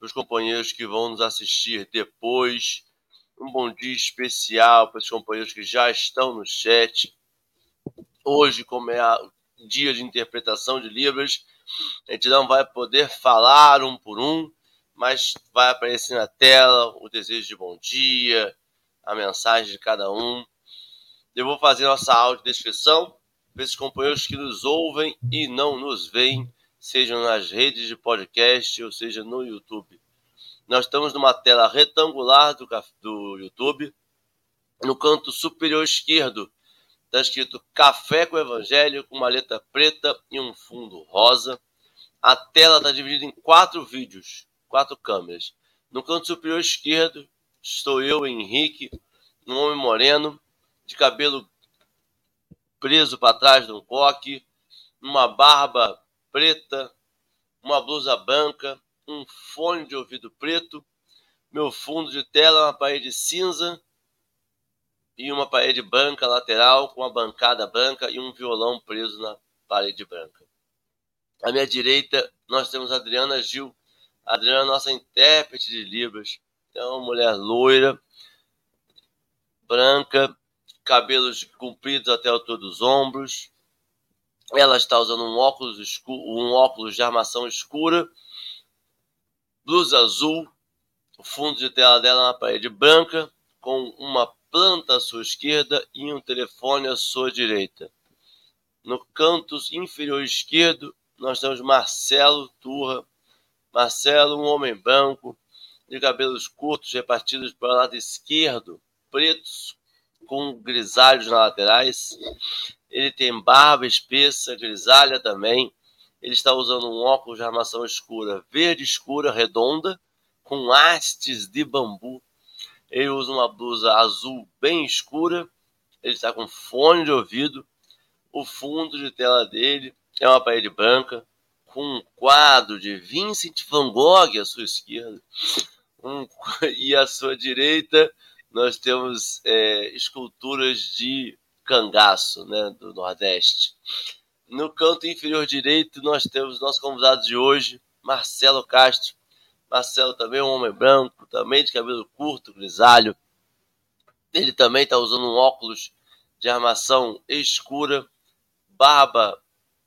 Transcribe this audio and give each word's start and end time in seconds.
os 0.00 0.12
companheiros 0.12 0.72
que 0.72 0.86
vão 0.86 1.10
nos 1.10 1.20
assistir 1.20 1.88
depois. 1.92 2.84
Um 3.38 3.50
bom 3.50 3.72
dia 3.72 3.94
especial 3.94 4.90
para 4.90 4.98
os 4.98 5.08
companheiros 5.08 5.52
que 5.52 5.62
já 5.62 5.90
estão 5.90 6.34
no 6.34 6.44
chat. 6.44 7.16
Hoje, 8.24 8.64
como 8.64 8.90
é 8.90 9.00
dia 9.68 9.92
de 9.92 10.02
interpretação 10.02 10.80
de 10.80 10.88
Libras, 10.88 11.44
a 12.08 12.12
gente 12.12 12.28
não 12.28 12.46
vai 12.46 12.66
poder 12.66 13.08
falar 13.08 13.82
um 13.82 13.96
por 13.96 14.18
um, 14.18 14.50
mas 14.94 15.34
vai 15.52 15.70
aparecer 15.70 16.14
na 16.14 16.26
tela 16.26 16.94
o 16.98 17.08
desejo 17.08 17.48
de 17.48 17.56
bom 17.56 17.78
dia, 17.78 18.56
a 19.04 19.14
mensagem 19.14 19.72
de 19.72 19.78
cada 19.78 20.10
um. 20.10 20.44
Eu 21.34 21.44
vou 21.44 21.58
fazer 21.58 21.84
nossa 21.84 22.12
audiodescrição 22.12 23.16
para 23.54 23.64
esses 23.64 23.76
companheiros 23.76 24.26
que 24.26 24.36
nos 24.36 24.64
ouvem 24.64 25.16
e 25.30 25.48
não 25.48 25.78
nos 25.78 26.08
veem, 26.08 26.52
sejam 26.78 27.22
nas 27.22 27.50
redes 27.50 27.88
de 27.88 27.96
podcast 27.96 28.82
ou 28.82 28.90
seja 28.90 29.22
no 29.22 29.44
YouTube. 29.44 29.99
Nós 30.70 30.84
estamos 30.84 31.12
numa 31.12 31.34
tela 31.34 31.66
retangular 31.66 32.54
do, 32.54 32.64
do 33.00 33.38
YouTube. 33.40 33.92
No 34.84 34.94
canto 34.94 35.32
superior 35.32 35.82
esquerdo 35.82 36.48
está 37.06 37.20
escrito 37.20 37.60
Café 37.74 38.24
com 38.24 38.38
Evangelho, 38.38 39.02
com 39.08 39.16
uma 39.16 39.26
letra 39.26 39.58
preta 39.72 40.16
e 40.30 40.38
um 40.38 40.54
fundo 40.54 41.02
rosa. 41.08 41.60
A 42.22 42.36
tela 42.36 42.76
está 42.76 42.92
dividida 42.92 43.24
em 43.24 43.32
quatro 43.32 43.84
vídeos, 43.84 44.46
quatro 44.68 44.96
câmeras. 44.96 45.56
No 45.90 46.04
canto 46.04 46.28
superior 46.28 46.60
esquerdo 46.60 47.28
estou 47.60 48.00
eu, 48.00 48.24
Henrique, 48.24 48.92
um 49.48 49.56
homem 49.56 49.76
moreno, 49.76 50.40
de 50.86 50.94
cabelo 50.94 51.50
preso 52.78 53.18
para 53.18 53.36
trás 53.36 53.66
de 53.66 53.72
um 53.72 53.80
coque, 53.80 54.46
uma 55.02 55.26
barba 55.26 56.00
preta, 56.30 56.94
uma 57.60 57.80
blusa 57.80 58.16
branca, 58.16 58.80
um 59.12 59.26
fone 59.54 59.86
de 59.86 59.96
ouvido 59.96 60.30
preto, 60.30 60.84
meu 61.50 61.70
fundo 61.72 62.10
de 62.10 62.24
tela 62.24 62.60
é 62.60 62.64
uma 62.64 62.74
parede 62.74 63.12
cinza 63.12 63.82
e 65.18 65.32
uma 65.32 65.48
parede 65.48 65.82
branca 65.82 66.26
lateral 66.26 66.94
com 66.94 67.00
uma 67.00 67.12
bancada 67.12 67.66
branca 67.66 68.10
e 68.10 68.18
um 68.18 68.32
violão 68.32 68.80
preso 68.80 69.20
na 69.20 69.36
parede 69.66 70.04
branca. 70.04 70.46
À 71.42 71.50
minha 71.50 71.66
direita, 71.66 72.32
nós 72.48 72.70
temos 72.70 72.92
a 72.92 72.96
Adriana 72.96 73.42
Gil. 73.42 73.74
A 74.26 74.34
Adriana 74.34 74.62
é 74.62 74.64
nossa 74.64 74.92
intérprete 74.92 75.70
de 75.70 75.84
Libras. 75.84 76.38
É 76.74 76.84
uma 76.84 77.00
mulher 77.00 77.34
loira, 77.34 78.00
branca, 79.62 80.36
cabelos 80.84 81.44
compridos 81.44 82.08
até 82.08 82.28
a 82.28 82.32
altura 82.32 82.58
dos 82.58 82.80
ombros. 82.80 83.50
Ela 84.54 84.76
está 84.76 84.98
usando 84.98 85.24
um 85.24 85.38
óculos, 85.38 85.78
escuro, 85.78 86.20
um 86.20 86.52
óculos 86.52 86.94
de 86.94 87.02
armação 87.02 87.46
escura, 87.46 88.08
blusa 89.64 89.98
azul, 89.98 90.48
o 91.18 91.24
fundo 91.24 91.58
de 91.58 91.70
tela 91.70 92.00
dela 92.00 92.24
uma 92.24 92.38
parede 92.38 92.68
branca, 92.68 93.32
com 93.60 93.90
uma 93.98 94.26
planta 94.50 94.96
à 94.96 95.00
sua 95.00 95.22
esquerda 95.22 95.86
e 95.94 96.12
um 96.12 96.20
telefone 96.20 96.88
à 96.88 96.96
sua 96.96 97.30
direita. 97.30 97.90
No 98.82 99.04
canto 99.14 99.56
inferior 99.72 100.22
esquerdo, 100.22 100.94
nós 101.18 101.38
temos 101.38 101.60
Marcelo 101.60 102.48
Turra. 102.60 103.04
Marcelo, 103.72 104.40
um 104.40 104.46
homem 104.46 104.74
branco, 104.74 105.38
de 105.88 106.00
cabelos 106.00 106.48
curtos 106.48 106.92
repartidos 106.92 107.52
para 107.52 107.68
o 107.68 107.76
lado 107.76 107.94
esquerdo, 107.94 108.80
pretos 109.10 109.76
com 110.26 110.54
grisalhos 110.54 111.26
nas 111.26 111.34
laterais. 111.34 112.10
Ele 112.88 113.12
tem 113.12 113.38
barba 113.42 113.86
espessa, 113.86 114.56
grisalha 114.56 115.20
também. 115.20 115.72
Ele 116.20 116.34
está 116.34 116.52
usando 116.52 116.86
um 116.88 117.02
óculos 117.02 117.38
de 117.38 117.44
armação 117.44 117.84
escura, 117.84 118.44
verde 118.50 118.82
escura, 118.84 119.32
redonda, 119.32 120.00
com 120.42 120.70
hastes 120.72 121.48
de 121.48 121.64
bambu. 121.64 122.22
Ele 122.90 123.08
usa 123.08 123.30
uma 123.32 123.48
blusa 123.48 123.92
azul 123.94 124.48
bem 124.60 124.84
escura. 124.84 125.48
Ele 126.02 126.14
está 126.14 126.32
com 126.32 126.46
fone 126.48 127.04
de 127.04 127.12
ouvido. 127.12 127.66
O 128.32 128.44
fundo 128.44 128.98
de 128.98 129.10
tela 129.10 129.46
dele 129.46 129.94
é 130.20 130.28
uma 130.28 130.42
parede 130.42 130.68
branca, 130.68 131.26
com 131.64 131.82
um 131.82 132.02
quadro 132.16 132.78
de 132.78 132.96
Vincent 132.96 133.64
van 133.68 133.90
Gogh 133.90 134.38
à 134.38 134.44
sua 134.44 134.64
esquerda. 134.64 135.22
Um, 136.02 136.26
e 136.76 136.94
à 136.94 137.06
sua 137.06 137.36
direita 137.36 138.12
nós 138.50 138.78
temos 138.78 139.40
é, 139.44 139.94
esculturas 139.94 140.80
de 140.96 141.38
cangaço, 141.64 142.44
né, 142.46 142.74
do 142.80 142.92
Nordeste. 142.92 143.74
No 144.50 144.68
canto 144.68 145.06
inferior 145.06 145.46
direito, 145.46 146.02
nós 146.02 146.24
temos 146.24 146.58
nosso 146.58 146.80
convidado 146.80 147.22
de 147.22 147.36
hoje, 147.36 147.80
Marcelo 148.02 148.66
Castro. 148.66 149.14
Marcelo 149.70 150.12
também 150.14 150.40
é 150.40 150.42
um 150.42 150.48
homem 150.48 150.72
branco, 150.72 151.24
também 151.28 151.62
de 151.62 151.70
cabelo 151.70 152.04
curto, 152.16 152.52
grisalho. 152.52 153.14
Ele 154.34 154.52
também 154.52 154.82
está 154.82 154.98
usando 154.98 155.22
um 155.22 155.36
óculos 155.36 155.92
de 156.40 156.48
armação 156.48 157.22
escura, 157.28 158.04
barba 158.70 159.40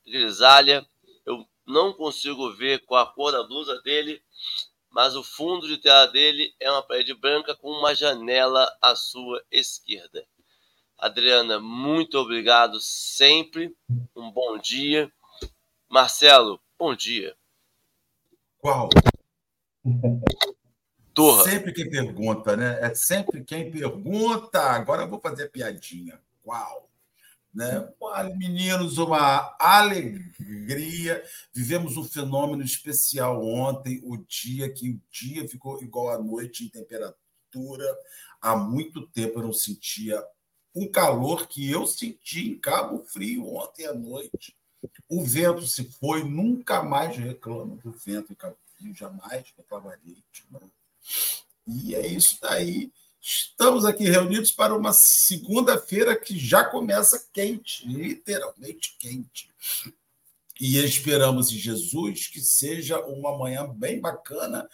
grisalha. 0.06 0.88
Eu 1.26 1.46
não 1.68 1.92
consigo 1.92 2.50
ver 2.54 2.86
com 2.86 2.96
a 2.96 3.06
cor 3.06 3.34
da 3.34 3.44
blusa 3.44 3.82
dele, 3.82 4.24
mas 4.90 5.14
o 5.14 5.26
fundo 5.26 5.68
de 5.68 5.76
tela 5.76 6.06
dele 6.06 6.56
é 6.58 6.72
uma 6.72 6.82
parede 6.82 7.14
branca 7.14 7.54
com 7.54 7.70
uma 7.70 7.94
janela 7.94 8.74
à 8.82 8.96
sua 8.96 9.44
esquerda. 9.52 10.26
Adriana, 11.04 11.60
muito 11.60 12.18
obrigado 12.18 12.80
sempre. 12.80 13.76
Um 14.16 14.32
bom 14.32 14.58
dia. 14.58 15.12
Marcelo, 15.90 16.62
bom 16.80 16.96
dia. 16.96 17.36
Qual? 18.58 18.88
Torra. 21.14 21.44
Sempre 21.44 21.74
quem 21.74 21.90
pergunta, 21.90 22.56
né? 22.56 22.80
É 22.80 22.96
sempre 22.96 23.44
quem 23.44 23.70
pergunta. 23.70 24.62
Agora 24.62 25.02
eu 25.02 25.10
vou 25.10 25.20
fazer 25.20 25.50
piadinha. 25.50 26.18
Qual? 26.42 26.90
Né? 27.54 27.86
Meninos, 28.38 28.98
uma 28.98 29.58
alegria. 29.60 31.22
Vivemos 31.54 31.98
um 31.98 32.06
fenômeno 32.06 32.64
especial 32.64 33.46
ontem, 33.46 34.00
o 34.06 34.16
dia 34.16 34.72
que 34.72 34.92
o 34.92 35.02
dia 35.12 35.50
ficou 35.50 35.84
igual 35.84 36.12
à 36.12 36.18
noite 36.18 36.64
em 36.64 36.70
temperatura. 36.70 37.84
Há 38.40 38.56
muito 38.56 39.06
tempo 39.08 39.40
eu 39.40 39.44
não 39.44 39.54
sentia 39.54 40.24
um 40.76 40.88
calor 40.88 41.48
que 41.48 41.70
eu 41.70 41.86
senti 41.86 42.50
em 42.50 42.58
Cabo 42.58 43.04
Frio 43.06 43.56
ontem 43.56 43.86
à 43.86 43.94
noite. 43.94 44.56
O 45.08 45.24
vento 45.24 45.66
se 45.66 45.86
foi, 46.00 46.24
nunca 46.24 46.84
mais 46.84 47.16
reclamo 47.16 47.78
do 47.78 47.92
vento 47.92 48.32
em 48.32 48.36
Cabo 48.36 48.58
Frio, 48.76 48.94
jamais 48.94 49.54
reclamarei. 49.56 50.18
E 51.66 51.96
é 51.96 52.06
isso 52.06 52.38
daí. 52.42 52.92
Estamos 53.22 53.86
aqui 53.86 54.04
reunidos 54.04 54.52
para 54.52 54.76
uma 54.76 54.92
segunda-feira 54.92 56.14
que 56.16 56.38
já 56.38 56.66
começa 56.66 57.26
quente, 57.32 57.88
literalmente 57.88 58.98
quente. 59.00 59.50
E 60.60 60.78
esperamos 60.78 61.50
em 61.52 61.58
Jesus 61.58 62.28
que 62.28 62.42
seja 62.42 63.00
uma 63.00 63.38
manhã 63.38 63.66
bem 63.68 64.02
bacana. 64.02 64.70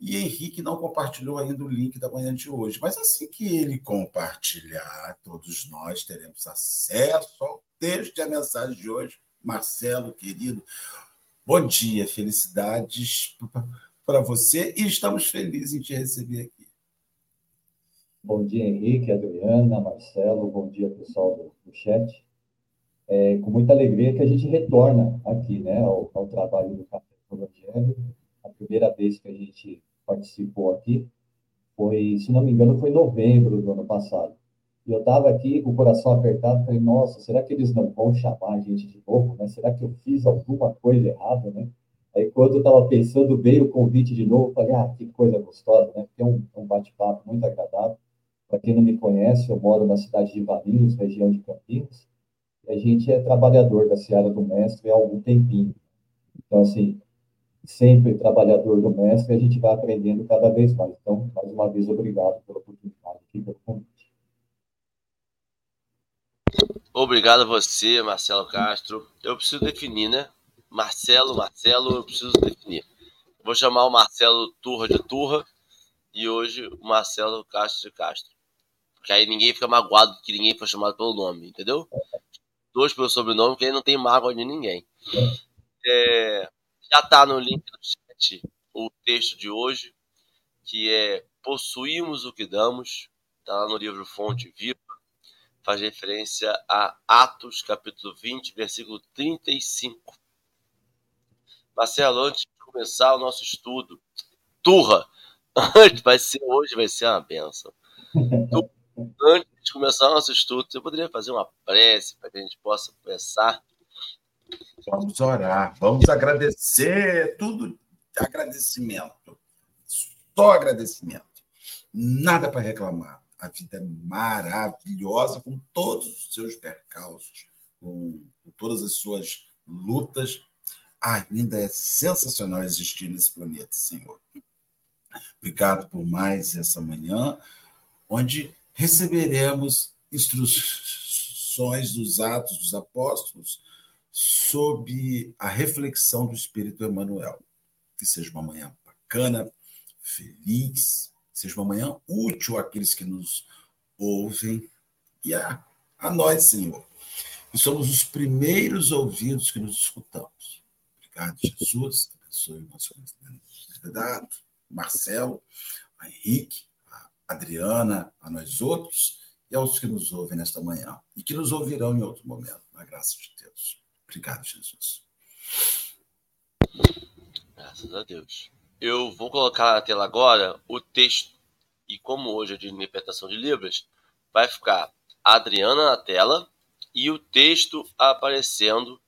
E 0.00 0.16
Henrique 0.16 0.62
não 0.62 0.76
compartilhou 0.76 1.38
ainda 1.38 1.64
o 1.64 1.68
link 1.68 1.98
da 1.98 2.10
manhã 2.10 2.34
de 2.34 2.50
hoje. 2.50 2.78
Mas 2.80 2.96
assim 2.98 3.28
que 3.28 3.56
ele 3.56 3.80
compartilhar, 3.80 5.18
todos 5.22 5.70
nós 5.70 6.04
teremos 6.04 6.46
acesso 6.46 7.42
ao 7.44 7.62
texto 7.78 8.18
e 8.18 8.22
à 8.22 8.28
mensagem 8.28 8.76
de 8.76 8.90
hoje. 8.90 9.18
Marcelo, 9.42 10.12
querido, 10.12 10.62
bom 11.46 11.66
dia, 11.66 12.06
felicidades 12.06 13.36
para 14.04 14.20
você 14.20 14.74
e 14.76 14.86
estamos 14.86 15.26
felizes 15.26 15.74
em 15.74 15.80
te 15.80 15.94
receber 15.94 16.42
aqui. 16.42 16.66
Bom 18.22 18.44
dia, 18.44 18.64
Henrique, 18.64 19.12
Adriana, 19.12 19.80
Marcelo, 19.80 20.50
bom 20.50 20.68
dia, 20.68 20.90
pessoal 20.90 21.36
do, 21.36 21.70
do 21.70 21.76
chat. 21.76 22.24
É 23.08 23.38
com 23.38 23.50
muita 23.50 23.72
alegria 23.72 24.12
que 24.14 24.22
a 24.22 24.26
gente 24.26 24.46
retorna 24.48 25.20
aqui, 25.24 25.60
né, 25.60 25.78
ao, 25.78 26.10
ao 26.12 26.26
trabalho 26.26 26.74
do 26.74 26.84
Café 26.84 27.06
Evangelho. 27.30 27.96
Primeira 28.58 28.90
vez 28.90 29.18
que 29.18 29.28
a 29.28 29.32
gente 29.32 29.82
participou 30.06 30.72
aqui 30.72 31.06
foi, 31.76 32.18
se 32.18 32.32
não 32.32 32.42
me 32.42 32.52
engano, 32.52 32.78
foi 32.78 32.90
em 32.90 32.94
novembro 32.94 33.60
do 33.60 33.72
ano 33.72 33.84
passado. 33.84 34.34
E 34.86 34.92
eu 34.92 35.00
estava 35.00 35.28
aqui 35.28 35.60
com 35.62 35.70
o 35.70 35.74
coração 35.74 36.12
apertado, 36.12 36.64
falei, 36.64 36.80
nossa, 36.80 37.20
será 37.20 37.42
que 37.42 37.52
eles 37.52 37.74
não 37.74 37.90
vão 37.90 38.14
chamar 38.14 38.54
a 38.54 38.60
gente 38.60 38.86
de 38.86 39.02
novo, 39.06 39.34
né? 39.36 39.46
Será 39.48 39.72
que 39.72 39.82
eu 39.82 39.90
fiz 40.04 40.24
alguma 40.24 40.72
coisa 40.74 41.08
errada, 41.08 41.50
né? 41.50 41.68
Aí, 42.14 42.30
quando 42.30 42.54
eu 42.54 42.58
estava 42.58 42.86
pensando, 42.88 43.36
veio 43.36 43.64
o 43.64 43.68
convite 43.68 44.14
de 44.14 44.24
novo, 44.24 44.52
falei, 44.54 44.74
ah, 44.74 44.88
que 44.96 45.06
coisa 45.06 45.38
gostosa, 45.38 45.92
né? 45.94 46.04
Porque 46.04 46.22
é 46.22 46.24
um, 46.24 46.42
um 46.56 46.64
bate-papo 46.64 47.22
muito 47.26 47.44
agradável. 47.44 47.98
Para 48.48 48.58
quem 48.58 48.74
não 48.74 48.80
me 48.80 48.96
conhece, 48.96 49.50
eu 49.50 49.58
moro 49.58 49.86
na 49.86 49.96
cidade 49.96 50.32
de 50.32 50.40
Valinhos, 50.40 50.94
região 50.94 51.30
de 51.30 51.40
Campinas, 51.40 52.08
e 52.66 52.72
a 52.72 52.78
gente 52.78 53.10
é 53.12 53.20
trabalhador 53.20 53.88
da 53.88 53.96
Seara 53.96 54.30
do 54.30 54.40
Mestre 54.40 54.90
há 54.90 54.94
algum 54.94 55.20
tempinho. 55.20 55.74
Então, 56.46 56.60
assim, 56.60 56.98
sempre 57.66 58.14
trabalhador 58.14 58.80
do 58.80 58.90
Mestre, 58.90 59.34
a 59.34 59.38
gente 59.38 59.58
vai 59.58 59.74
aprendendo 59.74 60.24
cada 60.24 60.50
vez 60.50 60.74
mais. 60.74 60.92
Então, 61.00 61.30
mais 61.34 61.50
uma 61.52 61.68
vez, 61.68 61.88
obrigado 61.88 62.40
pela 62.46 62.58
oportunidade 62.58 63.18
aqui, 63.28 63.42
pelo 63.42 63.60
convite. 63.64 64.12
Obrigado 66.92 67.42
a 67.42 67.44
você, 67.44 68.02
Marcelo 68.02 68.46
Castro. 68.46 69.06
Eu 69.22 69.36
preciso 69.36 69.62
definir, 69.62 70.08
né? 70.08 70.28
Marcelo, 70.70 71.36
Marcelo, 71.36 71.96
eu 71.96 72.04
preciso 72.04 72.32
definir. 72.32 72.84
Vou 73.44 73.54
chamar 73.54 73.84
o 73.86 73.90
Marcelo 73.90 74.52
Turra 74.60 74.88
de 74.88 74.98
Turra 75.02 75.44
e 76.14 76.28
hoje 76.28 76.66
o 76.66 76.86
Marcelo 76.86 77.44
Castro 77.44 77.90
de 77.90 77.94
Castro. 77.94 78.34
Porque 78.94 79.12
aí 79.12 79.26
ninguém 79.26 79.52
fica 79.52 79.68
magoado 79.68 80.16
que 80.24 80.32
ninguém 80.32 80.56
foi 80.56 80.66
chamado 80.66 80.96
pelo 80.96 81.14
nome, 81.14 81.48
entendeu? 81.48 81.88
Dois 82.74 82.92
pelo 82.92 83.08
sobrenome, 83.08 83.56
que 83.56 83.64
aí 83.64 83.72
não 83.72 83.82
tem 83.82 83.96
mágoa 83.96 84.34
de 84.34 84.44
ninguém. 84.44 84.84
É, 85.86 86.50
já 86.90 87.00
está 87.00 87.26
no 87.26 87.38
link 87.38 87.64
do 87.64 87.78
chat 87.82 88.42
o 88.72 88.90
texto 89.04 89.36
de 89.38 89.50
hoje, 89.50 89.94
que 90.64 90.92
é 90.92 91.24
Possuímos 91.42 92.24
o 92.24 92.32
que 92.32 92.44
damos, 92.44 93.08
está 93.38 93.54
lá 93.54 93.68
no 93.68 93.76
livro 93.76 94.04
Fonte 94.04 94.52
Viva 94.56 94.80
faz 95.66 95.80
referência 95.80 96.52
a 96.68 96.96
Atos, 97.08 97.60
capítulo 97.60 98.14
20, 98.14 98.54
versículo 98.54 99.00
35. 99.12 100.16
Marcelo, 101.76 102.20
antes 102.20 102.42
de 102.42 102.64
começar 102.64 103.12
o 103.16 103.18
nosso 103.18 103.42
estudo, 103.42 104.00
turra, 104.62 105.04
antes, 105.74 106.02
vai 106.02 106.20
ser 106.20 106.38
hoje, 106.44 106.76
vai 106.76 106.86
ser 106.86 107.06
uma 107.06 107.20
benção. 107.20 107.74
antes 109.24 109.50
de 109.64 109.72
começar 109.72 110.08
o 110.08 110.14
nosso 110.14 110.30
estudo, 110.30 110.70
você 110.70 110.80
poderia 110.80 111.08
fazer 111.08 111.32
uma 111.32 111.50
prece 111.64 112.16
para 112.18 112.30
que 112.30 112.38
a 112.38 112.42
gente 112.42 112.56
possa 112.62 112.94
começar? 113.02 113.60
Vamos 114.88 115.20
orar, 115.20 115.74
vamos 115.80 116.08
agradecer, 116.08 117.36
tudo 117.36 117.78
agradecimento, 118.16 119.38
só 119.86 120.52
agradecimento, 120.52 121.24
nada 121.92 122.50
para 122.50 122.60
reclamar 122.60 123.26
a 123.38 123.48
vida 123.48 123.76
é 123.76 123.80
maravilhosa, 123.80 125.40
com 125.40 125.58
todos 125.72 126.06
os 126.06 126.34
seus 126.34 126.56
percalços, 126.56 127.46
com, 127.80 128.22
com 128.42 128.50
todas 128.56 128.82
as 128.82 128.94
suas 128.94 129.46
lutas. 129.66 130.42
ainda 131.00 131.60
é 131.60 131.68
sensacional 131.68 132.62
existir 132.62 133.08
nesse 133.08 133.32
planeta, 133.32 133.68
Senhor. 133.70 134.20
Obrigado 135.38 135.88
por 135.88 136.04
mais 136.04 136.56
essa 136.56 136.80
manhã, 136.80 137.38
onde 138.08 138.54
receberemos 138.72 139.94
instruções 140.10 141.92
dos 141.92 142.20
Atos 142.20 142.58
dos 142.58 142.74
Apóstolos 142.74 143.62
sob 144.18 145.34
a 145.38 145.46
reflexão 145.46 146.26
do 146.26 146.32
Espírito 146.32 146.82
Emmanuel. 146.82 147.38
Que 147.98 148.06
seja 148.06 148.30
uma 148.30 148.40
manhã 148.40 148.74
bacana, 148.82 149.52
feliz, 150.00 151.12
seja 151.34 151.54
uma 151.60 151.66
manhã 151.66 151.94
útil 152.08 152.56
àqueles 152.56 152.94
que 152.94 153.04
nos 153.04 153.46
ouvem 153.98 154.70
e 155.22 155.34
a, 155.34 155.62
a 155.98 156.10
nós, 156.10 156.44
Senhor. 156.44 156.82
E 157.52 157.58
somos 157.58 157.90
os 157.90 158.04
primeiros 158.04 158.90
ouvidos 158.90 159.50
que 159.50 159.58
nos 159.58 159.76
escutamos. 159.80 160.62
Obrigado, 160.96 161.36
Jesus. 161.42 162.10
Abençoe 162.18 162.60
o 162.60 162.68
nosso 162.70 162.94
convidado, 163.74 164.28
Marcelo, 164.70 165.42
a 165.98 166.08
Henrique, 166.08 166.64
a 166.90 167.10
Adriana, 167.28 168.10
a 168.18 168.30
nós 168.30 168.62
outros 168.62 169.20
e 169.50 169.56
aos 169.56 169.78
que 169.78 169.86
nos 169.86 170.10
ouvem 170.10 170.38
nesta 170.38 170.62
manhã 170.62 170.98
e 171.14 171.22
que 171.22 171.34
nos 171.34 171.52
ouvirão 171.52 171.94
em 171.94 172.02
outro 172.02 172.26
momento, 172.26 172.62
na 172.72 172.82
graça 172.82 173.14
de 173.18 173.30
Deus. 173.42 173.84
Obrigado, 174.16 174.44
Jesus. 174.46 175.04
Graças 177.54 177.92
a 177.92 178.02
Deus. 178.02 178.50
Eu 178.80 179.12
vou 179.12 179.30
colocar 179.30 179.74
na 179.74 179.82
tela 179.82 180.04
agora 180.04 180.58
o 180.66 180.80
texto, 180.80 181.38
e 181.86 181.98
como 181.98 182.30
hoje 182.30 182.54
é 182.54 182.56
de 182.56 182.70
interpretação 182.70 183.28
de 183.28 183.36
Libras, 183.36 183.86
vai 184.32 184.48
ficar 184.48 184.90
a 185.22 185.34
Adriana 185.34 185.90
na 185.90 185.96
tela 185.98 186.50
e 186.94 187.10
o 187.10 187.18
texto 187.18 187.86
aparecendo 187.98 188.98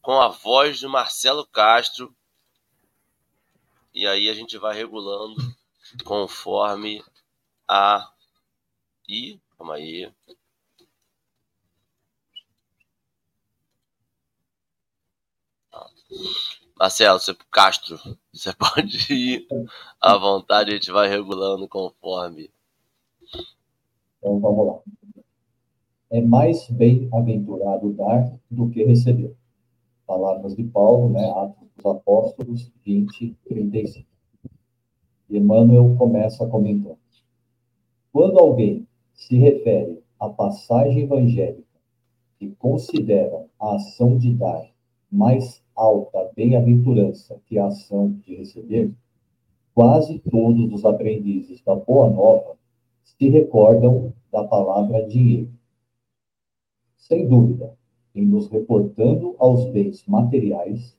com 0.00 0.20
a 0.20 0.28
voz 0.28 0.78
de 0.78 0.86
Marcelo 0.86 1.44
Castro. 1.44 2.14
E 3.92 4.06
aí 4.06 4.30
a 4.30 4.34
gente 4.34 4.56
vai 4.56 4.72
regulando 4.72 5.34
conforme 6.04 7.04
a. 7.66 8.08
Ih, 9.08 9.40
calma 9.58 9.74
aí. 9.74 10.12
Marcelo, 16.78 17.18
você, 17.18 17.34
Castro, 17.50 17.98
você 18.32 18.52
pode 18.58 19.12
ir 19.12 19.46
à 20.00 20.18
vontade, 20.18 20.70
a 20.70 20.74
gente 20.74 20.90
vai 20.90 21.08
regulando 21.08 21.68
conforme. 21.68 22.50
Então 24.18 24.40
vamos 24.40 24.66
lá. 24.66 24.80
É 26.10 26.20
mais 26.20 26.68
bem-aventurado 26.68 27.92
dar 27.92 28.32
do 28.50 28.68
que 28.70 28.84
receber. 28.84 29.34
Palavras 30.06 30.54
de 30.54 30.64
Paulo, 30.64 31.10
né? 31.10 31.30
Atos 31.30 31.68
dos 31.76 31.86
Apóstolos 31.86 32.70
20, 32.84 33.36
35. 33.48 34.06
E 35.30 35.38
Emmanuel 35.38 35.96
começa 35.96 36.46
comentando. 36.46 36.98
Quando 38.12 38.38
alguém 38.38 38.86
se 39.14 39.36
refere 39.36 40.02
à 40.20 40.28
passagem 40.28 41.02
evangélica 41.02 41.64
que 42.38 42.50
considera 42.56 43.46
a 43.58 43.76
ação 43.76 44.18
de 44.18 44.32
dar 44.34 44.70
mais 45.10 45.63
alta 45.74 46.30
bem-aventurança 46.34 47.40
que 47.46 47.58
a 47.58 47.66
ação 47.66 48.12
de 48.24 48.36
receber, 48.36 48.92
quase 49.74 50.18
todos 50.30 50.72
os 50.72 50.84
aprendizes 50.84 51.60
da 51.62 51.74
Boa 51.74 52.08
Nova 52.08 52.56
se 53.02 53.28
recordam 53.28 54.12
da 54.30 54.44
palavra 54.44 55.06
dinheiro. 55.06 55.50
Sem 56.96 57.26
dúvida, 57.28 57.76
em 58.14 58.24
nos 58.24 58.48
reportando 58.48 59.34
aos 59.38 59.66
bens 59.66 60.06
materiais, 60.06 60.96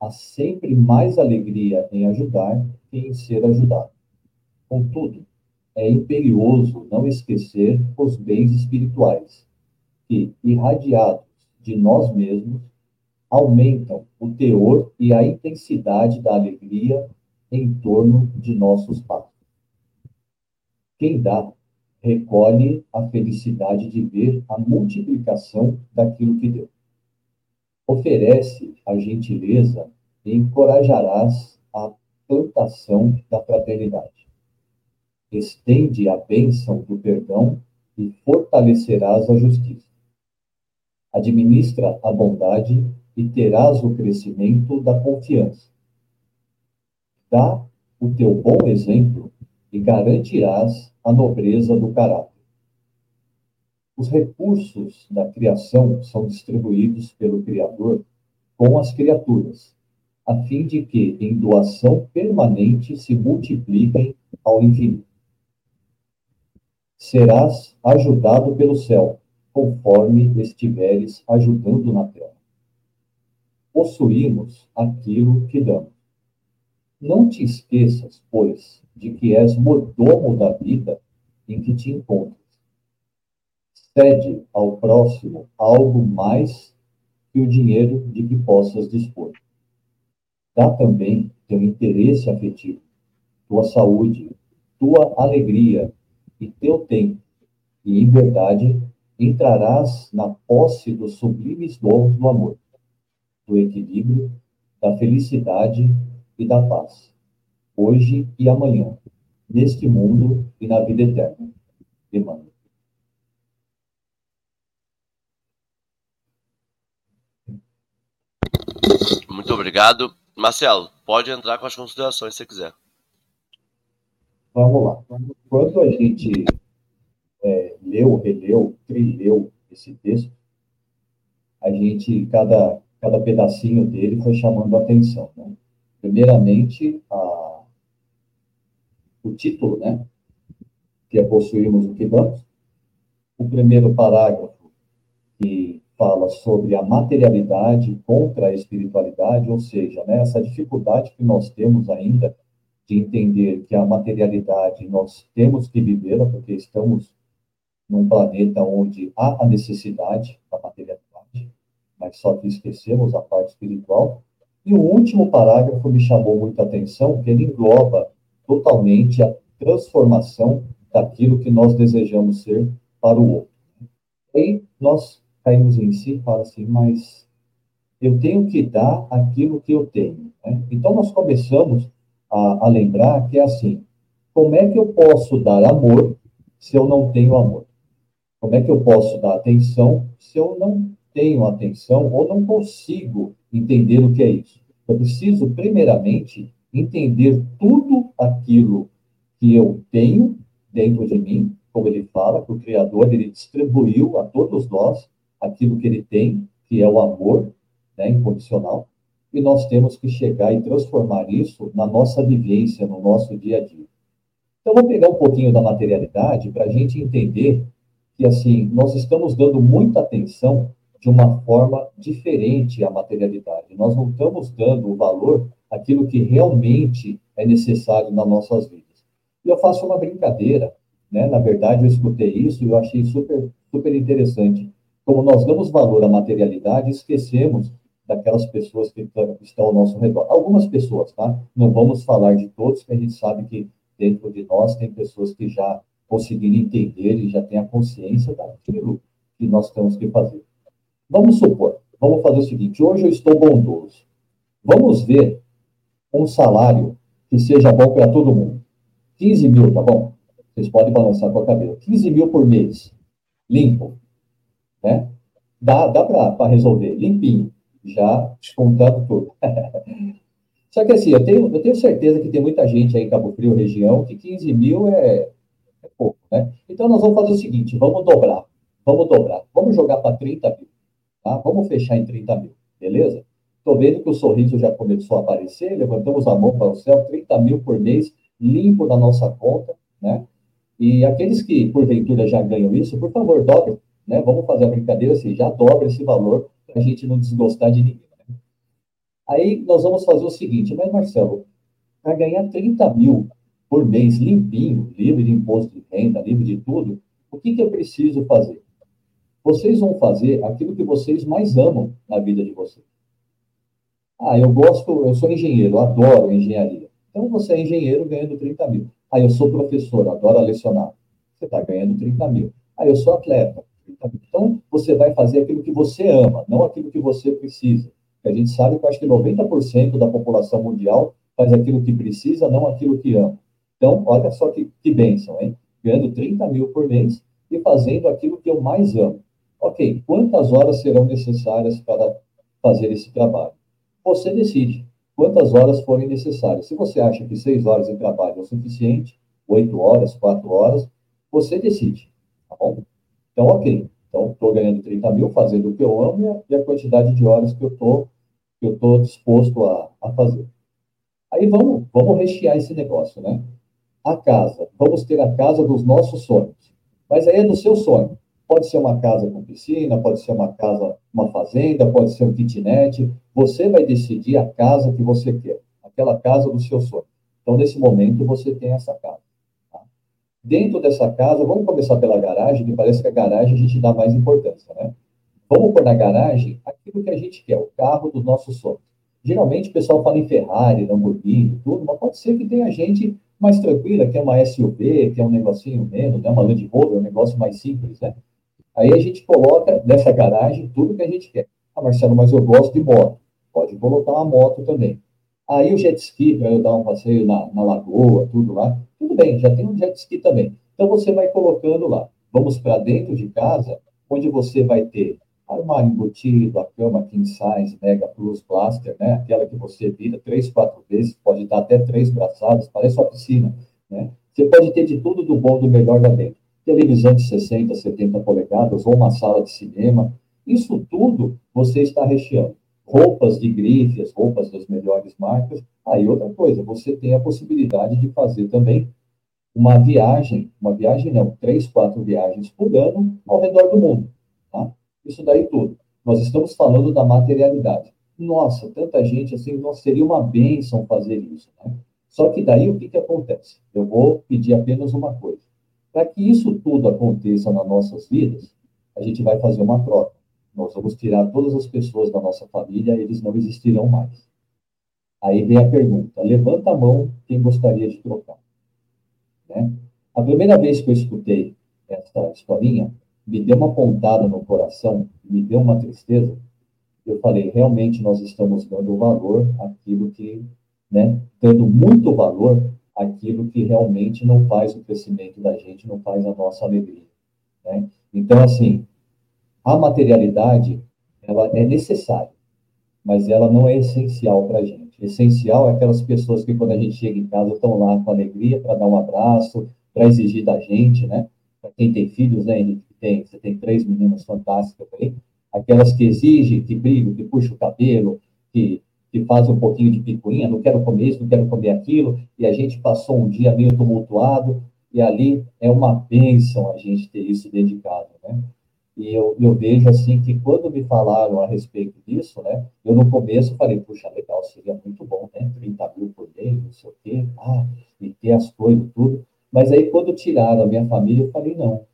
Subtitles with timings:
[0.00, 3.90] há sempre mais alegria em ajudar que em ser ajudado.
[4.68, 5.26] Contudo,
[5.74, 9.46] é imperioso não esquecer os bens espirituais,
[10.08, 11.24] que, irradiados
[11.60, 12.60] de nós mesmos,
[13.32, 17.08] aumentam o teor e a intensidade da alegria
[17.50, 19.32] em torno de nossos passos.
[20.98, 21.50] Quem dá,
[22.02, 26.68] recolhe a felicidade de ver a multiplicação daquilo que deu.
[27.86, 29.90] Oferece a gentileza
[30.26, 31.90] e encorajarás a
[32.28, 34.28] plantação da fraternidade.
[35.30, 37.62] Estende a bênção do perdão
[37.96, 39.86] e fortalecerás a justiça.
[41.10, 42.84] Administra a bondade
[43.16, 45.70] e terás o crescimento da confiança.
[47.30, 47.62] Dá
[48.00, 49.30] o teu bom exemplo
[49.72, 52.32] e garantirás a nobreza do caráter.
[53.96, 58.04] Os recursos da criação são distribuídos pelo Criador
[58.56, 59.74] com as criaturas,
[60.26, 64.14] a fim de que, em doação permanente, se multipliquem
[64.44, 65.06] ao infinito.
[66.96, 69.20] Serás ajudado pelo céu,
[69.52, 72.41] conforme estiveres ajudando na terra
[73.72, 75.92] possuímos aquilo que damos.
[77.00, 81.00] Não te esqueças, pois, de que és mordomo da vida
[81.48, 82.36] em que te encontras.
[83.72, 86.74] Cede ao próximo algo mais
[87.32, 89.32] que o dinheiro de que possas dispor.
[90.54, 92.80] Dá também teu interesse afetivo,
[93.48, 94.30] tua saúde,
[94.78, 95.92] tua alegria
[96.38, 97.20] e teu tempo,
[97.84, 98.80] e em verdade
[99.18, 102.61] entrarás na posse dos sublimes dons do amor
[103.52, 104.32] do equilíbrio,
[104.80, 105.86] da felicidade
[106.38, 107.12] e da paz,
[107.76, 108.96] hoje e amanhã,
[109.48, 111.50] neste mundo e na vida eterna.
[112.10, 112.50] Emmanuel.
[119.28, 120.14] Muito obrigado.
[120.34, 122.72] Marcelo, pode entrar com as considerações se quiser.
[124.54, 125.02] Vamos lá.
[125.48, 126.44] Quando a gente
[127.42, 130.32] é, leu, releu, trilheu esse texto,
[131.62, 135.28] a gente, cada cada pedacinho dele foi chamando a atenção.
[135.36, 135.52] Né?
[136.00, 137.62] Primeiramente, a,
[139.24, 140.06] o título, né?
[141.10, 142.40] que é Possuímos o que damos.
[143.36, 144.70] O primeiro parágrafo,
[145.36, 151.50] que fala sobre a materialidade contra a espiritualidade, ou seja, né, essa dificuldade que nós
[151.50, 152.36] temos ainda
[152.88, 157.14] de entender que a materialidade nós temos que vivê-la, porque estamos
[157.88, 161.01] num planeta onde há a necessidade da materialidade,
[162.02, 164.22] mas só que esquecemos a parte espiritual.
[164.66, 168.10] E o último parágrafo me chamou muita atenção, que ele engloba
[168.44, 172.68] totalmente a transformação daquilo que nós desejamos ser
[173.00, 173.50] para o outro.
[174.34, 177.26] Aí nós caímos em si e fala assim, mas
[178.00, 180.32] eu tenho que dar aquilo que eu tenho.
[180.44, 180.60] Né?
[180.72, 181.88] Então nós começamos
[182.28, 183.84] a, a lembrar que é assim,
[184.34, 186.16] como é que eu posso dar amor
[186.58, 187.64] se eu não tenho amor?
[188.40, 193.34] Como é que eu posso dar atenção se eu não tenho atenção ou não consigo
[193.52, 194.60] entender o que é isso?
[194.86, 198.88] Eu preciso, primeiramente, entender tudo aquilo
[199.38, 200.38] que eu tenho
[200.72, 205.08] dentro de mim, como ele fala, que o Criador ele distribuiu a todos nós
[205.40, 207.52] aquilo que ele tem, que é o amor
[207.96, 208.88] né, incondicional,
[209.32, 213.60] e nós temos que chegar e transformar isso na nossa vivência, no nosso dia a
[213.60, 213.86] dia.
[214.60, 217.64] Então, vou pegar um pouquinho da materialidade para a gente entender
[218.14, 220.70] que, assim, nós estamos dando muita atenção
[221.02, 223.74] de uma forma diferente à materialidade.
[223.76, 229.04] Nós não estamos dando o valor àquilo que realmente é necessário nas nossas vidas.
[229.44, 230.72] E eu faço uma brincadeira,
[231.10, 231.26] né?
[231.26, 234.72] Na verdade, eu escutei isso e eu achei super, super interessante.
[235.04, 237.72] Como nós damos valor à materialidade, esquecemos
[238.06, 240.26] daquelas pessoas que estão ao nosso redor.
[240.28, 241.36] Algumas pessoas, tá?
[241.56, 243.68] Não vamos falar de todos, que a gente sabe que
[243.98, 249.00] dentro de nós tem pessoas que já conseguiram entender e já têm a consciência daquilo
[249.36, 250.44] que nós temos que fazer.
[251.12, 254.06] Vamos supor, vamos fazer o seguinte: hoje eu estou bondoso.
[254.64, 255.42] Vamos ver
[256.10, 256.96] um salário
[257.28, 258.62] que seja bom para todo mundo.
[259.18, 260.14] 15 mil, tá bom?
[260.54, 261.76] Vocês podem balançar com a cabeça.
[261.76, 262.94] 15 mil por mês,
[263.48, 263.98] limpo.
[264.82, 265.06] Né?
[265.60, 267.52] Dá, dá para resolver, limpinho,
[267.84, 269.32] já descontando tudo.
[270.70, 273.32] Só que assim, eu tenho, eu tenho certeza que tem muita gente aí em Cabo
[273.32, 275.28] Frio, região, que 15 mil é,
[275.82, 276.50] é pouco, né?
[276.66, 278.46] Então nós vamos fazer o seguinte, vamos dobrar,
[278.82, 280.71] vamos dobrar, vamos jogar para 30 mil,
[281.22, 281.36] tá?
[281.38, 283.24] Vamos fechar em 30 mil, beleza?
[283.58, 287.04] Estou vendo que o sorriso já começou a aparecer, levantamos a mão para o céu,
[287.04, 290.26] 30 mil por mês, limpo da nossa conta, né?
[290.78, 294.20] E aqueles que, porventura, já ganham isso, por favor, dobre, né?
[294.20, 297.82] Vamos fazer a brincadeira assim, já dobra esse valor para a gente não desgostar de
[297.82, 298.00] ninguém.
[298.28, 298.34] Né?
[299.28, 301.46] Aí nós vamos fazer o seguinte, mas Marcelo,
[302.02, 303.28] para ganhar 30 mil
[303.68, 307.00] por mês limpinho, livre de imposto de renda, livre de tudo,
[307.30, 308.61] o que, que eu preciso fazer?
[309.44, 312.86] Vocês vão fazer aquilo que vocês mais amam na vida de vocês.
[314.20, 316.88] Ah, eu gosto, eu sou engenheiro, adoro engenharia.
[317.10, 318.86] Então, você é engenheiro ganhando 30 mil.
[319.10, 320.92] Aí, eu sou professor, adoro lecionar.
[321.36, 322.52] Você está ganhando 30 mil.
[322.78, 323.64] Aí, eu sou atleta.
[323.88, 327.90] Então, você vai fazer aquilo que você ama, não aquilo que você precisa.
[328.24, 332.68] a gente sabe que acho que 90% da população mundial faz aquilo que precisa, não
[332.68, 333.38] aquilo que ama.
[333.76, 335.56] Então, olha só que, que bênção, hein?
[335.82, 339.20] Ganhando 30 mil por mês e fazendo aquilo que eu mais amo.
[339.62, 342.18] Ok, quantas horas serão necessárias para
[342.60, 343.52] fazer esse trabalho?
[344.04, 346.66] Você decide quantas horas forem necessárias.
[346.66, 349.16] Se você acha que seis horas de trabalho é o suficiente,
[349.46, 350.88] oito horas, quatro horas,
[351.30, 352.10] você decide,
[352.48, 352.82] tá bom?
[353.32, 353.88] Então, ok.
[354.08, 357.52] Então, estou ganhando 30 mil, fazendo o que eu amo e a quantidade de horas
[357.52, 358.08] que eu estou
[358.60, 360.46] que eu tô disposto a, a fazer.
[361.32, 363.40] Aí vamos, vamos rechear esse negócio, né?
[364.04, 364.68] A casa.
[364.76, 366.74] Vamos ter a casa dos nossos sonhos.
[367.08, 368.18] Mas aí é do seu sonho.
[368.52, 372.34] Pode ser uma casa com piscina, pode ser uma casa, uma fazenda, pode ser um
[372.34, 373.10] kitnet.
[373.34, 377.06] Você vai decidir a casa que você quer, aquela casa do seu sonho.
[377.40, 379.22] Então, nesse momento, você tem essa casa.
[379.72, 379.80] Tá?
[380.44, 383.94] Dentro dessa casa, vamos começar pela garagem, que parece que a garagem a gente dá
[383.94, 384.92] mais importância, né?
[385.48, 388.80] Vamos pôr na garagem aquilo que a gente quer, o carro dos nossos sonhos.
[389.24, 393.58] Geralmente o pessoal fala em Ferrari, Lamborghini, tudo, mas pode ser que tenha gente mais
[393.60, 396.28] tranquila, que é uma SUV, que é um negocinho menos, né?
[396.28, 398.14] uma Land Rover, um negócio mais simples, né?
[398.76, 401.46] Aí a gente coloca nessa garagem tudo que a gente quer.
[401.76, 403.18] Ah, Marcelo, mas eu gosto de moto.
[403.52, 405.00] Pode colocar uma moto também.
[405.48, 408.78] Aí o jet ski, para eu dar um passeio na, na lagoa, tudo lá.
[408.98, 410.56] Tudo bem, já tem um jet ski também.
[410.74, 412.08] Então você vai colocando lá.
[412.32, 417.78] Vamos para dentro de casa, onde você vai ter armário embutido, a cama king size,
[417.82, 419.14] mega plus blaster, né?
[419.14, 423.54] Aquela que você vira três, quatro vezes, pode dar até três braçadas, parece uma piscina,
[423.90, 424.10] né?
[424.32, 426.40] Você pode ter de tudo do bom, do melhor lá dentro.
[426.64, 430.12] Televisão de 60, 70 polegadas, ou uma sala de cinema.
[430.46, 432.56] Isso tudo você está recheando.
[432.84, 435.62] Roupas de grife, as roupas das melhores marcas.
[435.86, 438.88] Aí outra coisa, você tem a possibilidade de fazer também
[439.54, 444.08] uma viagem, uma viagem não, três, quatro viagens por ano ao redor do mundo.
[444.50, 444.72] Tá?
[445.04, 445.76] Isso daí tudo.
[446.04, 447.92] Nós estamos falando da materialidade.
[448.18, 451.48] Nossa, tanta gente assim, nossa, seria uma bênção fazer isso.
[451.64, 451.72] Né?
[452.08, 453.58] Só que daí o que, que acontece?
[453.74, 455.42] Eu vou pedir apenas uma coisa.
[455.92, 458.54] Para que isso tudo aconteça nas nossas vidas,
[458.96, 460.14] a gente vai fazer uma troca.
[460.54, 464.28] Nós vamos tirar todas as pessoas da nossa família, eles não existirão mais.
[465.22, 468.38] Aí vem a pergunta: levanta a mão quem gostaria de trocar.
[469.48, 469.72] Né?
[470.14, 471.54] A primeira vez que eu escutei
[471.88, 472.92] essa historinha,
[473.26, 476.36] me deu uma pontada no coração, me deu uma tristeza.
[477.06, 480.44] Eu falei, realmente nós estamos dando valor àquilo que,
[480.90, 482.62] né, dando muito valor
[482.96, 487.04] àquilo que realmente não faz o crescimento da gente, não faz a nossa alegria.
[487.64, 487.88] Né?
[488.12, 488.84] Então, assim,
[489.64, 490.82] a materialidade,
[491.22, 492.30] ela é necessária,
[493.04, 495.02] mas ela não é essencial para a gente.
[495.04, 498.60] Essencial é aquelas pessoas que, quando a gente chega em casa, estão lá com alegria
[498.60, 501.28] para dar um abraço, para exigir da gente, né?
[501.60, 502.82] Para quem tem filhos, né, Henrique?
[503.00, 505.14] Tem, você tem três meninas fantásticas aí.
[505.52, 508.20] Aquelas que exigem, que brigam, que puxam o cabelo,
[508.52, 512.18] que, que fazem um pouquinho de picuinha, não quero comer isso, não quero comer aquilo,
[512.38, 517.10] e a gente passou um dia meio tumultuado, e ali é uma bênção a gente
[517.10, 518.42] ter isso dedicado, né?
[518.96, 523.10] E eu, eu vejo assim que quando me falaram a respeito disso, né, eu no
[523.10, 526.94] começo falei, puxa, legal, seria muito bom, né, 30 mil por mês, não sei o
[527.02, 527.66] quê, ah,
[528.00, 529.24] e ter as coisas, tudo.
[529.50, 531.86] Mas aí quando tiraram a minha família, eu falei, não,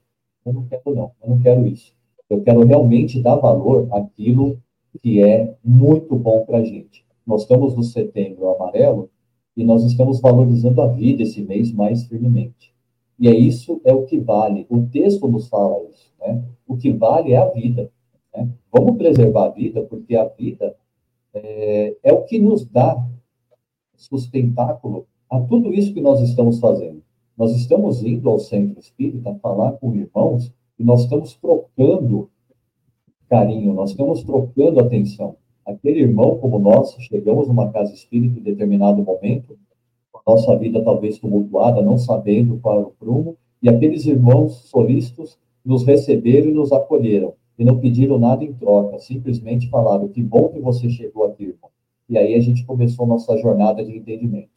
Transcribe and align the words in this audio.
eu 0.44 0.52
não 0.52 0.66
quero 0.66 0.94
não, 0.94 1.12
eu 1.22 1.31
não 1.31 1.40
quero 1.40 1.66
isso. 1.66 1.92
Eu 2.28 2.42
quero 2.42 2.64
realmente 2.64 3.20
dar 3.20 3.37
valor 3.37 3.88
àquilo 3.92 4.61
que 5.00 5.22
é 5.22 5.54
muito 5.64 6.16
bom 6.16 6.44
para 6.44 6.59
a 6.59 6.64
gente. 6.64 7.08
Nós 7.29 7.43
estamos 7.43 7.77
no 7.77 7.83
setembro 7.83 8.49
amarelo 8.49 9.11
e 9.55 9.62
nós 9.62 9.85
estamos 9.85 10.19
valorizando 10.19 10.81
a 10.81 10.87
vida 10.87 11.23
esse 11.23 11.43
mês 11.43 11.71
mais 11.71 12.05
firmemente. 12.07 12.73
E 13.19 13.29
é 13.29 13.37
isso 13.37 13.83
é 13.85 13.93
o 13.93 14.07
que 14.07 14.19
vale. 14.19 14.67
O 14.71 14.87
texto 14.87 15.29
nos 15.29 15.47
fala 15.47 15.79
isso. 15.91 16.11
Né? 16.19 16.43
O 16.67 16.75
que 16.75 16.91
vale 16.91 17.33
é 17.33 17.37
a 17.37 17.51
vida. 17.51 17.93
Né? 18.35 18.49
Vamos 18.73 18.97
preservar 18.97 19.45
a 19.45 19.51
vida, 19.51 19.83
porque 19.83 20.17
a 20.17 20.25
vida 20.25 20.75
é, 21.35 21.97
é 22.03 22.12
o 22.14 22.25
que 22.25 22.38
nos 22.38 22.64
dá 22.64 23.07
sustentáculo 23.95 25.07
a 25.29 25.38
tudo 25.38 25.75
isso 25.75 25.93
que 25.93 26.01
nós 26.01 26.23
estamos 26.23 26.59
fazendo. 26.59 27.03
Nós 27.37 27.55
estamos 27.55 28.03
indo 28.03 28.31
ao 28.31 28.38
centro 28.38 28.81
espírita 28.81 29.38
falar 29.43 29.73
com 29.73 29.95
irmãos 29.95 30.51
e 30.79 30.83
nós 30.83 31.03
estamos 31.03 31.35
trocando 31.35 32.31
carinho, 33.29 33.75
nós 33.75 33.91
estamos 33.91 34.25
trocando 34.25 34.81
atenção. 34.81 35.37
Aquele 35.68 36.00
irmão, 36.00 36.38
como 36.38 36.59
nós, 36.59 36.96
chegamos 36.98 37.46
numa 37.46 37.70
casa 37.70 37.92
espírita 37.92 38.38
em 38.38 38.42
determinado 38.42 39.02
momento, 39.02 39.59
nossa 40.26 40.57
vida 40.57 40.83
talvez 40.83 41.18
tumultuada, 41.18 41.83
não 41.83 41.98
sabendo 41.98 42.59
qual 42.59 42.78
era 42.78 42.87
o 42.87 42.92
prumo, 42.92 43.37
e 43.62 43.68
aqueles 43.68 44.07
irmãos 44.07 44.68
solistas 44.70 45.38
nos 45.62 45.85
receberam 45.85 46.48
e 46.48 46.54
nos 46.54 46.72
acolheram, 46.72 47.35
e 47.59 47.64
não 47.66 47.78
pediram 47.78 48.18
nada 48.18 48.42
em 48.42 48.52
troca, 48.54 48.98
simplesmente 48.98 49.68
falaram, 49.68 50.09
que 50.09 50.22
bom 50.22 50.48
que 50.48 50.59
você 50.59 50.88
chegou 50.88 51.24
aqui, 51.24 51.44
irmão. 51.44 51.70
E 52.09 52.16
aí 52.16 52.35
a 52.35 52.40
gente 52.40 52.64
começou 52.64 53.07
nossa 53.07 53.37
jornada 53.37 53.85
de 53.85 53.94
entendimento. 53.94 54.48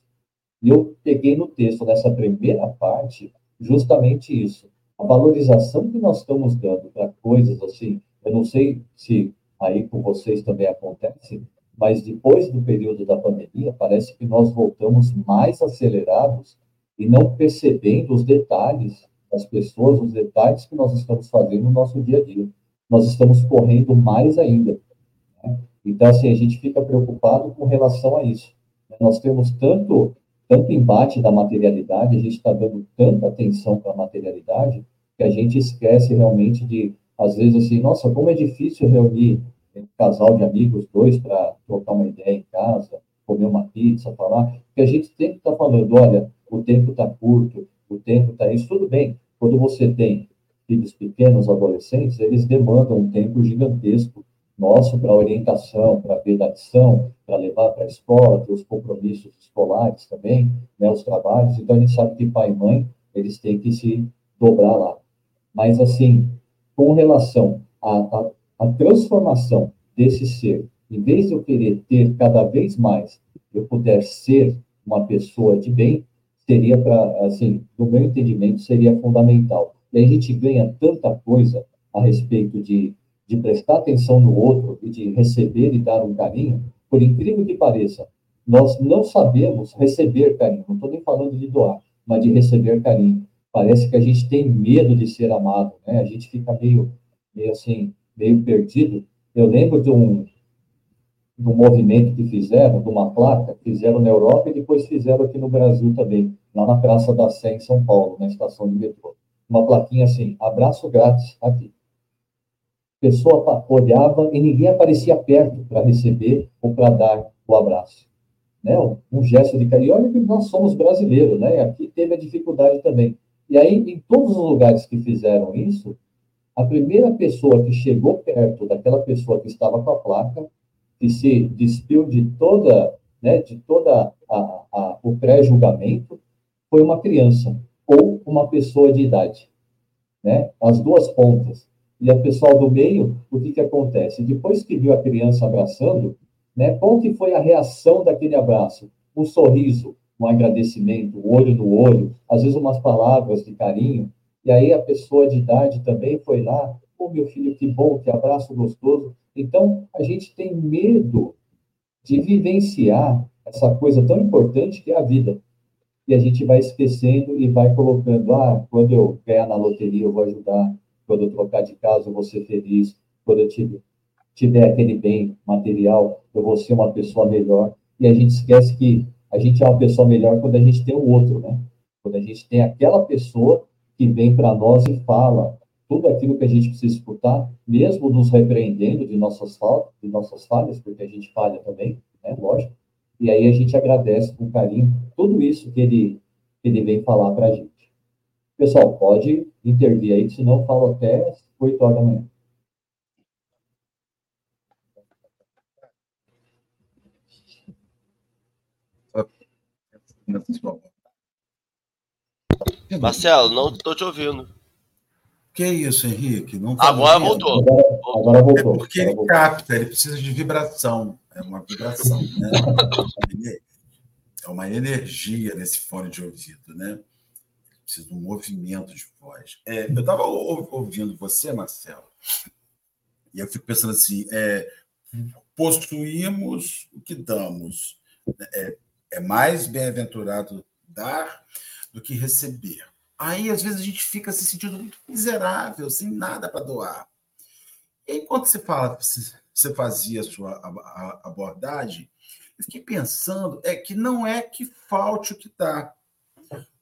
E 0.64 0.70
eu 0.70 0.96
peguei 1.04 1.36
no 1.36 1.48
texto, 1.48 1.84
nessa 1.84 2.10
primeira 2.10 2.68
parte, 2.68 3.34
justamente 3.60 4.32
isso. 4.32 4.70
A 4.98 5.04
valorização 5.04 5.90
que 5.90 5.98
nós 5.98 6.20
estamos 6.20 6.56
dando 6.56 6.90
para 6.94 7.12
coisas 7.22 7.62
assim, 7.62 8.00
eu 8.24 8.32
não 8.32 8.46
sei 8.46 8.82
se 8.96 9.34
aí 9.62 9.88
com 9.88 10.02
vocês 10.02 10.42
também 10.44 10.68
acontece, 10.68 11.42
mas 11.78 12.02
depois 12.02 12.52
do 12.52 12.62
período 12.62 13.06
da 13.06 13.18
pandemia, 13.18 13.74
parece 13.74 14.16
que 14.18 14.26
nós 14.26 14.52
voltamos 14.54 15.14
mais 15.26 15.62
acelerados 15.62 16.58
e 16.98 17.08
não 17.08 17.36
percebendo 17.36 18.14
os 18.14 18.24
detalhes 18.24 19.08
das 19.32 19.46
pessoas, 19.46 20.00
os 20.00 20.12
detalhes 20.12 20.66
que 20.66 20.76
nós 20.76 20.94
estamos 20.94 21.30
fazendo 21.30 21.64
no 21.64 21.72
nosso 21.72 22.02
dia 22.02 22.20
a 22.20 22.24
dia. 22.24 22.48
Nós 22.90 23.08
estamos 23.08 23.44
correndo 23.46 23.96
mais 23.96 24.38
ainda. 24.38 24.80
Né? 25.44 25.60
Então, 25.86 26.10
assim, 26.10 26.30
a 26.30 26.36
gente 26.36 26.60
fica 26.60 26.82
preocupado 26.82 27.52
com 27.52 27.66
relação 27.66 28.18
a 28.18 28.24
isso. 28.24 28.54
Nós 29.00 29.20
temos 29.20 29.52
tanto, 29.52 30.16
tanto 30.48 30.72
embate 30.72 31.22
da 31.22 31.32
materialidade, 31.32 32.18
a 32.18 32.20
gente 32.20 32.36
está 32.36 32.52
dando 32.52 32.86
tanta 32.96 33.28
atenção 33.28 33.78
para 33.78 33.92
a 33.92 33.96
materialidade, 33.96 34.86
que 35.18 35.24
a 35.24 35.30
gente 35.30 35.58
esquece 35.58 36.14
realmente 36.14 36.66
de, 36.66 36.94
às 37.18 37.38
vezes, 37.38 37.66
assim, 37.66 37.80
nossa, 37.80 38.12
como 38.12 38.30
é 38.30 38.34
difícil 38.34 38.90
reunir 38.90 39.40
um 39.76 39.88
casal 39.98 40.38
de 40.38 40.44
amigos, 40.44 40.86
dois, 40.94 41.18
para 41.18 41.56
trocar 41.66 41.94
uma 41.94 42.08
ideia 42.08 42.36
em 42.36 42.46
casa, 42.52 43.00
comer 43.26 43.46
uma 43.46 43.66
pizza, 43.66 44.14
falar, 44.14 44.54
que 44.76 44.82
a 44.82 44.86
gente 44.86 45.08
sempre 45.08 45.38
está 45.38 45.56
falando, 45.56 45.96
olha, 45.96 46.32
o 46.50 46.62
tempo 46.62 46.92
está 46.92 47.08
curto, 47.08 47.68
o 47.90 47.98
tempo 47.98 48.32
está 48.32 48.52
isso, 48.52 48.68
tudo 48.68 48.88
bem. 48.88 49.18
Quando 49.40 49.58
você 49.58 49.92
tem 49.94 50.30
filhos 50.68 50.94
pequenos, 50.94 51.50
adolescentes, 51.50 52.20
eles 52.20 52.46
demandam 52.46 52.98
um 52.98 53.10
tempo 53.10 53.44
gigantesco 53.44 54.26
nosso 54.58 55.00
para 55.00 55.14
orientação, 55.14 56.00
para 56.02 56.20
ver 56.20 56.38
da 56.38 56.50
lição, 56.50 57.12
para 57.26 57.36
levar 57.36 57.72
para 57.72 57.84
a 57.84 57.88
escola, 57.88 58.42
ter 58.42 58.52
os 58.52 58.64
compromissos 58.64 59.36
escolares 59.40 60.06
também, 60.06 60.52
né, 60.78 60.90
os 60.92 61.04
trabalhos. 61.04 61.58
Então, 61.58 61.76
a 61.76 61.80
gente 61.80 61.94
sabe 61.94 62.16
que 62.16 62.28
pai 62.28 62.52
e 62.52 62.54
mãe, 62.54 62.88
eles 63.16 63.40
têm 63.40 63.58
que 63.58 63.72
se 63.72 64.06
dobrar 64.40 64.76
lá. 64.76 64.98
Mas, 65.54 65.80
assim, 65.80 66.30
com 66.76 66.94
relação 66.94 67.62
a, 67.82 67.98
a 67.98 68.32
a 68.62 68.68
transformação 68.68 69.74
desse 69.98 70.28
ser, 70.28 70.68
em 70.90 71.02
vez 71.02 71.28
de 71.28 71.34
eu 71.34 71.42
querer 71.42 71.82
ter 71.90 72.14
cada 72.14 72.44
vez 72.44 72.78
mais, 72.78 73.20
eu 73.52 73.64
puder 73.64 74.04
ser 74.04 74.56
uma 74.86 75.04
pessoa 75.08 75.58
de 75.58 75.72
bem, 75.72 76.06
seria 76.46 76.78
para, 76.78 77.26
assim, 77.26 77.64
no 77.76 77.88
meu 77.88 78.04
entendimento, 78.04 78.62
seria 78.62 78.96
fundamental. 79.00 79.74
E 79.92 79.98
a 79.98 80.08
gente 80.08 80.32
ganha 80.34 80.76
tanta 80.80 81.16
coisa 81.26 81.66
a 81.92 82.04
respeito 82.04 82.62
de, 82.62 82.94
de 83.26 83.38
prestar 83.38 83.78
atenção 83.78 84.20
no 84.20 84.38
outro 84.38 84.78
e 84.84 84.92
de 84.92 85.10
receber 85.10 85.74
e 85.74 85.80
dar 85.80 86.04
um 86.04 86.14
carinho, 86.14 86.64
por 86.88 87.02
incrível 87.02 87.44
que 87.44 87.56
pareça, 87.56 88.08
nós 88.46 88.80
não 88.80 89.04
sabemos 89.04 89.74
receber 89.74 90.38
carinho, 90.38 90.66
não 90.68 90.76
estou 90.76 90.92
nem 90.92 91.02
falando 91.02 91.36
de 91.36 91.48
doar, 91.48 91.80
mas 92.06 92.24
de 92.24 92.32
receber 92.32 92.80
carinho. 92.82 93.26
Parece 93.52 93.90
que 93.90 93.96
a 93.96 94.00
gente 94.00 94.30
tem 94.30 94.48
medo 94.48 94.96
de 94.96 95.08
ser 95.08 95.32
amado, 95.32 95.74
né? 95.88 96.00
A 96.00 96.06
gente 96.06 96.30
fica 96.30 96.54
meio, 96.62 96.92
meio 97.36 97.52
assim, 97.52 97.92
meio 98.16 98.42
perdido. 98.44 99.06
Eu 99.34 99.48
lembro 99.48 99.82
de 99.82 99.90
um, 99.90 100.26
de 101.38 101.48
um 101.48 101.56
movimento 101.56 102.16
que 102.16 102.26
fizeram, 102.26 102.82
de 102.82 102.90
uma 102.90 103.12
placa, 103.12 103.58
fizeram 103.64 104.00
na 104.00 104.10
Europa 104.10 104.50
e 104.50 104.54
depois 104.54 104.88
fizeram 104.88 105.26
aqui 105.26 105.38
no 105.38 105.50
Brasil 105.50 105.94
também, 105.94 106.38
lá 106.54 106.66
na 106.68 106.78
Praça 106.78 107.14
da 107.14 107.30
Sé, 107.30 107.56
em 107.56 107.60
São 107.60 107.84
Paulo, 107.84 108.18
na 108.20 108.28
estação 108.28 108.70
de 108.70 108.76
metrô. 108.76 109.16
Uma 109.50 109.66
plaquinha 109.66 110.06
assim, 110.06 110.36
abraço 110.40 110.90
grátis 110.90 111.38
aqui. 111.42 111.74
A 112.98 113.08
pessoa 113.08 113.66
olhava 113.68 114.30
e 114.32 114.40
ninguém 114.40 114.68
aparecia 114.68 115.18
perto 115.18 115.66
para 115.68 115.82
receber 115.82 116.50
ou 116.62 116.74
para 116.74 116.90
dar 116.90 117.32
o 117.48 117.56
abraço. 117.56 118.08
Né? 118.64 118.78
Um 119.12 119.24
gesto 119.24 119.58
de 119.58 119.66
carinho. 119.66 119.96
Olha 119.96 120.10
que 120.10 120.20
nós 120.20 120.46
somos 120.46 120.76
brasileiros, 120.76 121.40
né? 121.40 121.62
Aqui 121.62 121.88
teve 121.88 122.14
a 122.14 122.18
dificuldade 122.18 122.82
também. 122.84 123.18
E 123.50 123.58
aí, 123.58 123.76
em 123.76 124.00
todos 124.08 124.32
os 124.32 124.38
lugares 124.38 124.86
que 124.86 124.98
fizeram 124.98 125.54
isso, 125.56 125.98
a 126.56 126.64
primeira 126.64 127.12
pessoa 127.12 127.64
que 127.64 127.72
chegou 127.72 128.20
perto 128.20 128.68
daquela 128.68 129.00
pessoa 129.00 129.40
que 129.40 129.48
estava 129.48 129.82
com 129.82 129.92
a 129.92 130.00
placa, 130.00 130.46
que 131.00 131.10
se 131.10 131.44
despiu 131.44 132.06
de 132.06 132.26
toda, 132.38 132.94
né, 133.22 133.42
de 133.42 133.58
toda 133.58 134.14
a, 134.30 134.64
a, 134.72 135.00
o 135.02 135.18
pré-julgamento, 135.18 136.20
foi 136.70 136.82
uma 136.82 137.00
criança 137.00 137.60
ou 137.88 138.22
uma 138.26 138.48
pessoa 138.48 138.92
de 138.94 139.02
idade, 139.02 139.50
né? 140.24 140.52
As 140.62 140.80
duas 140.80 141.10
pontas. 141.10 141.68
E 142.00 142.10
a 142.10 142.18
pessoal 142.18 142.58
do 142.58 142.72
meio, 142.72 143.18
o 143.30 143.40
que 143.40 143.52
que 143.52 143.62
acontece? 143.62 144.24
Depois 144.24 144.64
que 144.64 144.78
viu 144.78 144.94
a 144.94 145.02
criança 145.02 145.46
abraçando, 145.46 146.18
né? 146.56 146.78
Qual 146.78 147.00
que 147.00 147.14
foi 147.14 147.34
a 147.34 147.40
reação 147.40 148.04
daquele 148.04 148.36
abraço? 148.36 148.90
Um 149.16 149.26
sorriso, 149.26 149.96
um 150.20 150.28
agradecimento, 150.28 151.18
um 151.18 151.36
olho 151.36 151.54
no 151.54 151.76
olho, 151.78 152.16
às 152.30 152.42
vezes 152.44 152.56
umas 152.56 152.80
palavras 152.80 153.44
de 153.44 153.54
carinho. 153.54 154.12
E 154.44 154.52
aí 154.52 154.74
a 154.74 154.82
pessoa 154.82 155.28
de 155.28 155.38
idade 155.38 155.82
também 155.82 156.20
foi 156.20 156.42
lá, 156.42 156.76
pô, 156.98 157.10
meu 157.10 157.28
filho, 157.28 157.56
que 157.56 157.68
bom, 157.68 158.00
que 158.00 158.10
abraço 158.10 158.54
gostoso. 158.54 159.16
Então, 159.36 159.88
a 159.96 160.04
gente 160.04 160.36
tem 160.36 160.56
medo 160.56 161.36
de 162.04 162.20
vivenciar 162.20 163.28
essa 163.46 163.74
coisa 163.76 164.06
tão 164.06 164.20
importante 164.20 164.82
que 164.82 164.92
é 164.92 164.98
a 164.98 165.02
vida. 165.02 165.40
E 166.08 166.16
a 166.16 166.20
gente 166.20 166.44
vai 166.44 166.60
esquecendo 166.60 167.40
e 167.40 167.48
vai 167.48 167.74
colocando, 167.76 168.34
ah, 168.34 168.66
quando 168.70 168.92
eu 168.92 169.20
ganhar 169.26 169.48
na 169.48 169.56
loteria 169.56 170.04
eu 170.04 170.12
vou 170.12 170.24
ajudar, 170.24 170.76
quando 171.08 171.24
eu 171.24 171.30
trocar 171.30 171.62
de 171.62 171.76
casa 171.76 172.10
eu 172.10 172.14
vou 172.14 172.24
ser 172.24 172.46
feliz, 172.46 172.96
quando 173.24 173.40
eu 173.40 173.48
tiver, 173.48 173.80
tiver 174.34 174.64
aquele 174.64 174.98
bem 174.98 175.38
material 175.46 176.24
eu 176.34 176.42
vou 176.42 176.58
ser 176.58 176.74
uma 176.74 176.92
pessoa 176.92 177.26
melhor. 177.28 177.74
E 178.00 178.08
a 178.08 178.14
gente 178.14 178.32
esquece 178.32 178.76
que 178.76 179.06
a 179.32 179.38
gente 179.38 179.64
é 179.64 179.70
uma 179.70 179.78
pessoa 179.78 180.08
melhor 180.08 180.42
quando 180.42 180.56
a 180.56 180.60
gente 180.60 180.84
tem 180.84 180.96
o 180.96 181.08
outro, 181.08 181.40
né? 181.40 181.60
Quando 182.04 182.16
a 182.16 182.22
gente 182.22 182.48
tem 182.50 182.62
aquela 182.62 183.06
pessoa 183.06 183.66
que 184.02 184.08
vem 184.08 184.36
para 184.36 184.56
nós 184.56 184.84
e 184.88 185.00
fala 185.02 185.60
tudo 185.88 186.08
aquilo 186.08 186.36
que 186.36 186.44
a 186.44 186.48
gente 186.48 186.70
precisa 186.70 186.96
escutar, 186.96 187.48
mesmo 187.68 188.10
nos 188.10 188.32
repreendendo 188.32 189.06
de 189.06 189.16
nossas 189.16 189.58
faltas, 189.58 189.94
de 190.02 190.10
nossas 190.10 190.48
falhas, 190.48 190.80
porque 190.80 191.04
a 191.04 191.08
gente 191.08 191.32
falha 191.32 191.60
também, 191.60 192.02
né? 192.24 192.36
Lógico. 192.36 192.74
E 193.20 193.30
aí 193.30 193.48
a 193.48 193.52
gente 193.52 193.78
agradece 193.78 194.34
com 194.34 194.50
carinho 194.50 194.92
tudo 195.16 195.40
isso 195.40 195.72
que 195.72 195.82
ele, 195.82 196.20
que 196.64 196.70
ele 196.70 196.82
vem 196.82 197.04
falar 197.04 197.36
para 197.36 197.46
a 197.46 197.52
gente. 197.52 197.94
Pessoal, 198.58 198.98
pode 198.98 199.46
intervir 199.64 200.16
aí, 200.16 200.28
senão 200.32 200.62
eu 200.62 200.66
falo 200.66 200.94
até 200.94 201.36
8 201.60 201.80
horas 201.84 201.96
da 201.96 202.02
manhã. 202.02 202.26
Marcelo, 213.00 213.50
não 213.50 213.70
estou 213.70 213.96
te 213.96 214.04
ouvindo. 214.04 214.48
Que 215.54 215.66
isso, 215.66 216.08
Henrique? 216.08 216.58
Não 216.58 216.76
tá 216.76 216.90
agora 216.90 217.20
voltou. 217.20 217.62
Agora, 217.62 218.00
agora 218.16 218.44
voltou. 218.44 218.76
É 218.76 218.78
porque 218.78 219.02
ele 219.02 219.26
capta, 219.26 219.76
ele 219.76 219.88
precisa 219.88 220.18
de 220.18 220.32
vibração. 220.32 221.20
É 221.34 221.42
uma 221.42 221.62
vibração, 221.62 222.22
né? 222.22 223.58
é 224.44 224.50
uma 224.50 224.70
energia 224.70 225.54
nesse 225.56 225.80
fone 225.80 226.10
de 226.10 226.24
ouvido, 226.24 226.76
né? 226.76 227.00
Precisa 227.84 228.08
de 228.08 228.14
um 228.14 228.22
movimento 228.22 228.94
de 228.94 229.06
voz. 229.20 229.60
É, 229.66 229.92
eu 229.92 230.00
estava 230.00 230.24
ouvindo 230.24 231.16
você, 231.18 231.52
Marcelo, 231.54 232.04
e 233.34 233.40
eu 233.40 233.48
fico 233.48 233.66
pensando 233.66 233.92
assim: 233.92 234.26
é, 234.32 234.70
possuímos 235.56 236.88
o 236.94 237.02
que 237.02 237.16
damos. 237.16 238.00
É, 238.54 238.78
é 239.12 239.20
mais 239.20 239.68
bem-aventurado 239.68 240.64
dar 240.88 241.46
do 241.92 242.02
que 242.02 242.14
receber. 242.14 242.86
Aí, 243.18 243.50
às 243.52 243.62
vezes, 243.62 243.80
a 243.80 243.84
gente 243.84 244.04
fica 244.04 244.32
se 244.32 244.46
sentindo 244.46 244.78
muito 244.78 244.98
miserável, 245.08 245.90
sem 245.90 246.10
nada 246.10 246.50
para 246.50 246.66
doar. 246.66 247.08
Enquanto 248.08 248.46
você 248.46 248.60
fala, 248.60 248.98
você 249.54 249.74
fazia 249.76 250.22
a 250.22 250.24
sua 250.24 250.54
abordagem, 251.24 252.10
eu 252.58 252.66
fiquei 252.66 252.82
pensando 252.82 253.62
é 253.64 253.76
que 253.76 253.96
não 253.96 254.26
é 254.26 254.42
que 254.42 254.66
falte 254.88 255.34
o 255.34 255.38
que 255.38 255.48
está. 255.48 255.94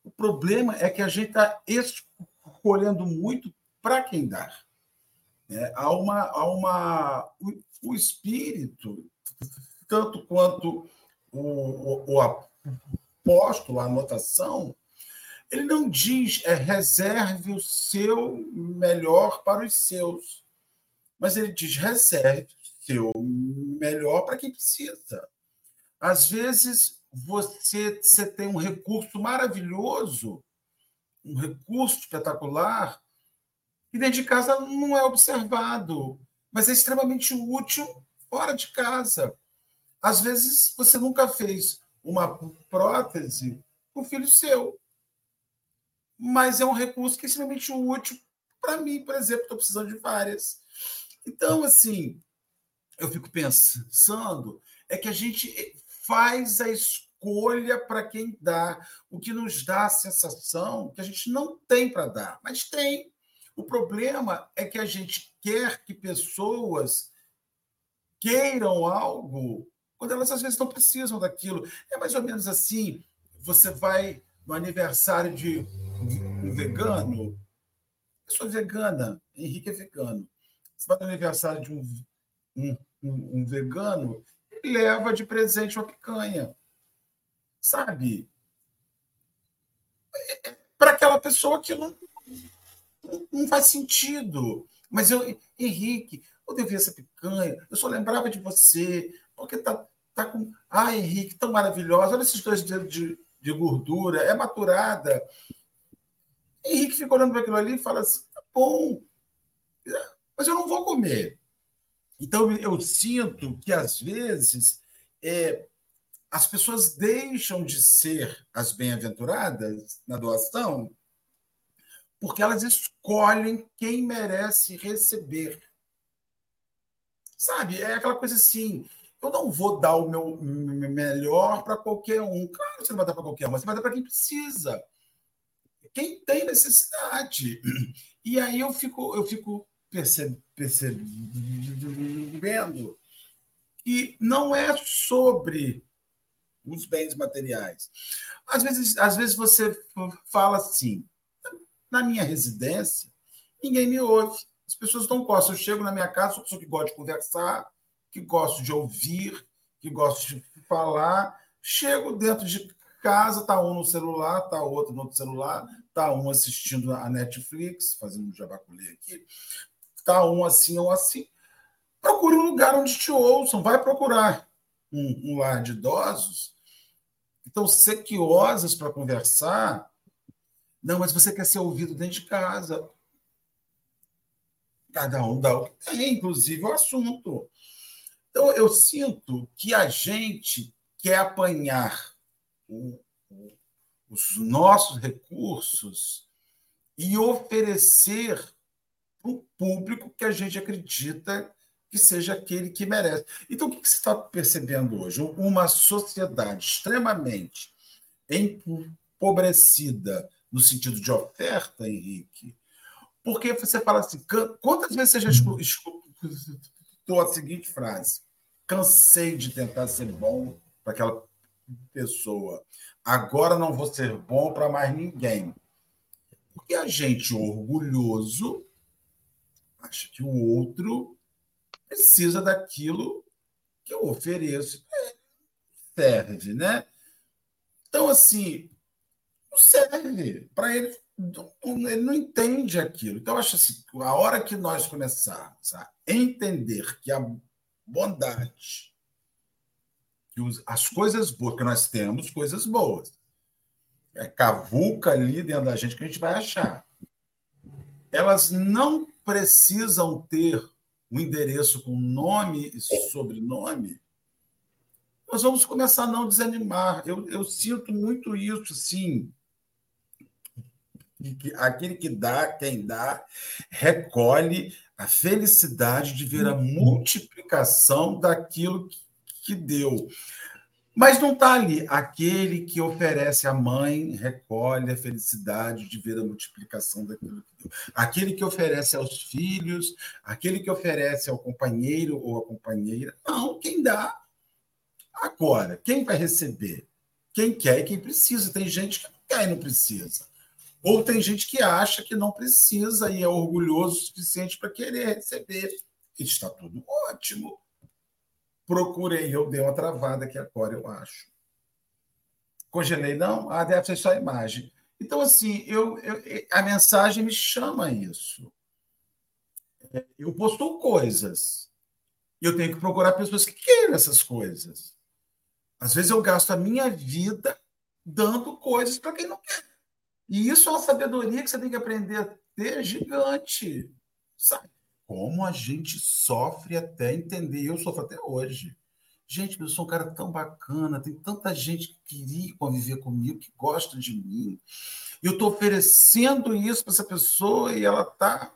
O 0.03 0.11
problema 0.11 0.75
é 0.77 0.89
que 0.89 1.01
a 1.01 1.07
gente 1.07 1.29
está 1.29 1.61
escolhendo 1.67 3.05
muito 3.05 3.53
para 3.81 4.03
quem 4.03 4.27
dar. 4.27 4.65
É, 5.49 5.73
há 5.75 5.91
uma, 5.91 6.21
há 6.21 6.45
uma 6.45 7.31
o, 7.39 7.89
o 7.89 7.95
espírito, 7.95 9.05
tanto 9.87 10.25
quanto 10.25 10.87
o, 11.31 11.41
o, 11.41 12.13
o 12.13 12.21
apóstolo, 12.21 13.79
a 13.79 13.85
anotação, 13.85 14.75
ele 15.51 15.63
não 15.63 15.89
diz 15.89 16.43
é, 16.45 16.53
reserve 16.53 17.51
o 17.51 17.59
seu 17.59 18.37
melhor 18.53 19.43
para 19.43 19.65
os 19.65 19.73
seus, 19.73 20.45
mas 21.17 21.35
ele 21.35 21.51
diz 21.51 21.75
reserve 21.75 22.47
o 22.53 22.85
seu 22.85 23.11
melhor 23.15 24.21
para 24.21 24.37
quem 24.37 24.51
precisa. 24.51 25.27
Às 25.99 26.29
vezes 26.29 26.99
você, 27.11 27.99
você 28.01 28.25
tem 28.25 28.47
um 28.47 28.57
recurso 28.57 29.19
maravilhoso, 29.19 30.43
um 31.25 31.35
recurso 31.35 31.99
espetacular, 31.99 33.01
e 33.91 33.97
dentro 33.97 34.21
de 34.21 34.23
casa 34.23 34.59
não 34.59 34.95
é 34.95 35.03
observado, 35.03 36.19
mas 36.51 36.69
é 36.69 36.73
extremamente 36.73 37.33
útil 37.33 37.87
fora 38.29 38.53
de 38.53 38.71
casa. 38.71 39.35
Às 40.01 40.21
vezes 40.21 40.73
você 40.77 40.97
nunca 40.99 41.27
fez 41.27 41.81
uma 42.03 42.37
prótese 42.69 43.59
com 43.93 44.01
o 44.01 44.05
filho 44.05 44.27
seu, 44.27 44.79
mas 46.19 46.59
é 46.59 46.65
um 46.65 46.73
recurso 46.73 47.17
que 47.17 47.25
é 47.25 47.29
extremamente 47.29 47.71
útil 47.71 48.19
para 48.61 48.77
mim, 48.77 49.03
por 49.05 49.15
exemplo, 49.15 49.43
estou 49.43 49.57
precisando 49.57 49.87
de 49.87 49.99
várias. 49.99 50.59
Então, 51.25 51.63
assim, 51.63 52.21
eu 52.97 53.09
fico 53.09 53.29
pensando 53.29 54.61
é 54.89 54.97
que 54.97 55.07
a 55.07 55.13
gente 55.13 55.53
faz 56.05 56.59
a 56.59 56.69
escolha 56.69 57.79
para 57.79 58.07
quem 58.07 58.37
dá, 58.41 58.85
o 59.09 59.19
que 59.19 59.31
nos 59.31 59.63
dá 59.63 59.85
a 59.85 59.89
sensação 59.89 60.91
que 60.91 60.99
a 60.99 61.03
gente 61.03 61.31
não 61.31 61.57
tem 61.67 61.89
para 61.89 62.07
dar, 62.07 62.39
mas 62.43 62.69
tem. 62.69 63.13
O 63.55 63.63
problema 63.63 64.49
é 64.55 64.65
que 64.65 64.79
a 64.79 64.85
gente 64.85 65.35
quer 65.41 65.83
que 65.83 65.93
pessoas 65.93 67.11
queiram 68.19 68.85
algo 68.85 69.69
quando 69.97 70.13
elas 70.13 70.31
às 70.31 70.41
vezes 70.41 70.57
não 70.57 70.67
precisam 70.67 71.19
daquilo. 71.19 71.69
É 71.91 71.97
mais 71.97 72.15
ou 72.15 72.23
menos 72.23 72.47
assim: 72.47 73.03
você 73.41 73.69
vai 73.69 74.23
no 74.47 74.53
aniversário 74.53 75.35
de 75.35 75.67
vegano. 76.53 77.37
Eu 78.27 78.35
sou 78.35 78.49
vegana, 78.49 79.21
Henrique 79.35 79.69
é 79.69 79.73
vegano. 79.73 80.27
Você 80.77 80.87
vai 80.87 80.97
no 80.99 81.05
aniversário 81.07 81.61
de 81.61 81.73
um, 81.73 81.83
um, 82.55 82.77
um, 83.03 83.39
um 83.39 83.45
vegano 83.45 84.23
e 84.63 84.71
leva 84.71 85.13
de 85.13 85.25
presente 85.25 85.77
uma 85.77 85.87
picanha. 85.87 86.55
Sabe? 87.59 88.29
É, 90.15 90.49
é 90.49 90.57
Para 90.77 90.91
aquela 90.91 91.19
pessoa 91.19 91.61
que 91.61 91.75
não, 91.75 91.95
não, 93.03 93.27
não 93.31 93.47
faz 93.47 93.65
sentido. 93.65 94.67
Mas 94.89 95.11
eu, 95.11 95.37
Henrique, 95.57 96.23
eu 96.47 96.55
devia 96.55 96.77
essa 96.77 96.91
picanha, 96.91 97.55
eu 97.69 97.77
só 97.77 97.87
lembrava 97.87 98.29
de 98.29 98.39
você, 98.39 99.13
porque 99.35 99.57
tá, 99.57 99.85
tá 100.15 100.25
com. 100.25 100.51
Ah, 100.69 100.95
Henrique, 100.95 101.35
tão 101.35 101.51
maravilhosa. 101.51 102.15
Olha 102.15 102.23
esses 102.23 102.41
dois 102.41 102.63
dedos 102.63 102.91
de, 102.91 103.19
de 103.39 103.51
gordura, 103.51 104.21
é 104.21 104.33
maturada. 104.33 105.21
Henrique 106.71 106.95
fica 106.95 107.13
olhando 107.13 107.31
para 107.31 107.41
aquilo 107.41 107.55
ali 107.55 107.75
e 107.75 107.79
fala 107.79 108.01
assim: 108.01 108.23
tá 108.33 108.41
bom, 108.53 109.01
mas 110.37 110.47
eu 110.47 110.55
não 110.55 110.67
vou 110.67 110.85
comer. 110.85 111.39
Então, 112.19 112.51
eu 112.51 112.79
sinto 112.81 113.57
que, 113.59 113.71
às 113.71 113.99
vezes, 113.99 114.81
é, 115.23 115.67
as 116.29 116.45
pessoas 116.45 116.95
deixam 116.95 117.63
de 117.63 117.81
ser 117.81 118.45
as 118.53 118.73
bem-aventuradas 118.73 120.01
na 120.05 120.17
doação 120.17 120.91
porque 122.19 122.43
elas 122.43 122.63
escolhem 122.63 123.65
quem 123.77 124.05
merece 124.05 124.75
receber. 124.75 125.61
Sabe? 127.37 127.81
É 127.81 127.93
aquela 127.93 128.15
coisa 128.15 128.35
assim: 128.35 128.85
eu 129.21 129.29
não 129.29 129.49
vou 129.49 129.79
dar 129.79 129.95
o 129.95 130.09
meu 130.09 130.37
melhor 130.37 131.63
para 131.63 131.77
qualquer 131.77 132.21
um. 132.21 132.47
Claro 132.47 132.77
que 132.77 132.85
você 132.85 132.91
não 132.91 132.97
vai 132.97 133.05
dar 133.05 133.13
para 133.13 133.23
qualquer 133.23 133.47
um, 133.47 133.51
mas 133.51 133.61
você 133.61 133.65
vai 133.65 133.75
dar 133.75 133.81
para 133.81 133.93
quem 133.93 134.03
precisa. 134.03 134.83
Quem 135.93 136.23
tem 136.23 136.45
necessidade. 136.45 137.61
E 138.23 138.39
aí 138.39 138.59
eu 138.59 138.71
fico, 138.73 139.15
eu 139.15 139.25
fico 139.25 139.67
percebendo 139.89 141.09
que 143.83 144.17
não 144.19 144.55
é 144.55 144.77
sobre 144.85 145.83
os 146.65 146.85
bens 146.85 147.15
materiais. 147.15 147.89
Às 148.47 148.63
vezes, 148.63 148.97
às 148.97 149.17
vezes 149.17 149.35
você 149.35 149.75
fala 150.31 150.57
assim: 150.57 151.05
na 151.89 152.03
minha 152.03 152.23
residência, 152.23 153.09
ninguém 153.63 153.87
me 153.87 153.99
ouve. 153.99 154.37
As 154.67 154.75
pessoas 154.75 155.07
não 155.07 155.23
gostam. 155.23 155.55
Eu 155.55 155.59
chego 155.59 155.83
na 155.83 155.91
minha 155.91 156.07
casa, 156.07 156.35
sou 156.35 156.43
pessoa 156.43 156.61
que 156.61 156.67
gosta 156.67 156.89
de 156.91 156.95
conversar, 156.95 157.67
que 158.11 158.21
gosto 158.21 158.61
de 158.61 158.71
ouvir, 158.71 159.47
que 159.79 159.89
gosto 159.89 160.35
de 160.35 160.43
falar. 160.67 161.35
Chego 161.61 162.11
dentro 162.13 162.45
de 162.45 162.67
casa, 163.01 163.45
tá 163.45 163.61
um 163.61 163.73
no 163.73 163.85
celular, 163.85 164.41
tá 164.41 164.61
outro 164.61 164.93
no 164.93 165.01
outro 165.01 165.17
celular, 165.17 165.67
está 165.87 166.13
um 166.13 166.29
assistindo 166.29 166.93
a 166.93 167.09
Netflix, 167.09 167.95
fazendo 167.95 168.29
um 168.29 168.33
jabaculê 168.33 168.91
aqui, 168.91 169.25
está 169.95 170.25
um 170.25 170.43
assim 170.43 170.77
ou 170.77 170.91
assim. 170.91 171.27
Procure 172.01 172.35
um 172.35 172.43
lugar 172.43 172.75
onde 172.75 172.97
te 172.97 173.11
ouçam, 173.11 173.61
vai 173.61 173.81
procurar 173.81 174.49
um, 174.91 175.33
um 175.33 175.37
lar 175.39 175.61
de 175.61 175.71
idosos. 175.71 176.53
Então, 177.45 177.67
sequiosas 177.67 178.75
para 178.75 178.93
conversar. 178.93 179.89
Não, 180.81 180.99
mas 180.99 181.11
você 181.11 181.33
quer 181.33 181.45
ser 181.45 181.59
ouvido 181.59 181.95
dentro 181.95 182.21
de 182.21 182.25
casa. 182.27 182.89
Cada 184.93 185.23
um 185.23 185.39
dá 185.39 185.57
o 185.57 185.65
que 185.65 185.85
tem, 185.85 186.13
inclusive 186.13 186.63
o 186.63 186.71
assunto. 186.71 187.49
Então, 188.29 188.51
eu 188.53 188.69
sinto 188.69 189.49
que 189.55 189.73
a 189.73 189.89
gente 189.89 190.73
quer 190.97 191.17
apanhar 191.17 192.13
o, 192.69 192.97
o, 193.29 193.51
os 194.09 194.37
nossos 194.37 195.01
recursos 195.01 196.29
e 196.97 197.17
oferecer 197.17 198.37
para 199.21 199.31
o 199.31 199.45
público 199.57 200.13
que 200.17 200.23
a 200.23 200.31
gente 200.31 200.57
acredita 200.57 201.53
que 201.89 201.97
seja 201.97 202.33
aquele 202.33 202.69
que 202.69 202.85
merece. 202.85 203.25
Então, 203.49 203.67
o 203.67 203.71
que 203.71 203.87
você 203.87 203.95
está 203.95 204.15
percebendo 204.15 205.01
hoje? 205.01 205.21
Uma 205.21 205.67
sociedade 205.67 206.65
extremamente 206.65 207.73
empobrecida 208.29 210.29
no 210.51 210.59
sentido 210.59 210.99
de 210.99 211.11
oferta, 211.11 211.87
Henrique, 211.87 212.55
porque 213.23 213.53
você 213.53 213.79
fala 213.79 213.99
assim, 213.99 214.23
quantas 214.61 214.95
vezes 214.95 215.11
você 215.11 215.19
já 215.19 215.29
escutou 215.29 217.21
a 217.21 217.33
seguinte 217.33 217.69
frase? 217.69 218.21
Cansei 218.67 219.35
de 219.35 219.51
tentar 219.51 219.87
ser 219.87 220.11
bom 220.11 220.59
para 220.83 220.93
aquela 220.93 221.28
pessoa. 221.93 222.63
Agora 223.03 223.57
não 223.57 223.73
vou 223.73 223.91
ser 223.93 224.15
bom 224.17 224.53
para 224.53 224.69
mais 224.69 224.95
ninguém. 224.95 225.53
Porque 226.53 226.75
a 226.75 226.87
gente 226.87 227.33
orgulhoso 227.33 228.65
acha 229.79 230.09
que 230.11 230.21
o 230.21 230.29
outro 230.29 231.17
precisa 231.87 232.41
daquilo 232.41 233.25
que 233.83 233.93
eu 233.93 234.05
ofereço. 234.05 234.85
É, 234.93 235.15
serve, 235.97 236.53
né? 236.53 236.85
Então, 237.87 238.07
assim, 238.07 238.69
não 239.51 239.57
serve. 239.57 240.49
Para 240.53 240.75
ele, 240.75 240.95
ele 241.65 242.01
não 242.01 242.13
entende 242.13 242.79
aquilo. 242.79 243.17
Então, 243.17 243.37
acho 243.37 243.55
assim, 243.55 243.83
a 244.01 244.13
hora 244.13 244.43
que 244.43 244.55
nós 244.55 244.85
começarmos 244.85 245.73
a 245.73 245.89
entender 246.07 246.99
que 247.01 247.11
a 247.11 247.19
bondade, 247.85 248.93
que 250.39 250.63
as 250.65 250.87
coisas 250.87 251.31
boas, 251.31 251.55
que 251.55 251.63
nós 251.63 251.87
temos 251.87 252.29
coisas 252.29 252.65
boas, 252.65 253.11
é 254.15 254.27
cavuca 254.27 255.11
ali 255.11 255.43
dentro 255.43 255.65
da 255.65 255.75
gente 255.75 255.95
que 255.95 256.03
a 256.03 256.07
gente 256.07 256.19
vai 256.19 256.33
achar. 256.33 256.85
Elas 258.11 258.51
não 258.51 259.07
precisam 259.23 260.21
ter 260.29 260.63
um 261.11 261.19
endereço 261.19 261.83
com 261.83 261.99
nome 261.99 262.71
e 262.73 262.81
sobrenome, 263.11 263.99
nós 265.31 265.43
vamos 265.43 265.63
começar 265.63 266.03
a 266.03 266.11
não 266.11 266.27
desanimar. 266.27 267.03
Eu, 267.05 267.27
eu 267.29 267.43
sinto 267.43 267.93
muito 267.93 268.35
isso, 268.35 268.73
sim. 268.73 269.31
Aquele 271.55 271.95
que 271.95 272.09
dá, 272.09 272.51
quem 272.53 272.85
dá, 272.85 273.23
recolhe 273.69 274.73
a 274.97 275.05
felicidade 275.07 276.13
de 276.13 276.25
ver 276.25 276.47
a 276.47 276.55
multiplicação 276.55 278.19
daquilo 278.19 278.89
que, 278.89 278.97
que 279.49 279.55
deu. 279.55 280.07
Mas 280.95 281.19
não 281.19 281.33
está 281.33 281.53
ali. 281.53 281.85
Aquele 281.87 282.65
que 282.65 282.79
oferece 282.79 283.47
à 283.47 283.53
mãe 283.53 284.11
recolhe 284.11 284.91
a 284.91 284.97
felicidade 284.97 285.87
de 285.89 285.99
ver 285.99 286.19
a 286.19 286.23
multiplicação 286.23 287.05
daquilo 287.05 287.41
que 287.41 287.63
deu. 287.63 287.71
Aquele 287.95 288.33
que 288.33 288.43
oferece 288.43 288.95
aos 288.95 289.23
filhos, 289.23 289.95
aquele 290.23 290.59
que 290.59 290.69
oferece 290.69 291.29
ao 291.29 291.39
companheiro 291.39 292.21
ou 292.21 292.37
à 292.37 292.45
companheira. 292.45 293.15
Não, 293.27 293.59
quem 293.59 293.81
dá. 293.81 294.15
Agora, 295.15 295.81
quem 295.83 296.03
vai 296.03 296.15
receber? 296.15 296.87
Quem 297.33 297.53
quer 297.53 297.79
e 297.79 297.83
quem 297.83 297.99
precisa. 297.99 298.53
Tem 298.53 298.67
gente 298.67 298.99
que 298.99 299.05
não 299.05 299.19
quer 299.27 299.43
e 299.45 299.47
não 299.47 299.57
precisa. 299.57 300.27
Ou 300.83 301.03
tem 301.03 301.21
gente 301.21 301.47
que 301.47 301.61
acha 301.61 302.03
que 302.03 302.15
não 302.15 302.31
precisa 302.31 303.09
e 303.09 303.23
é 303.23 303.27
orgulhoso 303.27 303.97
o 303.97 304.01
suficiente 304.01 304.57
para 304.59 304.69
querer 304.69 305.15
receber. 305.15 305.69
Está 306.19 306.49
tudo 306.49 306.83
ótimo 307.09 307.57
procurei, 308.69 309.35
eu 309.35 309.49
dei 309.49 309.59
uma 309.59 309.73
travada 309.73 310.25
aqui 310.25 310.37
agora, 310.37 310.75
eu 310.75 310.87
acho. 310.87 311.27
Congelei, 312.69 313.15
não? 313.15 313.49
Ah, 313.49 313.63
deve 313.63 313.83
ser 313.83 313.95
só 313.95 314.11
a 314.11 314.17
imagem. 314.17 314.71
Então, 315.01 315.21
assim, 315.21 315.63
eu, 315.65 315.97
eu, 315.97 316.45
a 316.51 316.61
mensagem 316.61 317.25
me 317.25 317.31
chama 317.31 317.91
isso. 317.91 318.53
Eu 320.19 320.31
posto 320.35 320.77
coisas. 320.77 321.67
Eu 322.39 322.55
tenho 322.55 322.75
que 322.75 322.79
procurar 322.79 323.13
pessoas 323.13 323.43
que 323.43 323.53
queiram 323.53 323.95
essas 323.95 324.21
coisas. 324.21 324.95
Às 325.79 325.95
vezes 325.95 326.11
eu 326.11 326.21
gasto 326.21 326.51
a 326.51 326.57
minha 326.57 326.91
vida 326.91 327.59
dando 328.05 328.55
coisas 328.57 328.99
para 328.99 329.13
quem 329.13 329.25
não 329.25 329.37
quer. 329.37 329.63
E 330.29 330.47
isso 330.47 330.69
é 330.69 330.73
uma 330.73 330.79
sabedoria 330.79 331.41
que 331.41 331.49
você 331.49 331.57
tem 331.57 331.71
que 331.71 331.75
aprender 331.75 332.17
a 332.17 332.37
ter 332.55 332.83
gigante. 332.83 333.91
Sabe? 334.37 334.69
Como 335.09 335.43
a 335.43 335.51
gente 335.51 335.97
sofre 335.99 336.77
até 336.77 337.15
entender, 337.15 337.63
eu 337.65 337.79
sofro 337.79 338.03
até 338.03 338.15
hoje. 338.21 338.77
Gente, 339.27 339.59
eu 339.59 339.67
sou 339.67 339.83
um 339.83 339.87
cara 339.87 340.11
tão 340.11 340.31
bacana, 340.31 340.99
tem 340.99 341.15
tanta 341.15 341.51
gente 341.51 341.87
que 341.87 341.97
queria 342.05 342.55
conviver 342.57 342.97
comigo, 342.97 343.39
que 343.39 343.51
gosta 343.57 343.97
de 343.97 344.13
mim. 344.13 344.59
Eu 345.23 345.31
estou 345.31 345.51
oferecendo 345.51 346.55
isso 346.55 346.83
para 346.83 346.93
essa 346.93 347.03
pessoa 347.03 347.73
e 347.73 347.85
ela 347.85 348.03
está 348.03 348.55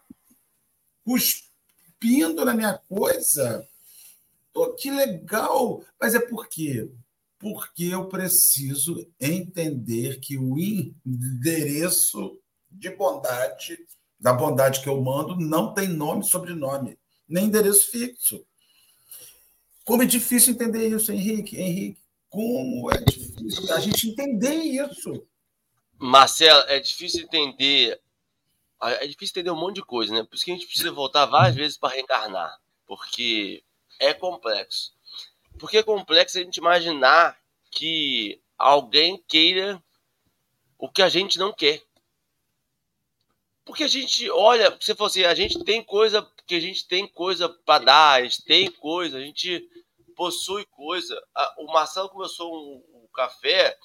cuspindo 1.04 2.46
na 2.46 2.54
minha 2.54 2.78
coisa. 2.78 3.68
Oh, 4.54 4.74
que 4.74 4.92
legal! 4.92 5.84
Mas 6.00 6.14
é 6.14 6.20
por 6.20 6.48
quê? 6.48 6.88
Porque 7.40 7.86
eu 7.86 8.08
preciso 8.10 9.12
entender 9.20 10.20
que 10.20 10.38
o 10.38 10.60
endereço 10.60 12.40
de 12.70 12.92
bondade 12.92 13.88
da 14.24 14.32
bondade 14.32 14.82
que 14.82 14.88
eu 14.88 15.02
mando 15.02 15.36
não 15.36 15.74
tem 15.74 15.90
nome, 15.90 16.24
sobrenome, 16.24 16.98
nem 17.28 17.44
endereço 17.44 17.92
fixo. 17.92 18.48
Como 19.84 20.02
é 20.02 20.06
difícil 20.06 20.54
entender 20.54 20.88
isso, 20.88 21.12
Henrique. 21.12 21.60
Henrique, 21.60 22.02
como 22.30 22.90
é 22.90 23.00
difícil 23.00 23.74
a 23.74 23.82
gente 23.82 24.08
entender 24.08 24.54
isso. 24.54 25.28
Marcelo, 26.00 26.62
é 26.70 26.80
difícil 26.80 27.26
entender. 27.26 28.00
É 28.82 29.06
difícil 29.06 29.34
entender 29.34 29.52
um 29.52 29.60
monte 29.60 29.76
de 29.76 29.86
coisa, 29.86 30.14
né? 30.14 30.24
Por 30.24 30.36
isso 30.36 30.46
que 30.46 30.52
a 30.52 30.54
gente 30.54 30.68
precisa 30.68 30.92
voltar 30.92 31.26
várias 31.26 31.56
vezes 31.56 31.78
para 31.78 31.94
reencarnar. 31.94 32.58
Porque 32.88 33.62
é 34.00 34.14
complexo. 34.14 34.94
Porque 35.60 35.80
é 35.80 35.84
complexo 35.84 36.38
a 36.38 36.42
gente 36.42 36.58
imaginar 36.58 37.38
que 37.70 38.42
alguém 38.58 39.22
queira 39.28 39.84
o 40.78 40.90
que 40.90 41.02
a 41.02 41.10
gente 41.10 41.38
não 41.38 41.52
quer. 41.52 41.84
Porque 43.66 43.84
a 43.84 43.88
gente 43.88 44.30
olha, 44.30 44.78
se 44.82 44.94
fosse, 44.94 45.24
a 45.26 45.34
gente 45.34 45.64
tem 45.64 45.84
coisa, 45.84 46.28
que 46.46 46.56
a 46.56 46.60
gente 46.60 46.88
tem 46.88 47.08
coisa 47.08 47.48
para 47.48 47.86
dar, 47.86 48.20
a 48.20 48.24
gente 48.24 48.44
tem 48.44 48.70
coisa, 48.72 49.18
a 49.18 49.22
gente 49.22 49.68
possui 50.16 50.66
coisa. 50.66 51.22
O 51.58 51.68
Marcelo 51.68 52.10
começou 52.10 52.54
um, 52.54 53.04
um 53.04 53.08
café 53.14 53.78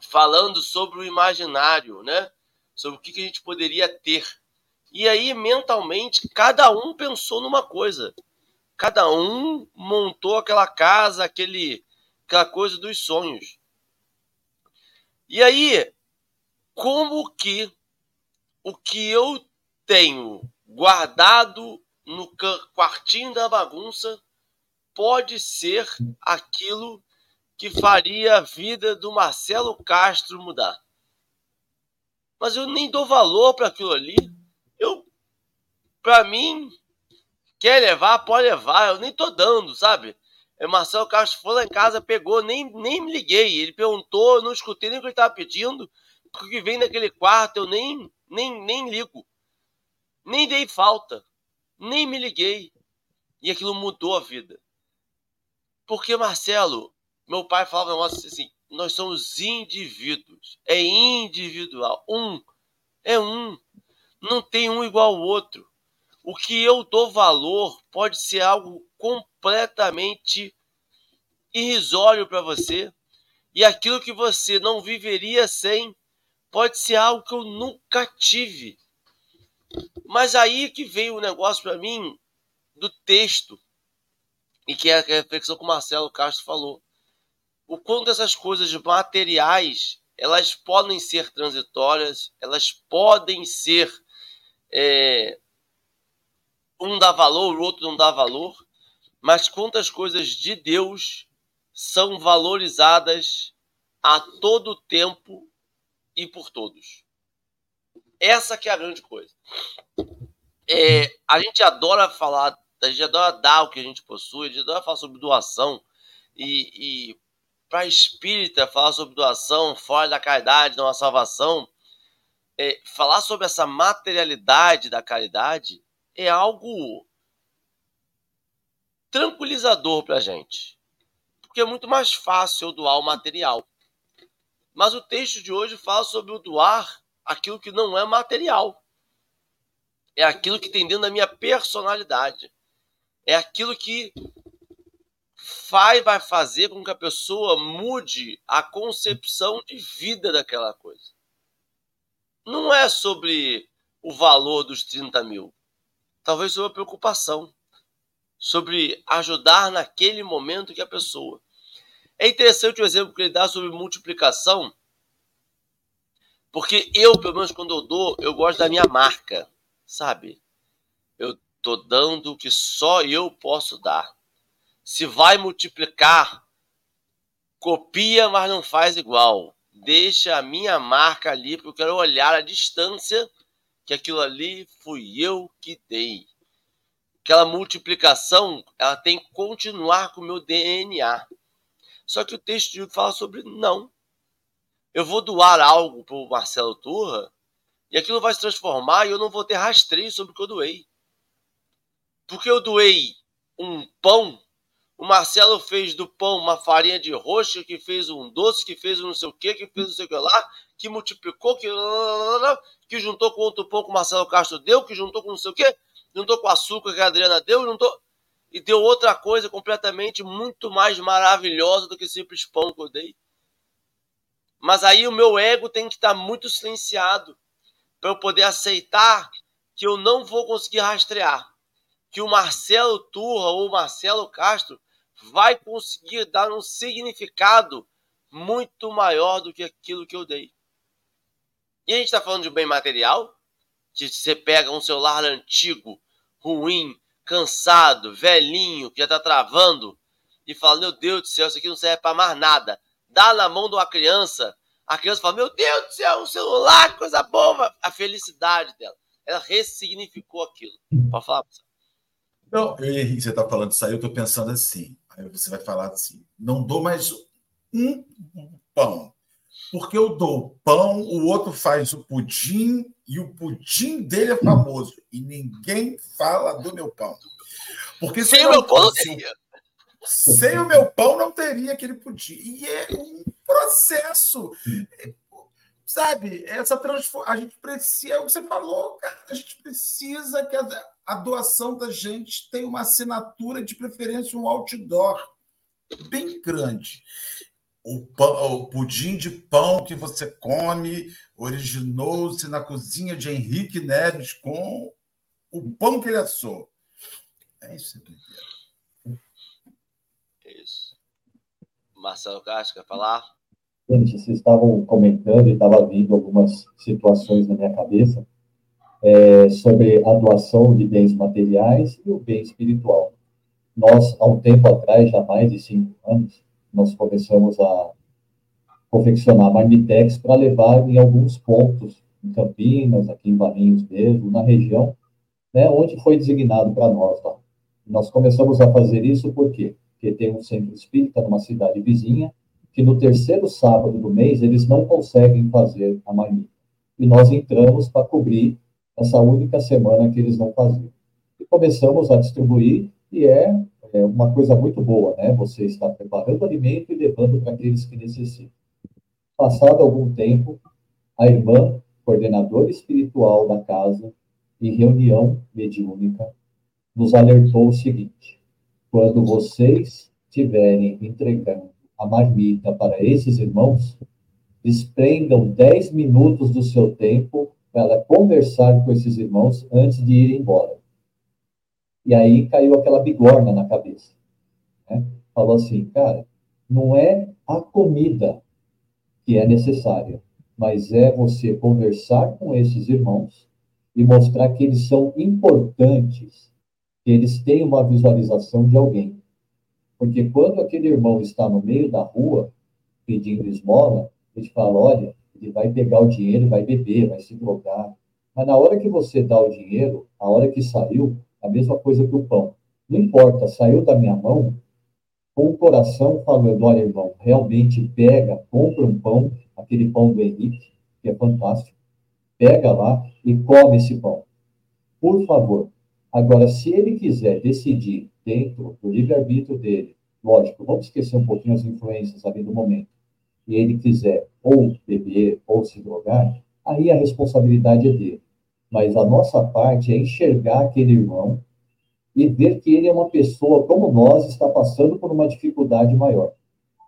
falando 0.00 0.60
sobre 0.62 1.00
o 1.00 1.04
imaginário, 1.04 2.02
né? 2.02 2.30
Sobre 2.74 2.98
o 2.98 3.00
que, 3.00 3.12
que 3.12 3.22
a 3.22 3.26
gente 3.26 3.42
poderia 3.42 3.88
ter. 3.88 4.26
E 4.90 5.08
aí, 5.08 5.34
mentalmente, 5.34 6.28
cada 6.28 6.70
um 6.70 6.94
pensou 6.94 7.40
numa 7.40 7.62
coisa. 7.62 8.14
Cada 8.76 9.10
um 9.10 9.68
montou 9.74 10.36
aquela 10.36 10.66
casa, 10.66 11.24
aquele, 11.24 11.84
aquela 12.26 12.44
coisa 12.44 12.78
dos 12.78 12.98
sonhos. 12.98 13.58
E 15.28 15.42
aí, 15.42 15.92
como 16.74 17.30
que 17.30 17.70
o 18.64 18.74
que 18.74 19.10
eu 19.10 19.46
tenho 19.84 20.40
guardado 20.66 21.80
no 22.06 22.34
quartinho 22.74 23.34
da 23.34 23.46
bagunça 23.46 24.18
pode 24.94 25.38
ser 25.38 25.86
aquilo 26.20 27.04
que 27.58 27.68
faria 27.68 28.38
a 28.38 28.40
vida 28.40 28.96
do 28.96 29.12
Marcelo 29.12 29.76
Castro 29.84 30.42
mudar. 30.42 30.82
Mas 32.40 32.56
eu 32.56 32.66
nem 32.66 32.90
dou 32.90 33.04
valor 33.04 33.52
para 33.54 33.66
aquilo 33.66 33.92
ali. 33.92 34.16
Eu, 34.78 35.06
para 36.02 36.24
mim, 36.24 36.70
quer 37.58 37.80
levar, 37.80 38.18
pode 38.20 38.48
levar. 38.48 38.94
Eu 38.94 38.98
nem 38.98 39.12
tô 39.12 39.30
dando, 39.30 39.74
sabe? 39.74 40.16
É 40.58 40.66
Marcelo 40.66 41.06
Castro 41.06 41.40
foi 41.42 41.54
lá 41.54 41.64
em 41.64 41.68
casa, 41.68 42.00
pegou, 42.00 42.42
nem, 42.42 42.72
nem 42.72 43.00
me 43.00 43.12
liguei. 43.12 43.58
Ele 43.58 43.72
perguntou, 43.72 44.36
eu 44.36 44.42
não 44.42 44.52
escutei 44.52 44.88
nem 44.88 44.98
o 44.98 45.02
que 45.02 45.08
ele 45.08 45.12
estava 45.12 45.34
pedindo. 45.34 45.90
O 46.32 46.48
que 46.48 46.62
vem 46.62 46.78
naquele 46.78 47.10
quarto 47.10 47.58
eu 47.58 47.66
nem 47.66 48.10
nem, 48.28 48.62
nem 48.64 48.90
ligo. 48.90 49.26
Nem 50.24 50.48
dei 50.48 50.66
falta. 50.66 51.24
Nem 51.78 52.06
me 52.06 52.18
liguei. 52.18 52.72
E 53.42 53.50
aquilo 53.50 53.74
mudou 53.74 54.16
a 54.16 54.20
vida. 54.20 54.60
Porque, 55.86 56.16
Marcelo, 56.16 56.94
meu 57.28 57.46
pai 57.46 57.66
falava 57.66 58.06
assim, 58.06 58.50
nós 58.70 58.94
somos 58.94 59.38
indivíduos. 59.38 60.58
É 60.66 60.80
individual. 60.80 62.04
Um 62.08 62.42
é 63.04 63.18
um. 63.18 63.58
Não 64.20 64.40
tem 64.40 64.70
um 64.70 64.82
igual 64.82 65.14
ao 65.14 65.20
outro. 65.20 65.68
O 66.22 66.34
que 66.34 66.62
eu 66.62 66.82
dou 66.84 67.12
valor 67.12 67.78
pode 67.92 68.18
ser 68.18 68.40
algo 68.40 68.82
completamente 68.96 70.56
irrisório 71.52 72.26
para 72.26 72.40
você. 72.40 72.90
E 73.54 73.62
aquilo 73.62 74.00
que 74.00 74.12
você 74.12 74.58
não 74.58 74.80
viveria 74.80 75.46
sem 75.46 75.94
pode 76.54 76.78
ser 76.78 76.94
algo 76.94 77.24
que 77.24 77.34
eu 77.34 77.42
nunca 77.42 78.06
tive. 78.16 78.78
Mas 80.06 80.36
aí 80.36 80.70
que 80.70 80.84
veio 80.84 81.16
o 81.16 81.20
negócio 81.20 81.64
para 81.64 81.76
mim 81.76 82.16
do 82.76 82.88
texto, 83.04 83.58
e 84.68 84.76
que 84.76 84.88
é 84.88 84.98
a 84.98 85.02
reflexão 85.02 85.56
que 85.56 85.64
o 85.64 85.66
Marcelo 85.66 86.12
Castro 86.12 86.44
falou. 86.44 86.80
O 87.66 87.76
quanto 87.76 88.08
essas 88.08 88.36
coisas 88.36 88.72
materiais 88.72 90.00
elas 90.16 90.54
podem 90.54 91.00
ser 91.00 91.28
transitórias, 91.32 92.32
elas 92.40 92.70
podem 92.88 93.44
ser 93.44 93.92
é, 94.72 95.36
um 96.80 97.00
dá 97.00 97.10
valor, 97.10 97.58
o 97.58 97.62
outro 97.62 97.82
não 97.82 97.96
dá 97.96 98.12
valor, 98.12 98.56
mas 99.20 99.48
quantas 99.48 99.90
coisas 99.90 100.28
de 100.28 100.54
Deus 100.54 101.26
são 101.72 102.16
valorizadas 102.16 103.52
a 104.00 104.20
todo 104.20 104.80
tempo 104.82 105.50
e 106.16 106.26
por 106.26 106.50
todos. 106.50 107.04
Essa 108.20 108.56
que 108.56 108.68
é 108.68 108.72
a 108.72 108.76
grande 108.76 109.02
coisa. 109.02 109.34
É, 110.68 111.14
a 111.28 111.38
gente 111.40 111.62
adora 111.62 112.08
falar, 112.08 112.56
a 112.82 112.86
gente 112.88 113.02
adora 113.02 113.32
dar 113.38 113.62
o 113.62 113.70
que 113.70 113.80
a 113.80 113.82
gente 113.82 114.02
possui, 114.02 114.48
a 114.48 114.50
gente 114.50 114.62
adora 114.62 114.82
falar 114.82 114.96
sobre 114.96 115.20
doação 115.20 115.82
e, 116.34 117.10
e 117.10 117.20
para 117.68 117.86
espírita 117.86 118.66
falar 118.66 118.92
sobre 118.92 119.14
doação 119.14 119.74
fora 119.74 120.08
da 120.08 120.20
caridade, 120.20 120.76
não 120.76 120.88
a 120.88 120.94
salvação, 120.94 121.68
é, 122.56 122.80
falar 122.84 123.20
sobre 123.20 123.46
essa 123.46 123.66
materialidade 123.66 124.88
da 124.88 125.02
caridade 125.02 125.82
é 126.14 126.28
algo 126.28 127.06
tranquilizador 129.10 130.04
para 130.04 130.16
a 130.16 130.20
gente. 130.20 130.78
Porque 131.42 131.60
é 131.60 131.64
muito 131.64 131.88
mais 131.88 132.12
fácil 132.12 132.68
eu 132.68 132.72
doar 132.72 132.98
o 132.98 133.02
material. 133.02 133.66
Mas 134.74 134.92
o 134.92 135.00
texto 135.00 135.40
de 135.40 135.52
hoje 135.52 135.76
fala 135.76 136.04
sobre 136.04 136.32
o 136.32 136.38
doar 136.38 137.00
aquilo 137.24 137.60
que 137.60 137.70
não 137.70 137.96
é 137.96 138.04
material. 138.04 138.84
É 140.16 140.24
aquilo 140.24 140.58
que 140.58 140.68
tem 140.68 140.86
dentro 140.86 141.02
da 141.02 141.10
minha 141.10 141.28
personalidade. 141.28 142.52
É 143.24 143.36
aquilo 143.36 143.76
que 143.76 144.12
vai, 145.70 146.02
vai 146.02 146.18
fazer 146.18 146.68
com 146.68 146.82
que 146.82 146.90
a 146.90 146.94
pessoa 146.94 147.56
mude 147.56 148.40
a 148.46 148.62
concepção 148.62 149.62
de 149.64 149.76
vida 149.76 150.32
daquela 150.32 150.74
coisa. 150.74 151.12
Não 152.44 152.74
é 152.74 152.88
sobre 152.88 153.70
o 154.02 154.12
valor 154.12 154.64
dos 154.64 154.82
30 154.82 155.22
mil. 155.24 155.54
Talvez 156.22 156.52
sobre 156.52 156.70
a 156.70 156.74
preocupação. 156.74 157.54
Sobre 158.36 159.02
ajudar 159.06 159.70
naquele 159.70 160.22
momento 160.22 160.74
que 160.74 160.82
a 160.82 160.86
pessoa. 160.86 161.40
É 162.18 162.28
interessante 162.28 162.80
o 162.80 162.84
exemplo 162.84 163.14
que 163.14 163.22
ele 163.22 163.30
dá 163.30 163.48
sobre 163.48 163.70
multiplicação, 163.70 164.72
porque 166.52 166.90
eu, 166.94 167.18
pelo 167.18 167.34
menos 167.34 167.50
quando 167.50 167.74
eu 167.74 167.82
dou, 167.82 168.16
eu 168.20 168.32
gosto 168.34 168.58
da 168.58 168.68
minha 168.68 168.84
marca, 168.84 169.48
sabe? 169.84 170.40
Eu 171.18 171.38
tô 171.60 171.76
dando 171.76 172.32
o 172.32 172.36
que 172.36 172.50
só 172.50 173.02
eu 173.02 173.30
posso 173.30 173.78
dar 173.78 174.14
se 174.84 175.06
vai 175.06 175.38
multiplicar, 175.38 176.44
copia, 177.58 178.28
mas 178.28 178.50
não 178.50 178.62
faz 178.62 178.98
igual. 178.98 179.56
Deixa 179.72 180.36
a 180.36 180.42
minha 180.42 180.78
marca 180.78 181.30
ali, 181.30 181.56
porque 181.56 181.68
eu 181.68 181.74
quero 181.74 181.96
olhar 181.96 182.34
a 182.34 182.42
distância 182.42 183.28
que 183.86 183.94
aquilo 183.94 184.20
ali 184.20 184.68
fui 184.82 185.20
eu 185.20 185.50
que 185.60 185.80
dei. 185.88 186.26
Aquela 187.22 187.46
multiplicação, 187.46 188.62
ela 188.78 188.96
tem 188.96 189.18
que 189.18 189.30
continuar 189.32 190.12
com 190.12 190.20
o 190.20 190.24
meu 190.24 190.38
DNA. 190.38 191.26
Só 192.06 192.24
que 192.24 192.34
o 192.34 192.38
texto 192.38 192.72
de 192.72 192.86
fala 192.92 193.12
sobre 193.12 193.42
não. 193.42 193.90
Eu 194.92 195.04
vou 195.04 195.20
doar 195.20 195.60
algo 195.60 196.04
para 196.04 196.16
o 196.16 196.28
Marcelo 196.28 196.74
Turra 196.76 197.32
e 197.90 197.98
aquilo 197.98 198.20
vai 198.20 198.34
se 198.34 198.40
transformar 198.40 199.06
e 199.06 199.10
eu 199.10 199.18
não 199.18 199.30
vou 199.30 199.44
ter 199.44 199.54
rastreio 199.54 200.10
sobre 200.12 200.32
o 200.32 200.34
que 200.34 200.42
eu 200.42 200.46
doei. 200.46 200.86
Porque 202.26 202.50
eu 202.50 202.60
doei 202.60 203.14
um 203.58 203.86
pão 204.00 204.44
o 204.96 205.04
Marcelo 205.04 205.58
fez 205.58 205.94
do 205.94 206.06
pão 206.06 206.38
uma 206.38 206.56
farinha 206.56 207.00
de 207.00 207.12
roxa, 207.12 207.64
que 207.64 207.78
fez 207.78 208.08
um 208.08 208.30
doce, 208.30 208.64
que 208.64 208.76
fez 208.76 209.00
um 209.00 209.08
não 209.08 209.14
sei 209.14 209.28
o 209.28 209.32
que, 209.32 209.54
que 209.54 209.66
fez 209.66 209.88
não 209.88 209.94
sei 209.94 210.04
o 210.04 210.08
que 210.08 210.14
lá, 210.14 210.50
que 210.78 210.88
multiplicou, 210.88 211.56
que, 211.56 211.68
que 212.88 213.00
juntou 213.00 213.32
com 213.32 213.40
outro 213.40 213.68
pão 213.68 213.82
que 213.82 213.90
o 213.90 213.92
Marcelo 213.92 214.26
Castro 214.26 214.58
deu, 214.60 214.84
que 214.84 214.94
juntou 214.94 215.22
com 215.22 215.30
não 215.30 215.36
sei 215.36 215.50
o 215.50 215.54
que, 215.54 215.76
juntou 216.14 216.38
com 216.38 216.48
açúcar 216.48 216.94
que 216.94 217.00
a 217.00 217.06
Adriana 217.06 217.40
deu, 217.40 217.64
juntou. 217.64 218.00
E 218.54 218.60
deu 218.60 218.80
outra 218.80 219.16
coisa 219.16 219.50
completamente 219.50 220.22
muito 220.22 220.70
mais 220.70 220.96
maravilhosa 221.00 221.88
do 221.88 221.98
que 221.98 222.06
simples 222.06 222.46
pão 222.46 222.72
que 222.72 222.80
eu 222.80 222.88
dei. 222.88 223.16
Mas 224.60 224.84
aí 224.84 225.08
o 225.08 225.12
meu 225.12 225.36
ego 225.36 225.68
tem 225.68 225.88
que 225.88 225.96
estar 225.96 226.14
muito 226.14 226.48
silenciado 226.48 227.36
para 228.00 228.10
eu 228.10 228.18
poder 228.20 228.44
aceitar 228.44 229.28
que 229.74 229.84
eu 229.84 229.96
não 229.96 230.24
vou 230.24 230.46
conseguir 230.46 230.78
rastrear. 230.78 231.52
Que 232.12 232.20
o 232.20 232.28
Marcelo 232.28 233.00
Turra 233.00 233.48
ou 233.48 233.66
o 233.66 233.72
Marcelo 233.72 234.30
Castro 234.30 234.80
vai 235.32 235.56
conseguir 235.56 236.24
dar 236.26 236.52
um 236.52 236.62
significado 236.62 237.84
muito 238.30 238.92
maior 238.92 239.40
do 239.40 239.52
que 239.52 239.64
aquilo 239.64 240.06
que 240.06 240.14
eu 240.14 240.24
dei. 240.24 240.52
E 241.88 241.92
a 241.92 241.96
gente 241.96 242.06
está 242.06 242.20
falando 242.20 242.44
de 242.44 242.50
bem 242.50 242.66
material, 242.66 243.36
que 243.92 244.08
você 244.08 244.36
pega 244.36 244.70
um 244.70 244.80
celular 244.80 245.24
antigo, 245.24 246.00
ruim, 246.38 246.96
cansado, 247.24 248.14
velhinho, 248.14 248.90
que 248.90 248.98
já 248.98 249.04
está 249.04 249.18
travando, 249.18 249.98
e 250.46 250.54
fala: 250.54 250.80
Meu 250.80 250.92
Deus 250.92 251.22
do 251.22 251.28
céu, 251.28 251.46
isso 251.46 251.58
aqui 251.58 251.68
não 251.68 251.76
serve 251.76 252.02
para 252.02 252.14
mais 252.14 252.36
nada. 252.38 252.78
Dá 253.08 253.32
na 253.32 253.48
mão 253.48 253.68
de 253.68 253.76
uma 253.76 253.86
criança, 253.86 254.54
a 254.86 254.98
criança 254.98 255.20
fala: 255.20 255.36
Meu 255.36 255.54
Deus 255.54 255.86
do 255.86 255.92
céu, 255.92 256.22
um 256.22 256.26
celular, 256.26 256.96
coisa 256.98 257.22
boa. 257.22 257.74
A 257.82 257.90
felicidade 257.90 258.74
dela. 258.78 258.94
Ela 259.26 259.38
ressignificou 259.38 260.42
aquilo. 260.42 260.72
Pode 261.10 261.24
falar, 261.24 261.42
professor. 261.42 261.64
Não, 262.52 262.76
Henrique, 262.78 263.22
você 263.22 263.30
está 263.30 263.48
falando 263.48 263.72
isso 263.72 263.84
aí, 263.84 263.92
eu 263.92 263.96
estou 263.96 264.12
pensando 264.12 264.50
assim. 264.50 264.96
Aí 265.16 265.28
você 265.28 265.48
vai 265.50 265.58
falar 265.58 265.88
assim: 265.88 266.24
não 266.38 266.62
dou 266.62 266.82
mais 266.82 267.12
um 267.72 268.04
pão. 268.74 269.12
Porque 269.72 269.96
eu 269.96 270.16
dou 270.16 270.58
pão, 270.62 271.00
o 271.00 271.26
outro 271.26 271.52
faz 271.52 271.92
o 271.92 272.04
pudim 272.04 272.84
e 273.06 273.18
o 273.18 273.34
pudim 273.34 274.02
dele 274.02 274.32
é 274.32 274.36
famoso. 274.36 274.94
E 275.12 275.20
ninguém 275.20 275.98
fala 276.16 276.62
do 276.62 276.74
meu 276.74 276.90
pão. 276.90 277.18
Porque 278.00 278.24
sem 278.24 278.46
o 278.46 278.50
meu 278.50 278.64
pão 278.64 278.84
não 278.84 278.92
teria. 278.92 279.32
Sem 280.04 280.58
o 280.58 280.66
meu 280.66 280.90
pão 280.90 281.16
não 281.16 281.30
teria 281.30 281.72
aquele 281.72 281.94
pudim. 281.94 282.34
E 282.34 282.66
é 282.66 282.88
um 282.92 283.24
processo. 283.46 284.52
Sabe, 285.84 286.44
essa 286.46 286.76
transformação. 286.76 287.32
A 287.32 287.36
gente 287.36 287.56
precisa, 287.58 288.14
é 288.14 288.18
o 288.18 288.26
que 288.26 288.32
você 288.32 288.42
falou, 288.42 288.96
cara. 288.96 289.24
A 289.30 289.34
gente 289.34 289.62
precisa 289.62 290.44
que 290.46 290.56
a, 290.56 290.66
a 291.06 291.14
doação 291.16 291.76
da 291.76 291.90
gente 291.90 292.50
tenha 292.50 292.66
uma 292.66 292.80
assinatura, 292.80 293.62
de 293.62 293.74
preferência 293.74 294.38
um 294.38 294.48
outdoor 294.48 295.22
bem 296.08 296.40
grande. 296.40 297.02
O, 297.84 298.06
pão, 298.06 298.54
o 298.54 298.66
pudim 298.68 299.16
de 299.16 299.30
pão 299.30 299.84
que 299.84 299.94
você 299.94 300.26
come 300.26 301.08
originou-se 301.36 302.48
na 302.48 302.60
cozinha 302.60 303.14
de 303.14 303.28
Henrique 303.30 303.78
Neves 303.78 304.32
com 304.32 304.90
o 305.52 305.70
pão 305.72 306.00
que 306.00 306.08
ele 306.08 306.16
assou. 306.16 306.68
É 307.62 307.76
isso, 307.76 308.02
É 310.44 310.62
isso. 310.62 310.96
Marcelo 311.94 312.42
Castro, 312.42 312.80
quer 312.80 312.88
falar? 312.88 313.22
Gente, 313.88 314.18
vocês 314.18 314.38
estavam 314.38 314.84
comentando 314.86 315.48
e 315.48 315.52
estava 315.52 315.86
vindo 315.86 316.14
algumas 316.14 316.64
situações 316.78 317.46
na 317.46 317.54
minha 317.54 317.74
cabeça 317.74 318.26
é, 319.02 319.50
sobre 319.50 319.98
a 320.06 320.14
doação 320.14 320.74
de 320.74 320.86
bens 320.86 321.12
materiais 321.12 322.00
e 322.04 322.10
o 322.10 322.18
bem 322.18 322.40
espiritual. 322.40 323.12
Nós, 323.76 324.16
há 324.18 324.26
um 324.26 324.40
tempo 324.40 324.66
atrás, 324.68 325.10
já 325.10 325.22
mais 325.24 325.50
de 325.50 325.58
cinco 325.58 325.94
anos, 326.10 326.43
nós 326.74 326.94
começamos 326.94 327.58
a 327.60 327.90
confeccionar 328.90 329.52
marmitex 329.52 330.18
para 330.18 330.34
levar 330.34 330.88
em 330.88 330.98
alguns 330.98 331.38
pontos, 331.38 332.02
em 332.22 332.32
Campinas, 332.32 333.08
aqui 333.08 333.30
em 333.30 333.36
Valinhos 333.36 333.82
mesmo, 333.88 334.30
na 334.30 334.42
região, 334.42 334.96
né, 335.52 335.68
onde 335.68 336.00
foi 336.02 336.16
designado 336.16 336.72
para 336.72 336.88
nós 336.92 337.22
lá. 337.22 337.36
Nós 337.86 338.10
começamos 338.10 338.60
a 338.60 338.72
fazer 338.72 339.04
isso 339.04 339.32
por 339.32 339.50
quê? 339.50 339.76
Porque 339.92 340.12
tem 340.12 340.34
um 340.34 340.42
centro 340.42 340.74
espírita 340.74 341.22
numa 341.22 341.38
cidade 341.38 341.80
vizinha, 341.80 342.32
que 342.72 342.82
no 342.82 342.98
terceiro 342.98 343.46
sábado 343.46 343.96
do 343.98 344.10
mês 344.10 344.42
eles 344.42 344.66
não 344.66 344.84
conseguem 344.84 345.48
fazer 345.48 346.00
a 346.04 346.12
marmita. 346.12 346.48
E 346.98 347.06
nós 347.06 347.30
entramos 347.30 347.88
para 347.88 348.04
cobrir 348.04 348.58
essa 348.96 349.20
única 349.20 349.60
semana 349.60 350.08
que 350.08 350.18
eles 350.18 350.38
não 350.38 350.52
faziam. 350.52 350.92
E 351.38 351.44
começamos 351.44 352.10
a 352.10 352.16
distribuir, 352.16 352.90
e 353.12 353.26
é, 353.26 353.54
é 353.94 354.04
uma 354.04 354.32
coisa 354.32 354.56
muito 354.56 354.82
boa, 354.82 355.14
né? 355.16 355.32
Você 355.34 355.64
está 355.64 355.88
preparando 355.88 356.44
alimento 356.44 356.92
e 356.92 356.96
levando 356.96 357.40
para 357.40 357.52
aqueles 357.52 357.84
que 357.84 357.96
necessitam. 357.96 358.50
Passado 359.36 359.82
algum 359.82 360.12
tempo, 360.12 360.60
a 361.18 361.26
irmã, 361.26 361.80
coordenadora 362.04 362.70
espiritual 362.70 363.46
da 363.46 363.60
casa, 363.60 364.12
em 364.60 364.74
reunião 364.74 365.40
mediúnica, 365.54 366.28
nos 366.94 367.14
alertou 367.14 367.68
o 367.68 367.72
seguinte: 367.72 368.40
quando 368.90 369.24
vocês 369.24 370.10
estiverem 370.28 370.98
entregando 371.00 371.70
a 371.96 372.04
marmita 372.04 372.72
para 372.72 373.00
esses 373.02 373.38
irmãos, 373.38 373.96
desprendam 374.64 375.48
10 375.48 375.92
minutos 375.92 376.50
do 376.50 376.62
seu 376.62 376.96
tempo 376.96 377.52
para 377.72 378.00
conversar 378.00 378.84
com 378.84 378.90
esses 378.90 379.18
irmãos 379.18 379.66
antes 379.72 380.04
de 380.04 380.14
ir 380.14 380.40
embora. 380.40 380.83
E 382.04 382.14
aí 382.14 382.48
caiu 382.48 382.74
aquela 382.74 383.00
bigorna 383.00 383.52
na 383.52 383.64
cabeça. 383.64 384.12
Né? 384.88 385.04
Falou 385.34 385.56
assim, 385.56 385.86
cara, 385.86 386.26
não 386.68 386.96
é 386.96 387.28
a 387.46 387.60
comida 387.60 388.42
que 389.24 389.38
é 389.38 389.46
necessária, 389.46 390.22
mas 390.56 390.92
é 390.92 391.10
você 391.10 391.54
conversar 391.54 392.32
com 392.38 392.54
esses 392.54 392.88
irmãos 392.88 393.48
e 393.96 394.04
mostrar 394.04 394.50
que 394.50 394.64
eles 394.64 394.88
são 394.88 395.12
importantes, 395.16 396.52
que 397.04 397.10
eles 397.10 397.42
têm 397.42 397.62
uma 397.62 397.82
visualização 397.82 398.66
de 398.66 398.76
alguém. 398.76 399.22
Porque 399.98 400.28
quando 400.30 400.60
aquele 400.60 400.88
irmão 400.88 401.20
está 401.20 401.48
no 401.48 401.62
meio 401.62 401.90
da 401.90 402.02
rua 402.02 402.52
pedindo 403.06 403.46
esmola, 403.48 404.10
gente 404.36 404.52
fala, 404.52 404.78
olha, 404.78 405.14
ele 405.40 405.50
vai 405.52 405.70
pegar 405.70 406.00
o 406.00 406.08
dinheiro, 406.08 406.48
vai 406.48 406.64
beber, 406.64 407.08
vai 407.08 407.20
se 407.20 407.34
drogar. 407.34 407.94
Mas 408.34 408.46
na 408.46 408.56
hora 408.56 408.78
que 408.78 408.88
você 408.88 409.22
dá 409.22 409.40
o 409.40 409.50
dinheiro, 409.50 410.06
a 410.18 410.28
hora 410.28 410.48
que 410.48 410.62
saiu, 410.62 411.16
a 411.44 411.48
mesma 411.48 411.78
coisa 411.78 412.06
que 412.06 412.14
o 412.14 412.24
pão. 412.24 412.54
Não 412.88 412.98
importa, 412.98 413.46
saiu 413.46 413.84
da 413.84 413.94
minha 413.94 414.16
mão, 414.16 414.54
com 415.34 415.50
o 415.50 415.56
coração 415.56 416.22
falando, 416.24 416.64
olha, 416.64 416.80
irmão, 416.80 417.12
realmente 417.18 417.86
pega, 417.94 418.42
compra 418.50 418.84
um 418.84 418.98
pão, 418.98 419.30
aquele 419.56 419.90
pão 419.90 420.12
do 420.12 420.22
Henrique, 420.22 420.72
que 421.02 421.08
é 421.10 421.14
fantástico, 421.14 421.76
pega 422.38 422.72
lá 422.72 423.04
e 423.24 423.36
come 423.36 423.76
esse 423.76 423.96
pão. 423.96 424.22
Por 425.00 425.26
favor. 425.26 425.68
Agora, 426.12 426.46
se 426.48 426.72
ele 426.72 426.96
quiser 426.96 427.40
decidir 427.40 428.08
dentro 428.24 428.78
do 428.80 428.90
livre-arbítrio 428.90 429.58
dele, 429.58 429.96
lógico, 430.22 430.64
vamos 430.64 430.86
esquecer 430.86 431.16
um 431.16 431.26
pouquinho 431.26 431.54
as 431.54 431.64
influências 431.64 432.24
ali 432.24 432.42
do 432.42 432.54
momento, 432.54 432.88
e 433.46 433.56
ele 433.56 433.76
quiser 433.78 434.26
ou 434.42 434.74
beber 434.86 435.40
ou 435.46 435.64
se 435.64 435.82
drogar, 435.82 436.40
aí 436.64 436.90
a 436.90 436.94
responsabilidade 436.94 437.88
é 437.88 437.92
dele. 437.92 438.22
Mas 438.74 438.96
a 438.96 439.04
nossa 439.04 439.40
parte 439.40 439.92
é 439.92 439.96
enxergar 439.96 440.62
aquele 440.62 440.94
irmão 440.94 441.38
e 442.16 442.26
ver 442.26 442.58
que 442.58 442.74
ele 442.74 442.88
é 442.88 442.92
uma 442.92 443.08
pessoa 443.08 443.62
como 443.68 443.92
nós, 443.92 444.28
está 444.28 444.48
passando 444.48 444.98
por 444.98 445.12
uma 445.12 445.28
dificuldade 445.28 445.94
maior. 445.94 446.32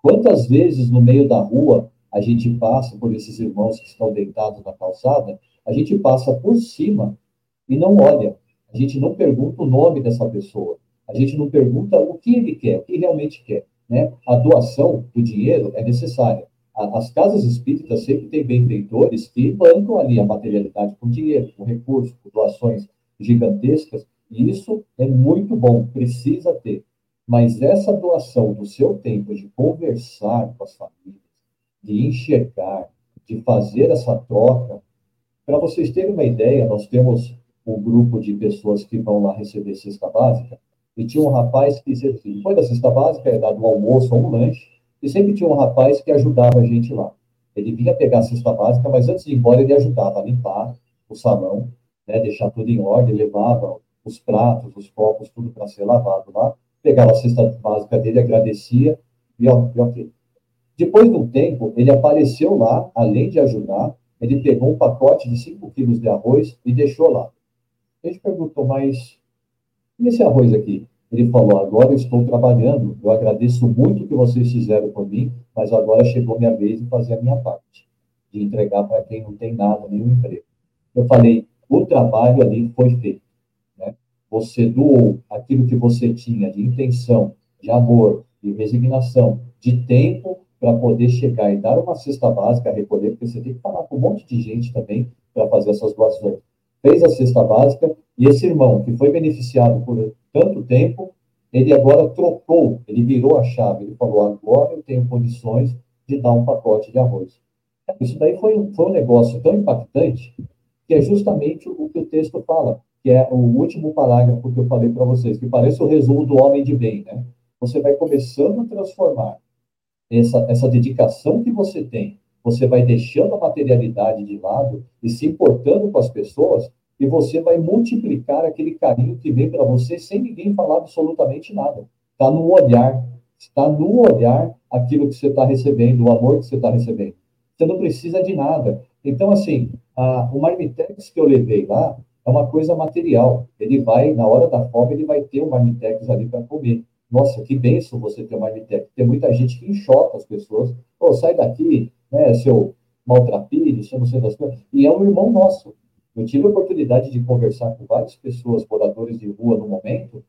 Quantas 0.03 0.49
vezes 0.49 0.91
no 0.91 1.01
meio 1.01 1.29
da 1.29 1.39
rua 1.39 1.89
a 2.13 2.21
gente 2.21 2.51
passa 2.55 2.97
por 2.97 3.15
esses 3.15 3.39
irmãos 3.39 3.79
que 3.79 3.87
estão 3.87 4.13
deitados 4.13 4.65
na 4.65 4.73
calçada, 4.73 5.39
a 5.65 5.73
gente 5.73 5.97
passa 5.97 6.35
por 6.35 6.57
cima 6.57 7.17
e 7.69 7.77
não 7.77 7.97
olha. 7.99 8.37
A 8.75 8.77
gente 8.77 8.99
não 8.99 9.15
pergunta 9.15 9.63
o 9.63 9.67
nome 9.67 10.01
dessa 10.01 10.29
pessoa. 10.29 10.79
A 11.07 11.15
gente 11.15 11.37
não 11.37 11.49
pergunta 11.49 12.01
o 12.01 12.19
que 12.19 12.35
ele 12.35 12.57
quer, 12.57 12.79
o 12.79 12.83
que 12.83 12.97
realmente 12.97 13.45
quer. 13.45 13.65
Né? 13.89 14.13
A 14.27 14.35
doação 14.35 15.05
do 15.15 15.23
dinheiro 15.23 15.71
é 15.77 15.85
necessária. 15.85 16.49
As 16.77 17.11
casas 17.11 17.43
espíritas 17.45 18.05
sempre 18.05 18.29
têm 18.29 18.45
benfeitores 18.45 19.29
que 19.29 19.51
bancam 19.51 19.99
ali 19.99 20.21
a 20.21 20.25
materialidade 20.27 20.95
com 21.01 21.09
dinheiro, 21.09 21.51
com 21.57 21.65
recursos, 21.65 22.15
com 22.23 22.29
doações 22.29 22.87
gigantescas, 23.19 24.07
e 24.31 24.51
isso 24.51 24.85
é 24.99 25.07
muito 25.07 25.57
bom, 25.57 25.87
precisa 25.87 26.53
ter. 26.53 26.85
Mas 27.27 27.63
essa 27.63 27.95
doação 27.95 28.53
do 28.53 28.67
seu 28.67 28.95
tempo 28.99 29.35
de 29.35 29.49
conversar 29.57 30.55
com 30.57 30.65
as 30.65 30.77
famílias, 30.77 31.23
de 31.83 32.07
enxergar, 32.07 32.91
de 33.25 33.41
fazer 33.41 33.91
essa 33.91 34.15
troca, 34.15 34.83
para 35.47 35.59
vocês 35.59 35.91
terem 35.91 36.13
uma 36.13 36.25
ideia, 36.25 36.67
nós 36.67 36.87
temos 36.87 37.35
um 37.67 37.81
grupo 37.81 38.21
de 38.21 38.35
pessoas 38.35 38.85
que 38.85 38.99
vão 38.99 39.23
lá 39.23 39.33
receber 39.33 39.75
cesta 39.77 40.11
básica, 40.11 40.59
e 40.95 41.07
tinha 41.07 41.25
um 41.25 41.31
rapaz 41.31 41.81
que, 41.81 41.95
depois 41.95 42.55
da 42.55 42.63
cesta 42.63 42.91
básica, 42.91 43.31
é 43.31 43.39
dado 43.39 43.61
um 43.63 43.67
almoço 43.67 44.15
ou 44.15 44.21
um 44.21 44.31
lanche, 44.31 44.76
e 45.07 45.09
sempre 45.09 45.35
tinha 45.35 45.49
um 45.49 45.55
rapaz 45.55 46.01
que 46.01 46.11
ajudava 46.11 46.59
a 46.59 46.65
gente 46.65 46.93
lá. 46.93 47.13
Ele 47.55 47.71
vinha 47.71 47.95
pegar 47.95 48.19
a 48.19 48.23
cesta 48.23 48.53
básica, 48.53 48.89
mas 48.89 49.09
antes 49.09 49.25
de 49.25 49.33
ir 49.33 49.37
embora, 49.37 49.63
ele 49.63 49.73
ajudava 49.73 50.19
a 50.19 50.23
limpar 50.25 50.75
o 51.09 51.15
salão, 51.15 51.69
né, 52.09 52.19
deixar 52.19 52.51
tudo 52.51 52.69
em 52.69 52.81
ordem, 52.81 53.15
levava 53.15 53.77
os 54.05 54.19
pratos, 54.19 54.77
os 54.77 54.91
copos, 54.91 55.31
tudo 55.31 55.51
para 55.51 55.69
ser 55.69 55.85
lavado 55.85 56.33
lá, 56.35 56.55
pegava 56.83 57.13
a 57.13 57.15
cesta 57.15 57.57
básica 57.63 57.97
dele, 58.01 58.19
agradecia, 58.19 58.99
e, 59.39 59.49
ok. 59.49 60.11
Depois 60.77 61.09
de 61.09 61.17
um 61.17 61.29
tempo, 61.29 61.73
ele 61.77 61.93
apareceu 61.93 62.57
lá, 62.57 62.91
além 62.93 63.31
de 63.31 63.39
ajudar, 63.39 63.95
ele 64.21 64.41
pegou 64.41 64.71
um 64.71 64.77
pacote 64.77 65.31
de 65.31 65.37
5 65.37 65.71
quilos 65.71 66.01
de 66.01 66.09
arroz 66.09 66.59
e 66.65 66.73
deixou 66.73 67.11
lá. 67.13 67.31
A 68.03 68.09
gente 68.09 68.19
perguntou, 68.19 68.67
mas 68.67 69.21
e 70.01 70.09
esse 70.09 70.21
arroz 70.21 70.53
aqui? 70.53 70.85
Ele 71.11 71.31
falou: 71.31 71.59
agora 71.59 71.95
estou 71.95 72.25
trabalhando, 72.25 72.97
eu 73.03 73.11
agradeço 73.11 73.67
muito 73.69 74.05
o 74.05 74.09
que 74.09 74.15
vocês 74.15 74.51
fizeram 74.53 74.91
por 74.91 75.09
mim, 75.09 75.33
mas 75.55 75.73
agora 75.73 76.05
chegou 76.05 76.39
minha 76.39 76.55
vez 76.55 76.81
de 76.81 76.87
fazer 76.87 77.15
a 77.15 77.23
minha 77.23 77.37
parte, 77.37 77.87
de 78.33 78.43
entregar 78.43 78.85
para 78.85 79.03
quem 79.03 79.23
não 79.23 79.35
tem 79.35 79.55
nada, 79.55 79.87
nenhum 79.89 80.13
emprego. 80.13 80.45
Eu 80.95 81.07
falei: 81.07 81.47
o 81.69 81.87
trabalho 81.87 82.43
ali 82.43 82.69
foi 82.75 82.97
feito. 82.97 83.23
Né? 83.79 83.95
Você 84.31 84.67
doou 84.67 85.21
aquilo 85.31 85.67
que 85.67 85.77
você 85.77 86.13
tinha 86.13 86.51
de 86.51 86.63
intenção, 86.63 87.35
de 87.61 87.71
amor, 87.71 88.25
de 88.43 88.53
resignação, 88.53 89.41
de 89.61 89.85
tempo 89.85 90.39
para 90.61 90.77
poder 90.77 91.09
chegar 91.11 91.53
e 91.53 91.59
dar 91.59 91.79
uma 91.79 91.95
cesta 91.95 92.31
básica 92.31 92.73
recolher, 92.73 93.11
porque 93.11 93.27
você 93.27 93.41
tem 93.41 93.55
que 93.55 93.61
falar 93.61 93.85
com 93.85 93.97
um 93.97 94.01
monte 94.01 94.27
de 94.27 94.41
gente 94.41 94.73
também 94.73 95.11
para 95.35 95.47
fazer 95.49 95.71
essas 95.71 95.95
doações. 95.95 96.39
Fez 96.83 97.03
a 97.03 97.09
cesta 97.09 97.45
básica 97.45 97.95
e 98.19 98.27
esse 98.27 98.47
irmão 98.47 98.83
que 98.83 98.97
foi 98.97 99.11
beneficiado 99.11 99.85
por 99.85 100.13
tanto 100.33 100.63
tempo, 100.63 101.15
ele 101.53 101.73
agora 101.73 102.09
trocou, 102.11 102.81
ele 102.87 103.03
virou 103.03 103.39
a 103.39 103.45
chave, 103.45 103.85
ele 103.85 103.95
falou, 103.95 104.23
agora 104.23 104.75
eu 104.75 104.83
tenho 104.83 105.07
condições 105.07 105.77
de 106.07 106.21
dar 106.21 106.33
um 106.33 106.45
pacote 106.45 106.91
de 106.93 106.99
arroz. 106.99 107.41
Isso 108.01 108.19
daí 108.19 108.37
foi, 108.39 108.73
foi 108.75 108.87
um 108.87 108.93
negócio 108.93 109.41
tão 109.41 109.55
impactante 109.55 110.35
que 110.87 110.95
é 110.95 111.01
justamente 111.01 111.69
o 111.69 111.89
que 111.89 111.99
o 111.99 112.07
texto 112.07 112.43
fala, 112.47 112.81
que 113.03 113.11
é 113.11 113.29
o 113.31 113.37
último 113.37 113.93
parágrafo 113.93 114.53
que 114.53 114.59
eu 114.59 114.67
falei 114.67 114.89
para 114.89 115.05
vocês, 115.05 115.39
que 115.39 115.47
parece 115.47 115.83
o 115.83 115.87
resumo 115.87 116.25
do 116.25 116.37
homem 116.43 116.63
de 116.63 116.75
bem, 116.75 117.05
né? 117.05 117.25
Você 117.61 117.81
vai 117.81 117.95
começando 117.95 118.61
a 118.61 118.65
transformar 118.65 119.39
essa, 120.11 120.47
essa 120.49 120.69
dedicação 120.69 121.43
que 121.43 121.51
você 121.51 121.83
tem, 121.83 122.19
você 122.43 122.67
vai 122.67 122.85
deixando 122.85 123.35
a 123.35 123.39
materialidade 123.39 124.25
de 124.25 124.39
lado 124.39 124.85
e 125.03 125.09
se 125.09 125.27
importando 125.27 125.91
com 125.91 125.99
as 125.99 126.09
pessoas, 126.09 126.71
e 126.99 127.07
você 127.07 127.41
vai 127.41 127.59
multiplicar 127.59 128.45
aquele 128.45 128.75
carinho 128.75 129.17
que 129.17 129.31
vem 129.31 129.51
para 129.51 129.65
você 129.65 129.99
sem 129.99 130.21
ninguém 130.21 130.55
falar 130.55 130.79
absolutamente 130.79 131.55
nada. 131.55 131.85
Está 132.13 132.31
no 132.31 132.51
olhar, 132.51 133.05
está 133.39 133.69
no 133.69 134.01
olhar 134.01 134.55
aquilo 134.71 135.09
que 135.09 135.15
você 135.15 135.29
está 135.29 135.45
recebendo, 135.45 136.05
o 136.05 136.11
amor 136.11 136.39
que 136.39 136.47
você 136.47 136.57
está 136.57 136.71
recebendo. 136.71 137.15
Você 137.57 137.67
não 137.67 137.79
precisa 137.79 138.23
de 138.23 138.35
nada. 138.35 138.83
Então, 139.05 139.31
assim, 139.31 139.71
a, 139.97 140.31
o 140.33 140.41
marmitex 140.41 141.11
que 141.11 141.21
eu 141.21 141.27
levei 141.27 141.67
lá 141.67 141.97
é 142.25 142.31
uma 142.31 142.47
coisa 142.47 142.75
material. 142.75 143.47
Ele 143.59 143.79
vai, 143.81 144.13
na 144.13 144.27
hora 144.27 144.49
da 144.49 144.65
fome, 144.69 144.95
ele 144.95 145.05
vai 145.05 145.23
ter 145.23 145.43
um 145.43 145.51
marmitex 145.51 146.09
ali 146.11 146.27
para 146.27 146.43
comer. 146.43 146.85
Nossa, 147.11 147.43
que 147.43 147.57
benção 147.57 148.01
você 148.01 148.25
ter 148.25 148.35
um 148.35 148.41
marmitex. 148.41 148.89
Tem 148.97 149.07
muita 149.07 149.33
gente 149.33 149.59
que 149.59 149.71
enxota 149.71 150.17
as 150.17 150.25
pessoas. 150.25 150.75
Pô, 150.99 151.13
sai 151.13 151.35
daqui, 151.35 151.93
né, 152.11 152.35
seu 152.35 152.75
maltrapilho, 153.07 153.83
seu 153.85 153.99
não 153.99 154.07
sei 154.07 154.21
das 154.21 154.35
coisas. 154.35 154.59
E 154.73 154.87
é 154.87 154.91
um 154.91 155.05
irmão 155.05 155.31
nosso. 155.31 155.75
Eu 156.17 156.25
tive 156.25 156.47
a 156.47 156.51
oportunidade 156.51 157.11
de 157.11 157.23
conversar 157.23 157.73
com 157.73 157.85
várias 157.85 158.17
pessoas, 158.17 158.67
moradores 158.67 159.19
de 159.19 159.29
rua 159.29 159.59
no 159.59 159.69
momento. 159.69 160.25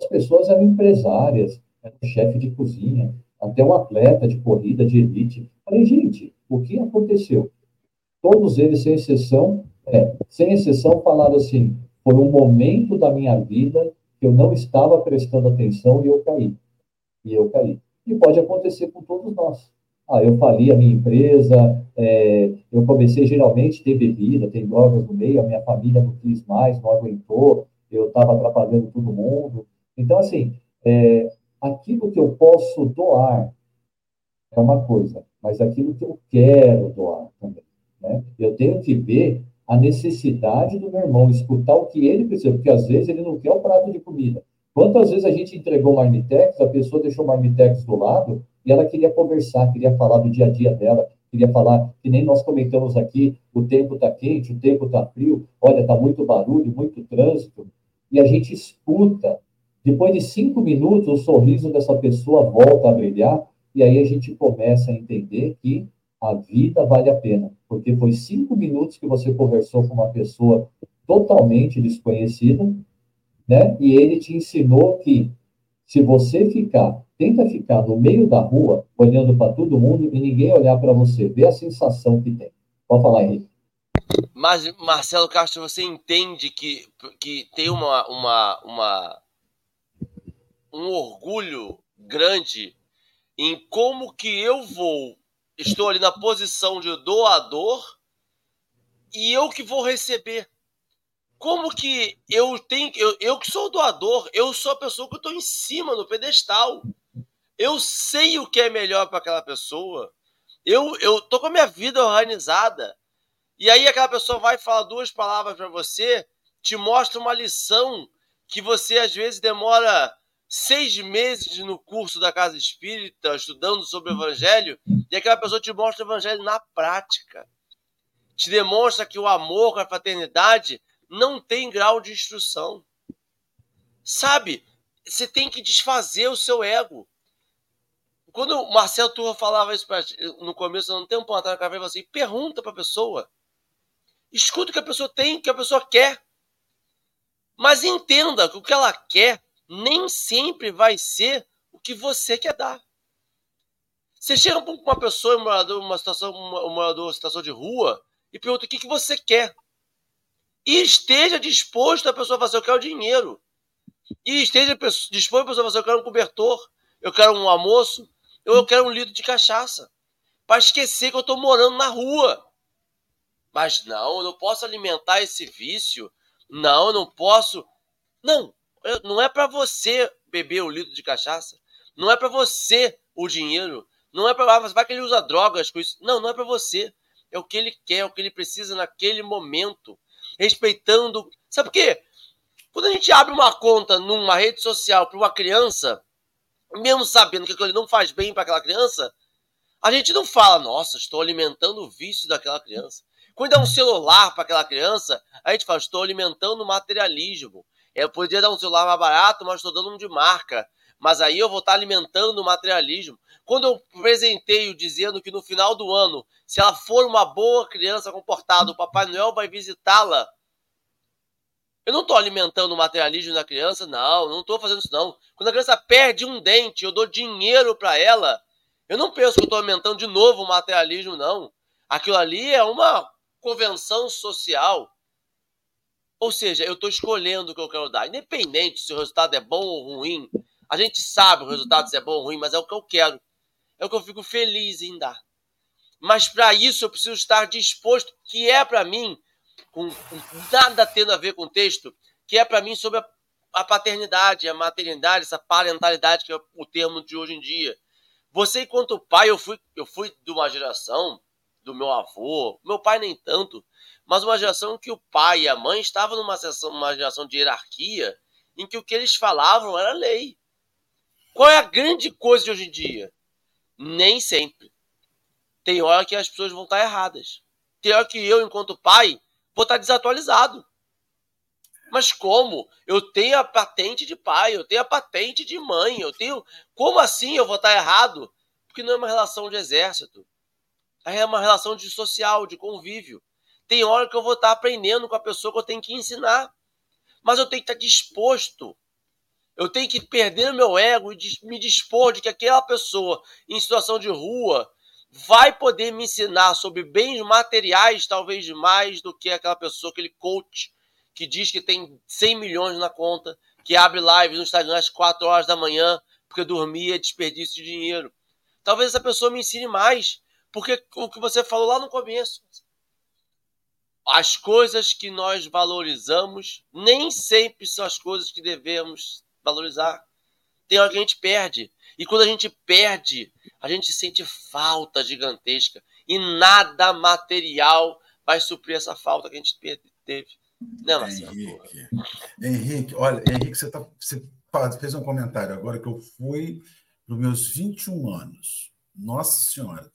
As 0.00 0.08
pessoas 0.08 0.48
eram 0.48 0.64
empresárias, 0.64 1.62
eram 1.80 1.96
chefe 2.02 2.38
de 2.40 2.50
cozinha, 2.50 3.14
até 3.40 3.64
um 3.64 3.72
atleta 3.72 4.26
de 4.26 4.38
corrida 4.40 4.84
de 4.84 4.98
elite. 4.98 5.48
Falei, 5.64 5.84
gente, 5.84 6.34
o 6.48 6.60
que 6.60 6.76
aconteceu? 6.80 7.52
Todos 8.20 8.58
eles, 8.58 8.82
sem 8.82 8.94
exceção, 8.94 9.64
é, 9.86 10.12
sem 10.28 10.52
exceção, 10.52 11.00
falaram 11.02 11.36
assim: 11.36 11.76
foi 12.02 12.14
um 12.14 12.30
momento 12.32 12.98
da 12.98 13.12
minha 13.12 13.38
vida 13.38 13.92
que 14.18 14.26
eu 14.26 14.32
não 14.32 14.52
estava 14.52 15.00
prestando 15.02 15.48
atenção 15.48 16.04
e 16.04 16.08
eu 16.08 16.18
caí. 16.24 16.56
E 17.24 17.32
eu 17.32 17.48
caí. 17.50 17.78
E 18.04 18.14
pode 18.16 18.40
acontecer 18.40 18.88
com 18.88 19.02
todos 19.02 19.32
nós. 19.34 19.70
Ah, 20.10 20.22
eu 20.22 20.38
fali 20.38 20.70
a 20.70 20.76
minha 20.76 20.94
empresa, 20.94 21.84
é, 21.96 22.52
eu 22.72 22.86
comecei 22.86 23.26
geralmente 23.26 23.82
ter 23.82 23.96
bebida, 23.96 24.48
tem 24.48 24.66
drogas 24.66 25.04
no 25.06 25.12
meio, 25.12 25.40
a 25.40 25.42
minha 25.42 25.60
família 25.62 26.02
não 26.02 26.12
quis 26.16 26.44
mais, 26.46 26.80
não 26.80 26.92
aguentou, 26.92 27.66
eu 27.90 28.06
estava 28.08 28.34
atrapalhando 28.34 28.90
todo 28.92 29.12
mundo. 29.12 29.66
Então, 29.96 30.18
assim, 30.18 30.54
é, 30.84 31.28
aquilo 31.60 32.10
que 32.10 32.20
eu 32.20 32.30
posso 32.36 32.86
doar 32.86 33.52
é 34.52 34.60
uma 34.60 34.80
coisa, 34.84 35.24
mas 35.42 35.60
aquilo 35.60 35.94
que 35.94 36.04
eu 36.04 36.18
quero 36.30 36.90
doar 36.90 37.28
também. 37.40 37.64
Né? 38.00 38.22
Eu 38.38 38.54
tenho 38.54 38.80
que 38.80 38.94
ver 38.94 39.42
a 39.66 39.76
necessidade 39.76 40.78
do 40.78 40.90
meu 40.90 41.00
irmão, 41.00 41.28
escutar 41.28 41.74
o 41.74 41.86
que 41.86 42.06
ele 42.06 42.24
precisa, 42.24 42.54
porque 42.54 42.70
às 42.70 42.86
vezes 42.86 43.08
ele 43.08 43.22
não 43.22 43.38
quer 43.38 43.50
o 43.50 43.60
prato 43.60 43.92
de 43.92 44.00
comida. 44.00 44.42
Quantas 44.78 45.10
vezes 45.10 45.24
a 45.24 45.32
gente 45.32 45.58
entregou 45.58 45.92
marmitex, 45.92 46.60
a 46.60 46.68
pessoa 46.68 47.02
deixou 47.02 47.26
marmitex 47.26 47.82
do 47.82 47.96
lado 47.96 48.44
e 48.64 48.70
ela 48.70 48.84
queria 48.84 49.10
conversar, 49.10 49.72
queria 49.72 49.96
falar 49.96 50.18
do 50.18 50.30
dia 50.30 50.46
a 50.46 50.48
dia 50.48 50.72
dela, 50.72 51.04
queria 51.32 51.48
falar, 51.48 51.92
que 52.00 52.08
nem 52.08 52.24
nós 52.24 52.44
comentamos 52.44 52.96
aqui, 52.96 53.36
o 53.52 53.62
tempo 53.62 53.96
está 53.96 54.08
quente, 54.08 54.52
o 54.52 54.56
tempo 54.60 54.86
está 54.86 55.04
frio, 55.06 55.48
olha, 55.60 55.80
está 55.80 55.96
muito 55.96 56.24
barulho, 56.24 56.72
muito 56.72 57.02
trânsito, 57.02 57.66
e 58.08 58.20
a 58.20 58.24
gente 58.24 58.54
escuta. 58.54 59.40
Depois 59.84 60.14
de 60.14 60.20
cinco 60.20 60.60
minutos, 60.60 61.08
o 61.08 61.16
sorriso 61.24 61.72
dessa 61.72 61.96
pessoa 61.96 62.48
volta 62.48 62.88
a 62.88 62.92
brilhar, 62.92 63.42
e 63.74 63.82
aí 63.82 63.98
a 63.98 64.04
gente 64.04 64.32
começa 64.36 64.92
a 64.92 64.94
entender 64.94 65.56
que 65.60 65.88
a 66.22 66.34
vida 66.34 66.86
vale 66.86 67.10
a 67.10 67.16
pena, 67.16 67.50
porque 67.68 67.96
foi 67.96 68.12
cinco 68.12 68.54
minutos 68.54 68.96
que 68.96 69.08
você 69.08 69.34
conversou 69.34 69.82
com 69.88 69.94
uma 69.94 70.10
pessoa 70.10 70.68
totalmente 71.04 71.80
desconhecida, 71.80 72.72
né? 73.48 73.76
E 73.80 73.96
ele 73.96 74.18
te 74.18 74.36
ensinou 74.36 74.98
que 74.98 75.30
se 75.86 76.02
você 76.02 76.50
ficar, 76.50 77.02
tenta 77.16 77.48
ficar 77.48 77.82
no 77.82 77.96
meio 77.96 78.26
da 78.26 78.40
rua, 78.40 78.86
olhando 78.96 79.36
para 79.36 79.54
todo 79.54 79.78
mundo 79.78 80.04
e 80.14 80.20
ninguém 80.20 80.52
olhar 80.52 80.76
para 80.78 80.92
você, 80.92 81.28
vê 81.28 81.46
a 81.46 81.52
sensação 81.52 82.20
que 82.20 82.30
tem. 82.30 82.52
Pode 82.86 83.02
falar, 83.02 83.24
Henrique. 83.24 83.48
Mas, 84.34 84.70
Marcelo 84.76 85.28
Castro, 85.28 85.62
você 85.62 85.82
entende 85.82 86.50
que, 86.50 86.86
que 87.20 87.48
tem 87.54 87.70
uma, 87.70 88.06
uma, 88.08 88.60
uma, 88.64 89.22
um 90.72 90.86
orgulho 90.88 91.78
grande 91.98 92.74
em 93.36 93.58
como 93.68 94.12
que 94.12 94.28
eu 94.40 94.62
vou, 94.64 95.16
estou 95.56 95.88
ali 95.88 95.98
na 95.98 96.12
posição 96.12 96.80
de 96.80 96.94
doador 97.04 97.84
e 99.14 99.32
eu 99.32 99.48
que 99.48 99.62
vou 99.62 99.82
receber. 99.82 100.48
Como 101.38 101.70
que 101.70 102.18
eu 102.28 102.58
tenho. 102.58 102.92
Eu, 102.96 103.16
eu 103.20 103.38
que 103.38 103.50
sou 103.50 103.66
o 103.66 103.70
doador, 103.70 104.28
eu 104.32 104.52
sou 104.52 104.72
a 104.72 104.78
pessoa 104.78 105.08
que 105.08 105.16
estou 105.16 105.32
em 105.32 105.40
cima 105.40 105.94
no 105.94 106.06
pedestal. 106.06 106.82
Eu 107.56 107.78
sei 107.80 108.38
o 108.38 108.46
que 108.46 108.60
é 108.60 108.70
melhor 108.70 109.06
para 109.06 109.18
aquela 109.18 109.42
pessoa. 109.42 110.12
Eu, 110.64 110.96
eu 111.00 111.20
tô 111.20 111.40
com 111.40 111.46
a 111.46 111.50
minha 111.50 111.66
vida 111.66 112.04
organizada. 112.04 112.96
E 113.58 113.70
aí 113.70 113.88
aquela 113.88 114.08
pessoa 114.08 114.38
vai 114.38 114.56
falar 114.58 114.84
duas 114.84 115.10
palavras 115.10 115.56
para 115.56 115.68
você, 115.68 116.24
te 116.62 116.76
mostra 116.76 117.18
uma 117.18 117.32
lição 117.32 118.08
que 118.46 118.60
você 118.60 118.98
às 118.98 119.14
vezes 119.14 119.40
demora 119.40 120.14
seis 120.48 120.96
meses 120.98 121.58
no 121.58 121.78
curso 121.78 122.18
da 122.20 122.32
Casa 122.32 122.56
Espírita, 122.56 123.34
estudando 123.34 123.84
sobre 123.84 124.12
o 124.12 124.14
Evangelho, 124.14 124.78
e 125.10 125.16
aquela 125.16 125.36
pessoa 125.36 125.60
te 125.60 125.72
mostra 125.72 126.04
o 126.04 126.08
Evangelho 126.08 126.42
na 126.42 126.58
prática. 126.74 127.46
Te 128.36 128.48
demonstra 128.48 129.04
que 129.04 129.18
o 129.18 129.26
amor, 129.26 129.78
a 129.78 129.86
fraternidade, 129.86 130.80
não 131.08 131.40
tem 131.40 131.70
grau 131.70 132.00
de 132.00 132.12
instrução. 132.12 132.84
Sabe? 134.04 134.64
Você 135.06 135.26
tem 135.26 135.50
que 135.50 135.62
desfazer 135.62 136.28
o 136.28 136.36
seu 136.36 136.62
ego. 136.62 137.08
Quando 138.32 138.52
o 138.52 138.72
Marcelo 138.72 139.08
Turra 139.10 139.34
falava 139.34 139.74
isso 139.74 139.86
pra, 139.86 140.04
no 140.40 140.54
começo, 140.54 140.92
não 140.92 141.06
tem 141.06 141.18
um 141.18 141.34
atrás, 141.34 141.58
eu 141.72 141.82
assim, 141.82 142.04
pergunta 142.04 142.62
para 142.62 142.72
a 142.72 142.74
pessoa. 142.74 143.30
Escuta 144.30 144.70
o 144.70 144.72
que 144.72 144.78
a 144.78 144.82
pessoa 144.82 145.08
tem, 145.08 145.36
o 145.36 145.42
que 145.42 145.50
a 145.50 145.54
pessoa 145.54 145.84
quer. 145.86 146.22
Mas 147.56 147.82
entenda 147.82 148.48
que 148.48 148.56
o 148.56 148.62
que 148.62 148.72
ela 148.72 148.92
quer 148.92 149.42
nem 149.68 150.08
sempre 150.08 150.70
vai 150.70 150.96
ser 150.96 151.46
o 151.72 151.80
que 151.80 151.94
você 151.94 152.38
quer 152.38 152.54
dar. 152.54 152.80
Você 154.14 154.36
chega 154.36 154.60
para 154.60 154.72
uma 154.72 154.98
pessoa, 154.98 155.36
um 155.36 155.44
morador, 155.44 155.80
uma 155.80 155.96
situação, 155.96 156.30
um 156.32 156.70
morador, 156.74 157.06
uma 157.06 157.12
situação 157.12 157.40
de 157.40 157.50
rua, 157.50 158.02
e 158.32 158.38
pergunta 158.38 158.66
o 158.66 158.68
que, 158.68 158.78
que 158.78 158.88
você 158.88 159.16
quer 159.16 159.54
e 160.68 160.82
esteja 160.82 161.40
disposto 161.40 162.10
a 162.10 162.12
pessoa 162.12 162.38
fazer, 162.38 162.58
eu 162.58 162.62
quero 162.62 162.78
dinheiro. 162.78 163.40
E 164.22 164.42
esteja 164.42 164.76
disposto 165.10 165.44
a 165.44 165.46
pessoa 165.46 165.64
fazer, 165.64 165.78
eu 165.78 165.82
quero 165.82 166.00
um 166.00 166.04
cobertor, 166.04 166.68
eu 167.00 167.10
quero 167.10 167.32
um 167.32 167.48
almoço, 167.48 168.06
eu 168.44 168.66
quero 168.66 168.84
um 168.84 168.90
litro 168.90 169.14
de 169.14 169.22
cachaça. 169.22 169.90
Para 170.46 170.58
esquecer 170.58 171.10
que 171.10 171.16
eu 171.16 171.22
estou 171.22 171.38
morando 171.38 171.78
na 171.78 171.86
rua. 171.86 172.46
Mas 173.50 173.82
não, 173.86 174.18
eu 174.18 174.24
não 174.24 174.34
posso 174.34 174.66
alimentar 174.66 175.22
esse 175.22 175.46
vício. 175.46 176.12
Não, 176.50 176.88
eu 176.88 176.92
não 176.92 177.06
posso. 177.06 177.66
Não, 178.22 178.54
não 179.04 179.22
é 179.22 179.28
para 179.30 179.46
você 179.46 180.14
beber 180.26 180.60
o 180.60 180.68
litro 180.68 180.92
de 180.92 181.02
cachaça. 181.02 181.58
Não 181.96 182.10
é 182.10 182.16
para 182.16 182.28
você 182.28 183.00
o 183.14 183.26
dinheiro. 183.26 183.88
Não 184.12 184.28
é 184.28 184.34
para 184.34 184.54
ah, 184.54 184.68
vai 184.68 184.84
que 184.84 184.92
ele 184.92 185.00
usa 185.00 185.22
drogas 185.22 185.70
com 185.70 185.80
isso. 185.80 185.96
Não, 186.02 186.20
não 186.20 186.28
é 186.28 186.34
para 186.34 186.44
você. 186.44 186.92
É 187.32 187.38
o 187.38 187.44
que 187.44 187.56
ele 187.56 187.74
quer, 187.86 188.00
é 188.00 188.04
o 188.04 188.12
que 188.12 188.20
ele 188.20 188.30
precisa 188.30 188.74
naquele 188.74 189.22
momento 189.22 189.98
respeitando. 190.38 191.28
Sabe 191.50 191.68
por 191.68 191.72
quê? 191.72 192.00
Quando 192.72 192.86
a 192.86 192.92
gente 192.92 193.10
abre 193.10 193.32
uma 193.32 193.52
conta 193.52 193.98
numa 193.98 194.36
rede 194.36 194.62
social 194.62 195.06
para 195.06 195.16
uma 195.16 195.30
criança, 195.30 196.02
mesmo 196.76 197.04
sabendo 197.04 197.46
que 197.46 197.52
aquilo 197.52 197.72
não 197.72 197.88
faz 197.88 198.12
bem 198.12 198.32
para 198.32 198.42
aquela 198.42 198.60
criança, 198.60 199.12
a 199.82 199.90
gente 199.90 200.12
não 200.12 200.24
fala, 200.24 200.58
nossa, 200.58 200.96
estou 200.96 201.20
alimentando 201.20 201.82
o 201.82 201.90
vício 201.90 202.28
daquela 202.28 202.60
criança. 202.60 203.02
Quando 203.34 203.52
dá 203.52 203.60
um 203.60 203.66
celular 203.66 204.34
para 204.34 204.42
aquela 204.42 204.64
criança, 204.64 205.22
a 205.44 205.52
gente 205.52 205.64
fala, 205.64 205.78
estou 205.78 206.02
alimentando 206.02 206.62
o 206.62 206.66
materialismo. 206.66 207.64
Eu 207.94 208.10
poderia 208.10 208.42
dar 208.42 208.50
um 208.50 208.58
celular 208.58 208.84
mais 208.84 208.98
barato, 208.98 209.44
mas 209.44 209.56
estou 209.56 209.72
dando 209.72 209.94
um 209.94 209.96
de 209.96 210.08
marca. 210.08 210.68
Mas 210.98 211.20
aí 211.20 211.38
eu 211.38 211.48
vou 211.48 211.60
estar 211.60 211.74
alimentando 211.74 212.40
o 212.40 212.44
materialismo. 212.44 213.18
Quando 213.44 213.66
eu 213.66 213.80
presenteio 214.02 214.74
dizendo 214.74 215.22
que 215.22 215.30
no 215.30 215.40
final 215.40 215.74
do 215.74 215.92
ano, 215.94 216.26
se 216.46 216.60
ela 216.60 216.74
for 216.74 217.06
uma 217.06 217.24
boa 217.24 217.68
criança 217.68 218.10
comportada, 218.10 218.70
o 218.70 218.76
Papai 218.76 219.06
Noel 219.06 219.32
vai 219.32 219.48
visitá-la. 219.48 220.28
Eu 221.86 221.92
não 221.92 222.02
estou 222.02 222.16
alimentando 222.16 222.72
o 222.72 222.76
materialismo 222.76 223.32
da 223.32 223.44
criança, 223.44 223.86
não, 223.86 224.28
não 224.28 224.40
estou 224.40 224.60
fazendo 224.60 224.80
isso, 224.80 224.92
não. 224.92 225.16
Quando 225.34 225.48
a 225.48 225.52
criança 225.52 225.76
perde 225.76 226.26
um 226.26 226.42
dente, 226.42 226.84
eu 226.84 226.92
dou 226.92 227.06
dinheiro 227.06 227.74
para 227.74 227.96
ela. 227.96 228.38
Eu 228.88 228.98
não 228.98 229.12
penso 229.12 229.38
que 229.38 229.44
estou 229.44 229.58
aumentando 229.58 229.96
de 229.96 230.06
novo 230.06 230.42
o 230.42 230.48
materialismo, 230.48 231.16
não. 231.16 231.52
Aquilo 231.88 232.16
ali 232.16 232.52
é 232.52 232.62
uma 232.62 233.10
convenção 233.40 234.10
social. 234.10 234.94
Ou 236.20 236.32
seja, 236.32 236.64
eu 236.64 236.74
estou 236.74 236.88
escolhendo 236.88 237.52
o 237.52 237.54
que 237.54 237.60
eu 237.60 237.68
quero 237.68 237.88
dar. 237.88 238.06
Independente 238.08 238.80
se 238.80 238.92
o 238.92 238.98
resultado 238.98 239.34
é 239.34 239.40
bom 239.40 239.64
ou 239.64 239.96
ruim, 239.96 240.28
a 240.68 240.76
gente 240.76 241.00
sabe 241.00 241.44
o 241.44 241.48
resultado 241.48 241.88
se 241.88 241.96
é 241.96 242.00
bom 242.00 242.12
ou 242.12 242.24
ruim, 242.24 242.38
mas 242.38 242.54
é 242.54 242.58
o 242.58 242.66
que 242.66 242.74
eu 242.74 242.82
quero 242.82 243.20
é 243.78 243.84
o 243.84 243.88
que 243.88 243.94
eu 243.94 244.02
fico 244.02 244.22
feliz 244.22 244.82
em 244.82 244.98
dar. 244.98 245.18
Mas 246.00 246.28
para 246.28 246.52
isso 246.52 246.84
eu 246.84 246.90
preciso 246.90 247.14
estar 247.14 247.46
disposto, 247.46 248.12
que 248.24 248.48
é 248.50 248.64
para 248.64 248.84
mim, 248.84 249.16
com, 249.70 249.88
com, 249.88 250.16
nada 250.52 250.84
tendo 250.86 251.12
a 251.12 251.16
ver 251.16 251.32
com 251.34 251.44
o 251.44 251.50
texto, 251.50 251.94
que 252.26 252.36
é 252.36 252.44
para 252.44 252.60
mim 252.60 252.74
sobre 252.74 252.98
a, 252.98 253.08
a, 253.54 253.64
paternidade, 253.64 254.48
a 254.48 254.54
maternidade, 254.54 255.24
essa 255.24 255.38
parentalidade 255.38 256.24
que 256.24 256.32
é 256.32 256.38
o 256.54 256.66
termo 256.66 257.04
de 257.04 257.16
hoje 257.16 257.34
em 257.34 257.40
dia. 257.40 257.76
Você, 258.30 258.62
enquanto 258.62 258.98
pai, 258.98 259.30
eu 259.30 259.38
fui, 259.38 259.58
eu 259.74 259.86
fui 259.86 260.14
de 260.22 260.30
uma 260.30 260.48
geração, 260.48 261.20
do 261.64 261.74
meu 261.74 261.90
avô, 261.90 262.60
meu 262.64 262.78
pai 262.78 262.98
nem 262.98 263.14
tanto, 263.14 263.64
mas 264.06 264.22
uma 264.22 264.38
geração 264.38 264.78
que 264.78 264.90
o 264.90 264.96
pai 265.10 265.40
e 265.40 265.48
a 265.48 265.56
mãe 265.56 265.80
estavam 265.80 266.16
numa 266.16 266.36
sessão, 266.36 266.70
uma 266.70 266.94
geração 266.94 267.26
de 267.26 267.36
hierarquia, 267.36 268.16
em 268.56 268.66
que 268.66 268.78
o 268.78 268.82
que 268.82 268.94
eles 268.94 269.14
falavam 269.14 269.78
era 269.78 269.92
lei. 269.92 270.38
Qual 271.38 271.48
é 271.48 271.58
a 271.58 271.62
grande 271.62 272.10
coisa 272.10 272.46
de 272.46 272.50
hoje 272.50 272.64
em 272.64 272.70
dia? 272.72 273.12
Nem 273.78 274.20
sempre. 274.20 274.72
Tem 275.62 275.80
hora 275.80 276.04
que 276.04 276.16
as 276.16 276.28
pessoas 276.28 276.50
vão 276.50 276.64
estar 276.64 276.80
erradas. 276.80 277.44
Tem 277.80 277.92
hora 277.92 278.04
que 278.04 278.18
eu, 278.18 278.44
enquanto 278.44 278.76
pai, 278.76 279.20
vou 279.54 279.62
estar 279.62 279.78
desatualizado. 279.78 280.66
Mas 281.92 282.12
como? 282.12 282.68
Eu 282.88 283.00
tenho 283.12 283.38
a 283.38 283.44
patente 283.44 284.04
de 284.04 284.16
pai, 284.16 284.56
eu 284.56 284.66
tenho 284.66 284.80
a 284.80 284.84
patente 284.84 285.44
de 285.44 285.60
mãe, 285.60 286.00
eu 286.00 286.12
tenho. 286.12 286.44
Como 286.74 286.98
assim 286.98 287.36
eu 287.36 287.46
vou 287.46 287.54
estar 287.54 287.72
errado? 287.72 288.34
Porque 288.66 288.82
não 288.82 288.94
é 288.94 288.96
uma 288.96 289.06
relação 289.06 289.48
de 289.48 289.54
exército. 289.54 290.26
É 291.04 291.24
uma 291.24 291.38
relação 291.38 291.76
de 291.76 291.88
social, 291.88 292.48
de 292.48 292.56
convívio. 292.56 293.22
Tem 293.68 293.84
hora 293.84 294.08
que 294.08 294.16
eu 294.16 294.24
vou 294.24 294.32
estar 294.32 294.50
aprendendo 294.50 295.08
com 295.08 295.14
a 295.14 295.20
pessoa 295.20 295.52
que 295.52 295.60
eu 295.60 295.64
tenho 295.64 295.80
que 295.80 295.94
ensinar. 295.94 296.52
Mas 297.22 297.38
eu 297.38 297.46
tenho 297.46 297.62
que 297.62 297.70
estar 297.70 297.78
disposto 297.78 298.76
eu 299.58 299.68
tenho 299.68 299.88
que 299.88 300.00
perder 300.00 300.52
meu 300.52 300.78
ego 300.78 301.12
e 301.12 301.18
me 301.42 301.58
dispor 301.58 302.12
de 302.12 302.20
que 302.22 302.28
aquela 302.28 302.62
pessoa 302.62 303.20
em 303.48 303.58
situação 303.58 303.98
de 303.98 304.08
rua 304.08 304.70
vai 305.10 305.52
poder 305.52 305.90
me 305.90 306.04
ensinar 306.04 306.54
sobre 306.54 306.84
bens 306.84 307.20
materiais, 307.22 308.06
talvez 308.06 308.48
mais 308.50 309.02
do 309.02 309.12
que 309.12 309.28
aquela 309.30 309.56
pessoa, 309.56 309.90
aquele 309.90 310.10
coach 310.10 310.72
que 311.12 311.26
diz 311.26 311.50
que 311.50 311.60
tem 311.60 312.00
100 312.06 312.38
milhões 312.38 312.78
na 312.78 312.88
conta, 312.88 313.36
que 313.64 313.74
abre 313.74 313.98
live 313.98 314.36
no 314.36 314.44
Instagram 314.44 314.78
às 314.78 314.88
4 314.88 315.26
horas 315.26 315.46
da 315.48 315.56
manhã, 315.56 316.00
porque 316.28 316.44
dormir 316.44 316.92
é 316.92 316.98
desperdício 316.98 317.56
de 317.56 317.64
dinheiro. 317.64 318.12
Talvez 318.62 318.90
essa 318.90 319.00
pessoa 319.00 319.28
me 319.28 319.40
ensine 319.40 319.66
mais, 319.66 320.22
porque 320.52 320.80
o 320.94 321.08
que 321.08 321.18
você 321.18 321.42
falou 321.42 321.66
lá 321.66 321.80
no 321.80 321.88
começo. 321.88 322.42
As 324.06 324.36
coisas 324.36 324.92
que 324.92 325.10
nós 325.10 325.46
valorizamos 325.46 326.64
nem 326.72 327.10
sempre 327.10 327.66
são 327.66 327.84
as 327.84 327.98
coisas 327.98 328.30
que 328.30 328.40
devemos 328.40 329.26
valorizar. 329.50 330.02
Tem 330.68 330.78
hora 330.78 330.90
que 330.90 330.96
a 330.96 331.00
gente 331.00 331.18
perde. 331.18 331.72
E 331.98 332.04
quando 332.04 332.22
a 332.22 332.26
gente 332.26 332.48
perde, 332.64 333.32
a 333.60 333.68
gente 333.68 333.92
sente 333.92 334.24
falta 334.24 335.02
gigantesca. 335.02 335.82
E 336.06 336.18
nada 336.38 336.92
material 336.92 338.00
vai 338.24 338.40
suprir 338.40 338.76
essa 338.76 338.94
falta 338.94 339.28
que 339.28 339.36
a 339.36 339.38
gente 339.38 339.58
teve. 339.58 340.28
Né, 340.60 340.92
é, 340.92 340.98
Marcelo? 340.98 341.32
Henrique, 341.32 341.88
Henrique, 342.42 342.94
olha, 342.94 343.22
Henrique, 343.28 343.54
você, 343.54 343.70
tá, 343.70 343.86
você 343.98 344.22
fez 344.80 344.94
um 344.94 345.02
comentário 345.02 345.54
agora 345.54 345.78
que 345.78 345.88
eu 345.88 346.00
fui 346.00 346.62
nos 347.06 347.18
meus 347.18 347.48
21 347.50 348.14
anos. 348.14 348.72
Nossa 348.94 349.50
Senhora, 349.50 349.90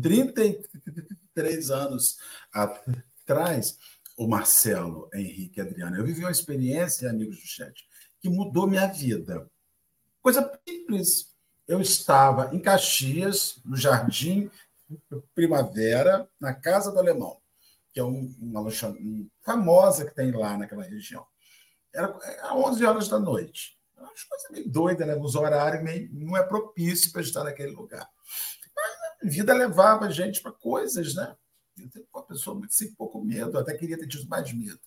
33 0.00 1.70
anos 1.70 2.16
atrás, 2.52 3.76
o 4.16 4.28
Marcelo, 4.28 5.08
Henrique 5.12 5.60
Adriano, 5.60 5.96
eu 5.96 6.04
vivi 6.04 6.20
uma 6.20 6.30
experiência, 6.30 7.10
amigos 7.10 7.36
do 7.36 7.46
chat, 7.46 7.88
que 8.20 8.28
mudou 8.28 8.66
minha 8.66 8.86
vida. 8.86 9.50
Coisa 10.22 10.60
simples. 10.68 11.30
Eu 11.66 11.80
estava 11.80 12.54
em 12.54 12.60
Caxias, 12.60 13.60
no 13.64 13.76
Jardim 13.76 14.50
Primavera, 15.34 16.28
na 16.40 16.52
Casa 16.52 16.90
do 16.90 16.98
Alemão, 16.98 17.40
que 17.92 18.00
é 18.00 18.02
uma 18.02 18.60
lanchonete 18.60 19.30
famosa 19.42 20.04
que 20.04 20.14
tem 20.14 20.32
lá 20.32 20.58
naquela 20.58 20.82
região. 20.82 21.24
Era, 21.94 22.16
era 22.22 22.54
11 22.54 22.84
horas 22.84 23.08
da 23.08 23.18
noite. 23.18 23.78
Uma 23.96 24.08
coisa 24.08 24.48
meio 24.50 24.68
doida, 24.68 25.06
né? 25.06 25.16
Os 25.16 25.34
horários 25.34 25.82
meio, 25.82 26.08
não 26.12 26.36
é 26.36 26.42
propício 26.42 27.12
para 27.12 27.22
estar 27.22 27.44
naquele 27.44 27.72
lugar. 27.72 28.08
Mas 28.74 28.92
a 29.22 29.30
vida 29.30 29.54
levava 29.54 30.06
a 30.06 30.10
gente 30.10 30.40
para 30.40 30.52
coisas, 30.52 31.14
né? 31.14 31.36
Eu 31.78 32.06
uma 32.12 32.24
pessoa 32.24 32.56
muito 32.56 32.74
sem 32.74 32.92
pouco 32.94 33.22
medo, 33.24 33.58
até 33.58 33.76
queria 33.76 33.98
ter 33.98 34.06
tido 34.06 34.28
mais 34.28 34.52
medo. 34.52 34.80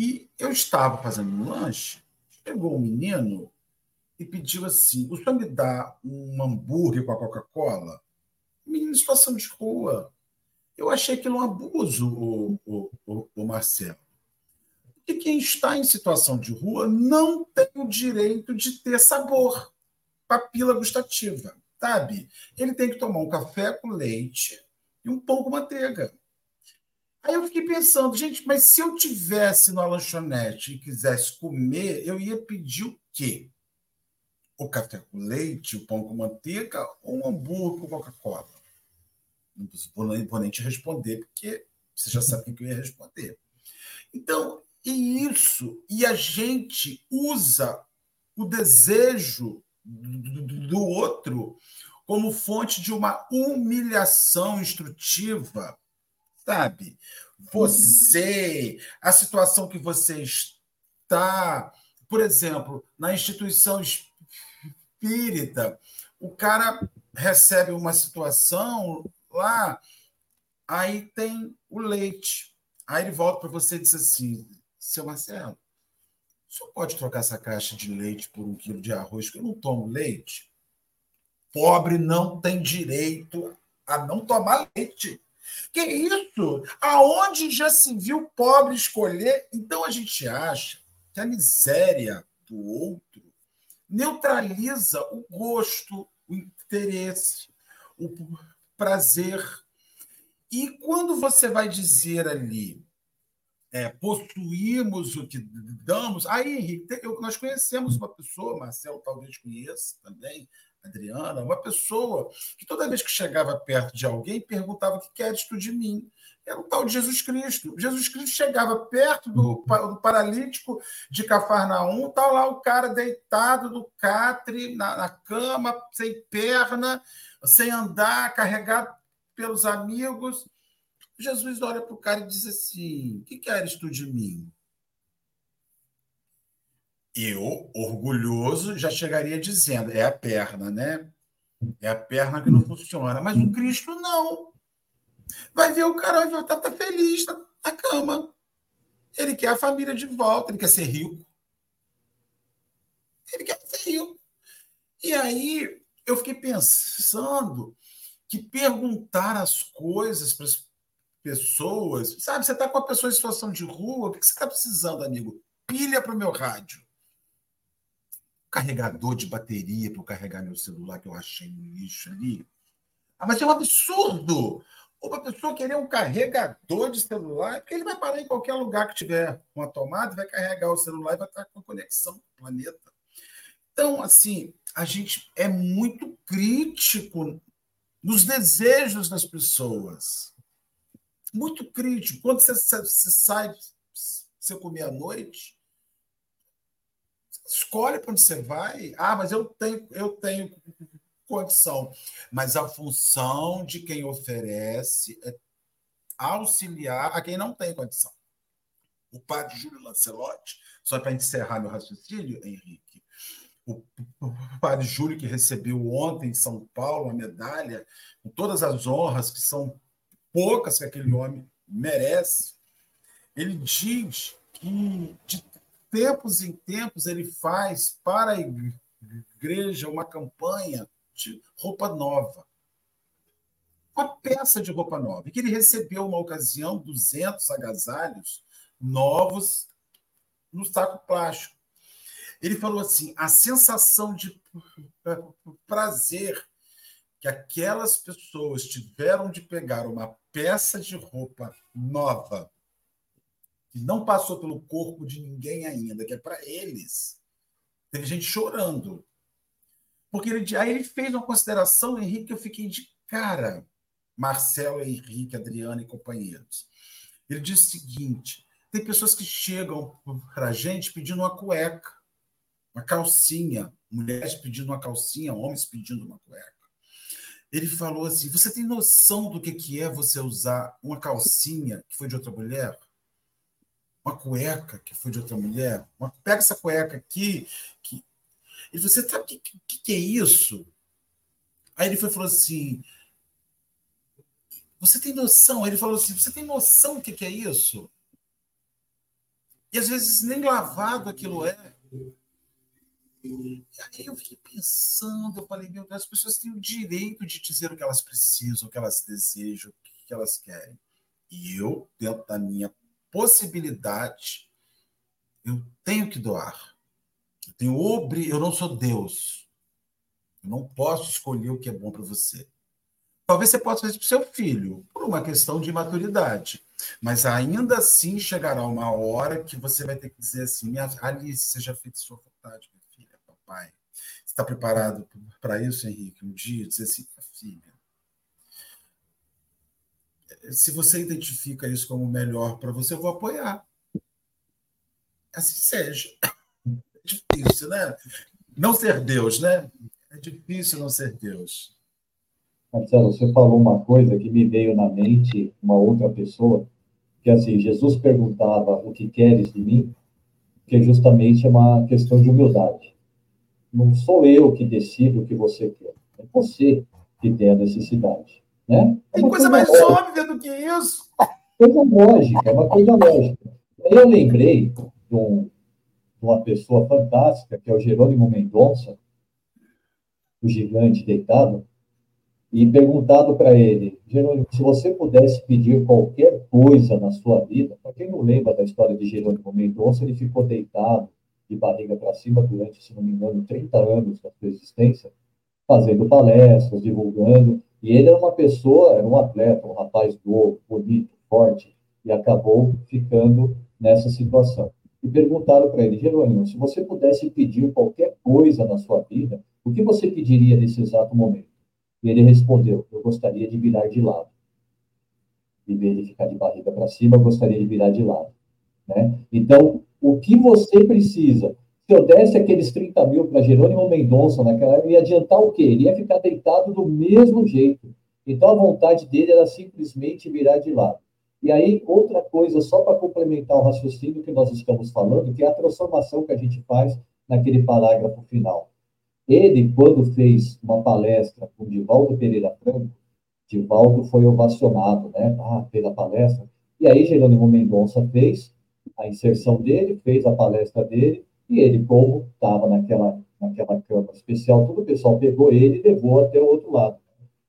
E 0.00 0.30
eu 0.38 0.52
estava 0.52 1.02
fazendo 1.02 1.28
um 1.28 1.48
lanche, 1.48 2.00
chegou 2.46 2.76
um 2.76 2.78
menino 2.78 3.50
e 4.16 4.24
pediu 4.24 4.64
assim: 4.64 5.08
o 5.10 5.16
senhor 5.16 5.34
me 5.34 5.44
dá 5.44 5.98
um 6.04 6.40
hambúrguer 6.40 7.04
com 7.04 7.10
a 7.10 7.18
Coca-Cola? 7.18 8.00
Menino 8.64 8.92
em 8.92 8.94
situação 8.94 9.34
de 9.34 9.48
rua. 9.48 10.14
Eu 10.76 10.88
achei 10.88 11.16
aquilo 11.16 11.38
um 11.38 11.40
abuso, 11.40 12.14
o, 12.14 12.60
o, 12.64 12.90
o, 13.04 13.28
o 13.34 13.44
Marcelo. 13.44 13.98
Porque 14.94 15.14
quem 15.14 15.38
está 15.38 15.76
em 15.76 15.82
situação 15.82 16.38
de 16.38 16.52
rua 16.52 16.86
não 16.86 17.44
tem 17.44 17.68
o 17.74 17.88
direito 17.88 18.54
de 18.54 18.78
ter 18.78 19.00
sabor, 19.00 19.74
papila 20.28 20.74
gustativa, 20.74 21.56
sabe? 21.80 22.28
Ele 22.56 22.72
tem 22.72 22.88
que 22.88 23.00
tomar 23.00 23.18
um 23.18 23.28
café 23.28 23.72
com 23.72 23.88
leite 23.88 24.64
e 25.04 25.10
um 25.10 25.18
pão 25.18 25.42
com 25.42 25.50
manteiga. 25.50 26.16
Aí 27.22 27.34
eu 27.34 27.44
fiquei 27.44 27.62
pensando, 27.62 28.16
gente, 28.16 28.46
mas 28.46 28.68
se 28.68 28.80
eu 28.80 28.94
tivesse 28.94 29.72
na 29.72 29.84
lanchonete 29.86 30.74
e 30.74 30.78
quisesse 30.78 31.38
comer, 31.38 32.06
eu 32.06 32.18
ia 32.18 32.36
pedir 32.36 32.84
o 32.84 32.98
quê? 33.12 33.50
O 34.56 34.68
café 34.68 34.98
com 34.98 35.18
leite, 35.18 35.76
o 35.76 35.86
pão 35.86 36.04
com 36.04 36.14
manteiga 36.14 36.86
ou 37.02 37.18
um 37.18 37.28
hambúrguer 37.28 37.80
com 37.80 37.88
Coca-Cola? 37.88 38.48
Não 39.56 39.68
vou 40.26 40.40
nem 40.40 40.50
te 40.50 40.62
responder, 40.62 41.18
porque 41.18 41.66
você 41.94 42.10
já 42.10 42.22
sabe 42.22 42.50
o 42.50 42.54
que 42.54 42.62
eu 42.62 42.68
ia 42.68 42.76
responder. 42.76 43.36
Então, 44.14 44.62
e 44.84 45.24
isso, 45.24 45.82
e 45.90 46.06
a 46.06 46.14
gente 46.14 47.04
usa 47.10 47.84
o 48.36 48.44
desejo 48.44 49.62
do 49.84 50.80
outro 50.80 51.58
como 52.06 52.32
fonte 52.32 52.80
de 52.80 52.92
uma 52.92 53.26
humilhação 53.30 54.60
instrutiva, 54.60 55.76
sabe? 56.48 56.98
Você, 57.52 58.78
a 59.02 59.12
situação 59.12 59.68
que 59.68 59.78
você 59.78 60.22
está, 60.22 61.70
por 62.08 62.22
exemplo, 62.22 62.82
na 62.98 63.12
instituição 63.12 63.82
espírita, 63.82 65.78
o 66.18 66.30
cara 66.30 66.90
recebe 67.14 67.70
uma 67.72 67.92
situação 67.92 69.04
lá, 69.30 69.78
aí 70.66 71.02
tem 71.14 71.54
o 71.68 71.80
leite. 71.80 72.56
Aí 72.86 73.04
ele 73.04 73.12
volta 73.12 73.40
para 73.40 73.50
você 73.50 73.76
e 73.76 73.80
diz 73.80 73.92
assim: 73.92 74.48
seu 74.78 75.04
Marcelo, 75.04 75.58
o 76.48 76.52
senhor 76.52 76.72
pode 76.72 76.96
trocar 76.96 77.18
essa 77.18 77.36
caixa 77.36 77.76
de 77.76 77.94
leite 77.94 78.30
por 78.30 78.42
um 78.46 78.54
quilo 78.54 78.80
de 78.80 78.90
arroz, 78.90 79.28
que 79.28 79.38
eu 79.38 79.42
não 79.42 79.52
tomo 79.52 79.86
leite? 79.86 80.50
Pobre 81.52 81.98
não 81.98 82.40
tem 82.40 82.62
direito 82.62 83.54
a 83.86 84.06
não 84.06 84.24
tomar 84.24 84.66
leite. 84.74 85.20
Que 85.72 85.82
isso? 85.82 86.62
Aonde 86.80 87.50
já 87.50 87.70
se 87.70 87.96
viu 87.96 88.28
pobre 88.34 88.74
escolher? 88.74 89.48
Então 89.52 89.84
a 89.84 89.90
gente 89.90 90.26
acha 90.28 90.78
que 91.12 91.20
a 91.20 91.26
miséria 91.26 92.24
do 92.46 92.58
outro 92.58 93.22
neutraliza 93.88 95.00
o 95.12 95.24
gosto, 95.30 96.06
o 96.26 96.34
interesse, 96.34 97.48
o 97.96 98.14
prazer. 98.76 99.42
E 100.50 100.70
quando 100.78 101.16
você 101.16 101.48
vai 101.48 101.68
dizer 101.68 102.28
ali, 102.28 102.84
é, 103.70 103.88
possuímos 103.88 105.16
o 105.16 105.26
que 105.26 105.38
damos, 105.38 106.26
aí, 106.26 106.56
Henrique, 106.56 107.00
nós 107.20 107.36
conhecemos 107.36 107.96
uma 107.96 108.08
pessoa, 108.08 108.58
Marcelo 108.58 109.00
talvez 109.04 109.36
conheça 109.38 109.96
também, 110.02 110.48
Adriana, 110.84 111.42
uma 111.42 111.60
pessoa 111.60 112.30
que 112.56 112.66
toda 112.66 112.88
vez 112.88 113.02
que 113.02 113.10
chegava 113.10 113.58
perto 113.58 113.94
de 113.94 114.06
alguém 114.06 114.40
perguntava 114.40 114.96
o 114.96 115.00
que 115.00 115.12
queres 115.12 115.46
tu 115.46 115.56
de 115.56 115.72
mim. 115.72 116.10
Era 116.46 116.58
o 116.58 116.64
tal 116.64 116.84
de 116.84 116.92
Jesus 116.94 117.20
Cristo. 117.20 117.74
Jesus 117.78 118.08
Cristo 118.08 118.34
chegava 118.34 118.86
perto 118.86 119.30
do, 119.30 119.64
do 119.66 120.00
paralítico 120.00 120.80
de 121.10 121.24
Cafarnaum, 121.24 122.10
tá 122.10 122.26
lá 122.28 122.48
o 122.48 122.60
cara 122.60 122.88
deitado 122.88 123.68
no 123.68 123.90
catre, 123.98 124.74
na, 124.74 124.96
na 124.96 125.08
cama, 125.10 125.76
sem 125.92 126.22
perna, 126.30 127.02
sem 127.44 127.70
andar, 127.70 128.34
carregado 128.34 128.94
pelos 129.36 129.66
amigos. 129.66 130.48
Jesus 131.18 131.60
olha 131.60 131.82
para 131.82 131.94
o 131.94 131.98
cara 131.98 132.20
e 132.20 132.26
diz 132.26 132.46
assim: 132.46 133.18
O 133.18 133.24
que 133.24 133.38
queres 133.38 133.76
tu 133.76 133.90
de 133.90 134.06
mim? 134.06 134.50
Eu, 137.20 137.68
orgulhoso, 137.74 138.78
já 138.78 138.88
chegaria 138.88 139.40
dizendo: 139.40 139.90
é 139.90 140.04
a 140.04 140.12
perna, 140.12 140.70
né? 140.70 141.12
É 141.80 141.88
a 141.88 141.96
perna 141.96 142.40
que 142.40 142.48
não 142.48 142.60
funciona. 142.60 143.20
Mas 143.20 143.36
o 143.36 143.50
Cristo 143.50 143.92
não. 143.96 144.52
Vai 145.52 145.72
ver 145.72 145.82
o 145.82 145.96
cara, 145.96 146.26
vai 146.26 146.42
estar 146.42 146.60
tá, 146.60 146.70
tá 146.70 146.72
feliz 146.72 147.24
tá 147.24 147.36
na 147.64 147.72
cama. 147.72 148.32
Ele 149.16 149.34
quer 149.34 149.48
a 149.48 149.56
família 149.56 149.96
de 149.96 150.06
volta, 150.06 150.52
ele 150.52 150.58
quer 150.58 150.68
ser 150.68 150.84
rico. 150.84 151.26
Ele 153.32 153.42
quer 153.42 153.58
ser 153.66 153.90
rico. 153.90 154.16
E 155.02 155.12
aí 155.12 155.82
eu 156.06 156.16
fiquei 156.18 156.34
pensando 156.34 157.76
que 158.28 158.40
perguntar 158.40 159.36
as 159.36 159.64
coisas 159.64 160.34
para 160.34 160.46
as 160.46 160.64
pessoas, 161.20 162.22
sabe? 162.22 162.46
Você 162.46 162.52
está 162.52 162.68
com 162.68 162.78
a 162.78 162.86
pessoa 162.86 163.10
em 163.10 163.14
situação 163.14 163.50
de 163.50 163.64
rua, 163.64 164.08
o 164.08 164.12
que 164.12 164.24
você 164.24 164.30
está 164.30 164.46
precisando, 164.46 165.02
amigo? 165.02 165.42
Pilha 165.66 166.00
para 166.00 166.14
o 166.14 166.16
meu 166.16 166.30
rádio 166.30 166.86
carregador 168.50 169.14
de 169.14 169.26
bateria 169.26 169.92
para 169.92 170.02
carregar 170.04 170.42
meu 170.42 170.56
celular 170.56 170.98
que 170.98 171.08
eu 171.08 171.14
achei 171.14 171.48
no 171.50 171.62
lixo 171.74 172.10
ali. 172.10 172.46
Ah, 173.18 173.26
mas 173.26 173.40
é 173.40 173.46
um 173.46 173.50
absurdo! 173.50 174.64
Uma 175.00 175.22
pessoa 175.22 175.54
querer 175.54 175.76
um 175.76 175.86
carregador 175.86 176.90
de 176.90 177.00
celular, 177.00 177.60
porque 177.60 177.74
ele 177.74 177.84
vai 177.84 177.96
parar 177.96 178.20
em 178.20 178.26
qualquer 178.26 178.54
lugar 178.54 178.88
que 178.88 178.96
tiver 178.96 179.40
uma 179.54 179.68
tomada, 179.68 180.16
vai 180.16 180.26
carregar 180.26 180.72
o 180.72 180.76
celular 180.76 181.14
e 181.14 181.18
vai 181.18 181.28
estar 181.28 181.44
com 181.46 181.62
conexão 181.62 182.14
com 182.14 182.18
o 182.18 182.36
planeta. 182.38 182.92
Então, 183.72 184.02
assim, 184.02 184.52
a 184.74 184.84
gente 184.84 185.30
é 185.36 185.46
muito 185.46 186.18
crítico 186.26 187.40
nos 188.02 188.24
desejos 188.24 189.08
das 189.08 189.24
pessoas. 189.24 190.34
Muito 191.32 191.70
crítico. 191.70 192.22
Quando 192.22 192.40
você, 192.40 192.54
você 192.54 193.10
sai, 193.10 193.54
você 193.92 194.58
comer 194.58 194.82
à 194.82 194.90
noite, 194.90 195.57
Escolhe 197.46 197.98
para 197.98 198.12
onde 198.12 198.20
você 198.20 198.42
vai. 198.42 198.92
Ah, 198.98 199.16
mas 199.16 199.32
eu 199.32 199.44
tenho, 199.44 199.86
eu 199.90 200.10
tenho 200.10 200.54
condição. 201.26 201.92
Mas 202.30 202.56
a 202.56 202.68
função 202.68 203.64
de 203.64 203.80
quem 203.80 204.04
oferece 204.04 205.18
é 205.24 205.34
auxiliar 206.16 207.12
a 207.16 207.22
quem 207.22 207.36
não 207.36 207.54
tem 207.54 207.74
condição. 207.74 208.12
O 209.12 209.20
padre 209.20 209.56
Júlio 209.56 209.82
Lancelotti, 209.82 210.58
só 210.82 210.98
para 210.98 211.12
encerrar 211.12 211.60
meu 211.60 211.70
raciocínio, 211.70 212.40
Henrique, 212.44 213.02
o 213.66 213.82
padre 214.60 214.86
Júlio, 214.86 215.18
que 215.18 215.26
recebeu 215.26 215.92
ontem 215.92 216.30
em 216.30 216.34
São 216.34 216.66
Paulo 216.74 217.10
a 217.10 217.14
medalha, 217.14 217.86
com 218.22 218.30
todas 218.30 218.62
as 218.62 218.86
honras, 218.86 219.30
que 219.30 219.40
são 219.40 219.78
poucas 220.32 220.78
que 220.78 220.84
aquele 220.84 221.12
homem 221.12 221.50
merece, 221.66 222.54
ele 223.36 223.56
diz 223.56 224.34
que 224.52 225.16
de 225.26 225.44
tempos 225.90 226.42
em 226.42 226.52
tempos, 226.52 227.06
ele 227.06 227.24
faz 227.24 227.98
para 228.02 228.32
a 228.32 228.40
igreja 228.40 229.88
uma 229.88 230.04
campanha 230.04 230.88
de 231.14 231.42
roupa 231.56 231.88
nova. 231.88 232.46
Uma 233.96 234.16
peça 234.16 234.60
de 234.60 234.70
roupa 234.70 234.98
nova. 234.98 235.28
E 235.28 235.32
que 235.32 235.40
ele 235.40 235.50
recebeu, 235.50 236.06
uma 236.06 236.18
ocasião, 236.18 236.78
200 236.78 237.50
agasalhos 237.50 238.44
novos 238.80 239.68
no 240.52 240.64
saco 240.64 241.04
plástico. 241.06 241.56
Ele 242.40 242.56
falou 242.56 242.80
assim: 242.80 243.12
a 243.16 243.28
sensação 243.28 244.14
de 244.14 244.40
prazer 245.66 246.40
que 247.20 247.26
aquelas 247.26 247.96
pessoas 247.96 248.64
tiveram 248.64 249.30
de 249.30 249.40
pegar 249.40 249.86
uma 249.88 250.14
peça 250.32 250.78
de 250.78 250.94
roupa 250.96 251.52
nova 251.74 252.48
que 253.78 253.84
não 253.84 254.04
passou 254.04 254.40
pelo 254.40 254.60
corpo 254.62 255.06
de 255.06 255.20
ninguém 255.20 255.66
ainda, 255.66 256.04
que 256.04 256.12
é 256.12 256.18
para 256.18 256.38
eles. 256.44 257.20
Teve 257.90 258.06
gente 258.06 258.24
chorando. 258.24 259.06
Porque 260.10 260.30
ele, 260.30 260.56
aí 260.56 260.70
ele 260.70 260.84
fez 260.84 261.14
uma 261.14 261.24
consideração, 261.24 261.98
Henrique, 261.98 262.26
que 262.26 262.32
eu 262.32 262.38
fiquei 262.38 262.66
de 262.66 262.88
Cara, 263.06 263.66
Marcelo, 264.16 264.80
Henrique, 264.80 265.36
Adriano 265.36 265.80
e 265.80 265.86
companheiros. 265.86 266.66
Ele 267.28 267.40
diz 267.40 267.60
o 267.60 267.70
seguinte: 267.70 268.46
tem 268.70 268.84
pessoas 268.84 269.14
que 269.14 269.24
chegam 269.24 269.98
para 270.34 270.48
a 270.48 270.52
gente 270.52 270.92
pedindo 270.92 271.20
uma 271.20 271.36
cueca, 271.36 271.90
uma 272.74 272.82
calcinha, 272.82 273.72
mulheres 273.90 274.34
pedindo 274.34 274.66
uma 274.66 274.80
calcinha, 274.80 275.32
homens 275.32 275.64
pedindo 275.64 276.04
uma 276.04 276.18
cueca. 276.20 276.52
Ele 277.52 277.66
falou 277.66 278.06
assim: 278.06 278.28
Você 278.30 278.52
tem 278.52 278.64
noção 278.64 279.30
do 279.30 279.40
que 279.40 279.80
é 279.80 279.88
você 279.88 280.20
usar 280.20 280.76
uma 280.82 280.98
calcinha 280.98 281.82
que 281.88 281.96
foi 281.96 282.08
de 282.08 282.16
outra 282.16 282.32
mulher? 282.32 282.78
Uma 284.08 284.16
cueca 284.16 284.78
que 284.78 284.94
foi 284.94 285.10
de 285.10 285.18
outra 285.18 285.36
mulher? 285.36 285.86
Uma, 286.00 286.10
pega 286.24 286.38
essa 286.38 286.56
cueca 286.56 286.96
aqui. 286.96 287.46
Que... 287.82 288.02
Falou: 288.72 288.88
Você 288.88 289.06
sabe 289.06 289.24
o 289.24 289.26
que, 289.26 289.38
que, 289.38 289.78
que 289.78 289.92
é 289.92 289.98
isso? 289.98 290.66
Aí 291.76 291.88
ele 291.88 291.96
foi, 291.98 292.08
falou 292.08 292.26
assim: 292.26 292.82
Você 294.80 294.98
tem 294.98 295.12
noção? 295.12 295.62
Aí 295.62 295.70
ele 295.70 295.76
falou 295.76 295.96
assim: 295.96 296.14
Você 296.14 296.32
tem 296.32 296.42
noção 296.42 296.94
do 296.94 297.02
que, 297.02 297.12
que 297.12 297.26
é 297.26 297.30
isso? 297.30 297.90
E 299.70 299.78
às 299.78 299.88
vezes 299.88 300.22
nem 300.22 300.42
lavado 300.42 301.10
aquilo 301.10 301.44
é. 301.44 301.76
E 303.22 303.62
aí 303.98 304.06
eu 304.06 304.16
fiquei 304.16 304.38
pensando, 304.38 305.40
eu 305.40 305.46
falei, 305.46 305.68
meu 305.68 305.84
Deus, 305.84 306.02
as 306.02 306.06
pessoas 306.06 306.38
têm 306.38 306.50
o 306.50 306.60
direito 306.60 307.26
de 307.26 307.42
dizer 307.42 307.70
o 307.70 307.76
que 307.76 307.82
elas 307.82 308.00
precisam, 308.00 308.68
o 308.68 308.70
que 308.70 308.78
elas 308.78 309.04
desejam, 309.06 309.70
o 309.70 310.06
que 310.06 310.14
elas 310.14 310.38
querem. 310.38 310.78
E 311.30 311.56
eu, 311.56 311.90
dentro 311.98 312.24
da 312.26 312.38
minha 312.38 312.72
possibilidade, 313.10 314.48
eu 315.44 315.64
tenho 315.84 316.08
que 316.08 316.18
doar. 316.18 316.76
Eu 317.46 317.52
tenho 317.54 317.76
obri... 317.76 318.28
eu 318.28 318.38
não 318.38 318.52
sou 318.52 318.76
Deus. 318.76 319.48
Eu 320.42 320.50
não 320.50 320.68
posso 320.68 321.10
escolher 321.10 321.50
o 321.50 321.58
que 321.58 321.68
é 321.68 321.72
bom 321.72 321.90
para 321.90 322.02
você. 322.02 322.48
Talvez 323.26 323.50
você 323.50 323.58
possa 323.58 323.82
fazer 323.82 323.98
para 323.98 324.04
o 324.04 324.06
seu 324.06 324.24
filho, 324.32 324.86
por 324.92 325.04
uma 325.04 325.22
questão 325.22 325.60
de 325.60 325.72
maturidade. 325.72 326.64
Mas 327.00 327.26
ainda 327.26 327.78
assim 327.78 328.18
chegará 328.18 328.62
uma 328.62 328.90
hora 328.90 329.42
que 329.42 329.56
você 329.56 329.84
vai 329.84 329.96
ter 329.96 330.10
que 330.10 330.20
dizer 330.20 330.44
assim: 330.44 330.74
Alice, 330.78 331.48
seja 331.48 331.74
feita 331.74 331.98
sua 331.98 332.16
vontade 332.16 332.70
pai. 333.48 333.72
Você 334.22 334.32
está 334.32 334.44
preparado 334.44 335.08
para 335.40 335.62
isso, 335.62 335.88
Henrique? 335.88 336.24
Um 336.24 336.32
dia 336.32 336.68
dizer 336.68 336.84
assim, 336.84 337.08
filha, 337.32 337.67
se 340.50 340.70
você 340.70 341.00
identifica 341.00 341.68
isso 341.68 341.88
como 341.88 342.06
melhor 342.06 342.58
para 342.58 342.72
você, 342.72 342.94
eu 342.94 343.00
vou 343.00 343.10
apoiar. 343.10 343.64
Assim 345.34 345.60
seja. 345.60 346.08
É 346.24 346.70
difícil, 347.04 347.68
né? 347.68 347.94
Não 348.56 348.74
ser 348.74 349.00
Deus, 349.04 349.40
né? 349.40 349.70
É 350.10 350.18
difícil 350.18 350.78
não 350.78 350.88
ser 350.88 351.14
Deus. 351.14 351.76
Marcelo, 352.72 353.12
você 353.12 353.32
falou 353.32 353.58
uma 353.58 353.80
coisa 353.80 354.18
que 354.18 354.28
me 354.28 354.44
veio 354.44 354.74
na 354.74 354.88
mente, 354.88 355.54
uma 355.62 355.76
outra 355.76 356.08
pessoa, 356.08 356.66
que 357.22 357.30
assim, 357.30 357.58
Jesus 357.58 357.96
perguntava 357.96 358.76
o 358.76 358.92
que 358.92 359.08
queres 359.08 359.52
de 359.52 359.60
mim, 359.60 359.94
que 360.66 360.82
justamente 360.82 361.46
é 361.46 361.48
uma 361.48 361.86
questão 361.86 362.22
de 362.22 362.28
humildade. 362.28 362.94
Não 363.72 363.94
sou 363.94 364.26
eu 364.26 364.52
que 364.52 364.64
decido 364.64 365.22
o 365.22 365.26
que 365.26 365.34
você 365.34 365.70
quer. 365.70 365.94
É 366.18 366.24
você 366.32 366.84
que 367.20 367.32
tem 367.32 367.50
a 367.50 367.54
necessidade. 367.54 368.42
Né? 368.68 368.98
É 369.12 369.20
tem 369.20 369.28
coisa, 369.28 369.48
coisa 369.48 369.50
mais 369.50 369.68
lógica. 369.68 370.02
óbvia 370.02 370.26
do 370.26 370.38
que 370.38 370.48
isso. 370.48 371.08
Coisa 371.56 371.82
lógica, 371.82 372.42
é 372.44 372.52
uma 372.52 372.68
coisa 372.68 372.92
lógica. 372.92 373.52
Aí 373.84 373.92
eu 373.92 374.08
lembrei 374.08 374.68
de, 374.68 375.14
um, 375.14 375.44
de 375.44 376.22
uma 376.22 376.42
pessoa 376.42 376.86
fantástica, 376.86 377.58
que 377.58 377.70
é 377.70 377.74
o 377.74 377.80
Jerônimo 377.80 378.30
Mendonça, 378.30 378.98
o 380.42 380.48
gigante 380.48 381.04
deitado, 381.04 381.64
e 382.52 382.64
perguntado 382.66 383.36
para 383.36 383.54
ele, 383.54 383.98
Jerônimo, 384.06 384.46
se 384.50 384.62
você 384.62 384.90
pudesse 384.90 385.44
pedir 385.46 385.84
qualquer 385.84 386.46
coisa 386.50 386.98
na 386.98 387.10
sua 387.10 387.44
vida, 387.44 387.76
para 387.82 387.92
quem 387.92 388.10
não 388.10 388.22
lembra 388.22 388.54
da 388.54 388.62
história 388.62 388.96
de 388.96 389.06
Jerônimo 389.06 389.52
Mendonça, 389.52 390.04
ele 390.04 390.14
ficou 390.14 390.44
deitado 390.44 391.08
de 391.48 391.56
barriga 391.56 391.96
para 391.96 392.14
cima 392.14 392.42
durante, 392.42 392.82
se 392.82 392.94
não 392.94 393.02
me 393.02 393.12
engano, 393.12 393.44
30 393.44 393.78
anos 393.78 394.20
da 394.20 394.30
sua 394.30 394.48
existência, 394.48 395.10
fazendo 395.66 396.06
palestras, 396.06 396.82
divulgando. 396.82 397.62
E 397.82 397.92
ele 397.92 398.08
era 398.08 398.18
uma 398.18 398.32
pessoa, 398.32 398.94
era 398.94 399.06
um 399.06 399.16
atleta, 399.16 399.66
um 399.66 399.74
rapaz 399.74 400.18
novo, 400.24 400.60
bonito, 400.68 401.16
forte, 401.28 401.76
e 402.04 402.10
acabou 402.10 402.74
ficando 402.86 403.56
nessa 403.80 404.08
situação. 404.08 404.70
E 405.02 405.08
perguntaram 405.08 405.70
para 405.70 405.84
ele, 405.84 405.98
Jerônimo, 405.98 406.46
se 406.46 406.56
você 406.56 406.82
pudesse 406.82 407.30
pedir 407.30 407.72
qualquer 407.72 408.16
coisa 408.22 408.64
na 408.64 408.78
sua 408.78 409.00
vida, 409.02 409.40
o 409.64 409.70
que 409.70 409.82
você 409.82 410.10
pediria 410.10 410.56
nesse 410.56 410.80
exato 410.80 411.14
momento? 411.14 411.46
E 412.02 412.10
ele 412.10 412.22
respondeu, 412.22 412.86
eu 412.90 413.02
gostaria 413.02 413.48
de 413.48 413.56
virar 413.56 413.86
de 413.88 414.00
lado. 414.00 414.28
Em 415.66 415.76
vez 415.76 415.96
de 415.96 416.04
ficar 416.06 416.26
de 416.26 416.34
barriga 416.34 416.72
para 416.72 416.88
cima, 416.88 417.16
eu 417.16 417.20
gostaria 417.20 417.58
de 417.58 417.66
virar 417.66 417.90
de 417.90 418.02
lado. 418.02 418.30
Né? 418.86 419.14
Então, 419.32 419.82
o 420.00 420.18
que 420.18 420.36
você 420.36 420.84
precisa. 420.84 421.56
Se 421.88 421.94
eu 421.94 422.04
desse 422.04 422.36
aqueles 422.36 422.70
30 422.70 423.06
mil 423.06 423.28
para 423.28 423.40
Jerônimo 423.40 423.88
Mendonça 423.88 424.44
naquela 424.44 424.74
época, 424.74 424.90
ia 424.90 424.98
adiantar 424.98 425.40
o 425.40 425.52
quê? 425.52 425.62
Ele 425.62 425.84
ia 425.84 425.96
ficar 425.96 426.18
deitado 426.18 426.70
do 426.70 426.84
mesmo 426.84 427.46
jeito. 427.46 427.88
Então 428.26 428.50
a 428.50 428.54
vontade 428.54 429.06
dele 429.06 429.32
era 429.32 429.46
simplesmente 429.46 430.28
virar 430.28 430.58
de 430.58 430.70
lado. 430.70 430.98
E 431.42 431.50
aí, 431.50 431.82
outra 431.86 432.20
coisa, 432.20 432.60
só 432.60 432.82
para 432.82 432.96
complementar 432.96 433.56
o 433.56 433.62
raciocínio 433.62 434.22
que 434.22 434.30
nós 434.30 434.52
estamos 434.52 434.90
falando, 434.90 435.32
que 435.32 435.42
é 435.42 435.46
a 435.46 435.54
transformação 435.54 436.24
que 436.24 436.32
a 436.32 436.36
gente 436.36 436.60
faz 436.68 436.98
naquele 437.26 437.62
parágrafo 437.62 438.20
final. 438.28 438.68
Ele, 439.26 439.72
quando 439.72 440.04
fez 440.12 440.58
uma 440.62 440.82
palestra 440.82 441.48
com 441.56 441.64
Divaldo 441.64 442.18
Pereira 442.18 442.54
Franco, 442.62 442.90
Divaldo 443.48 444.04
foi 444.04 444.26
ovacionado, 444.26 445.08
né, 445.08 445.34
ah, 445.40 445.64
pela 445.72 445.94
palestra, 445.94 446.44
e 446.78 446.86
aí 446.86 447.06
Jerônimo 447.06 447.48
Mendonça 447.48 448.06
fez, 448.12 448.54
a 448.98 449.08
inserção 449.08 449.56
dele, 449.56 449.98
fez 450.04 450.26
a 450.26 450.32
palestra 450.32 450.84
dele, 450.84 451.24
e 451.48 451.60
ele, 451.60 451.84
como 451.84 452.26
estava 452.34 452.68
naquela, 452.68 453.18
naquela 453.40 453.80
cama 453.80 454.08
especial, 454.12 454.66
todo 454.66 454.82
o 454.82 454.84
pessoal 454.84 455.18
pegou 455.18 455.52
ele 455.52 455.78
e 455.78 455.82
levou 455.82 456.20
até 456.20 456.40
o 456.40 456.46
outro 456.46 456.72
lado. 456.72 456.96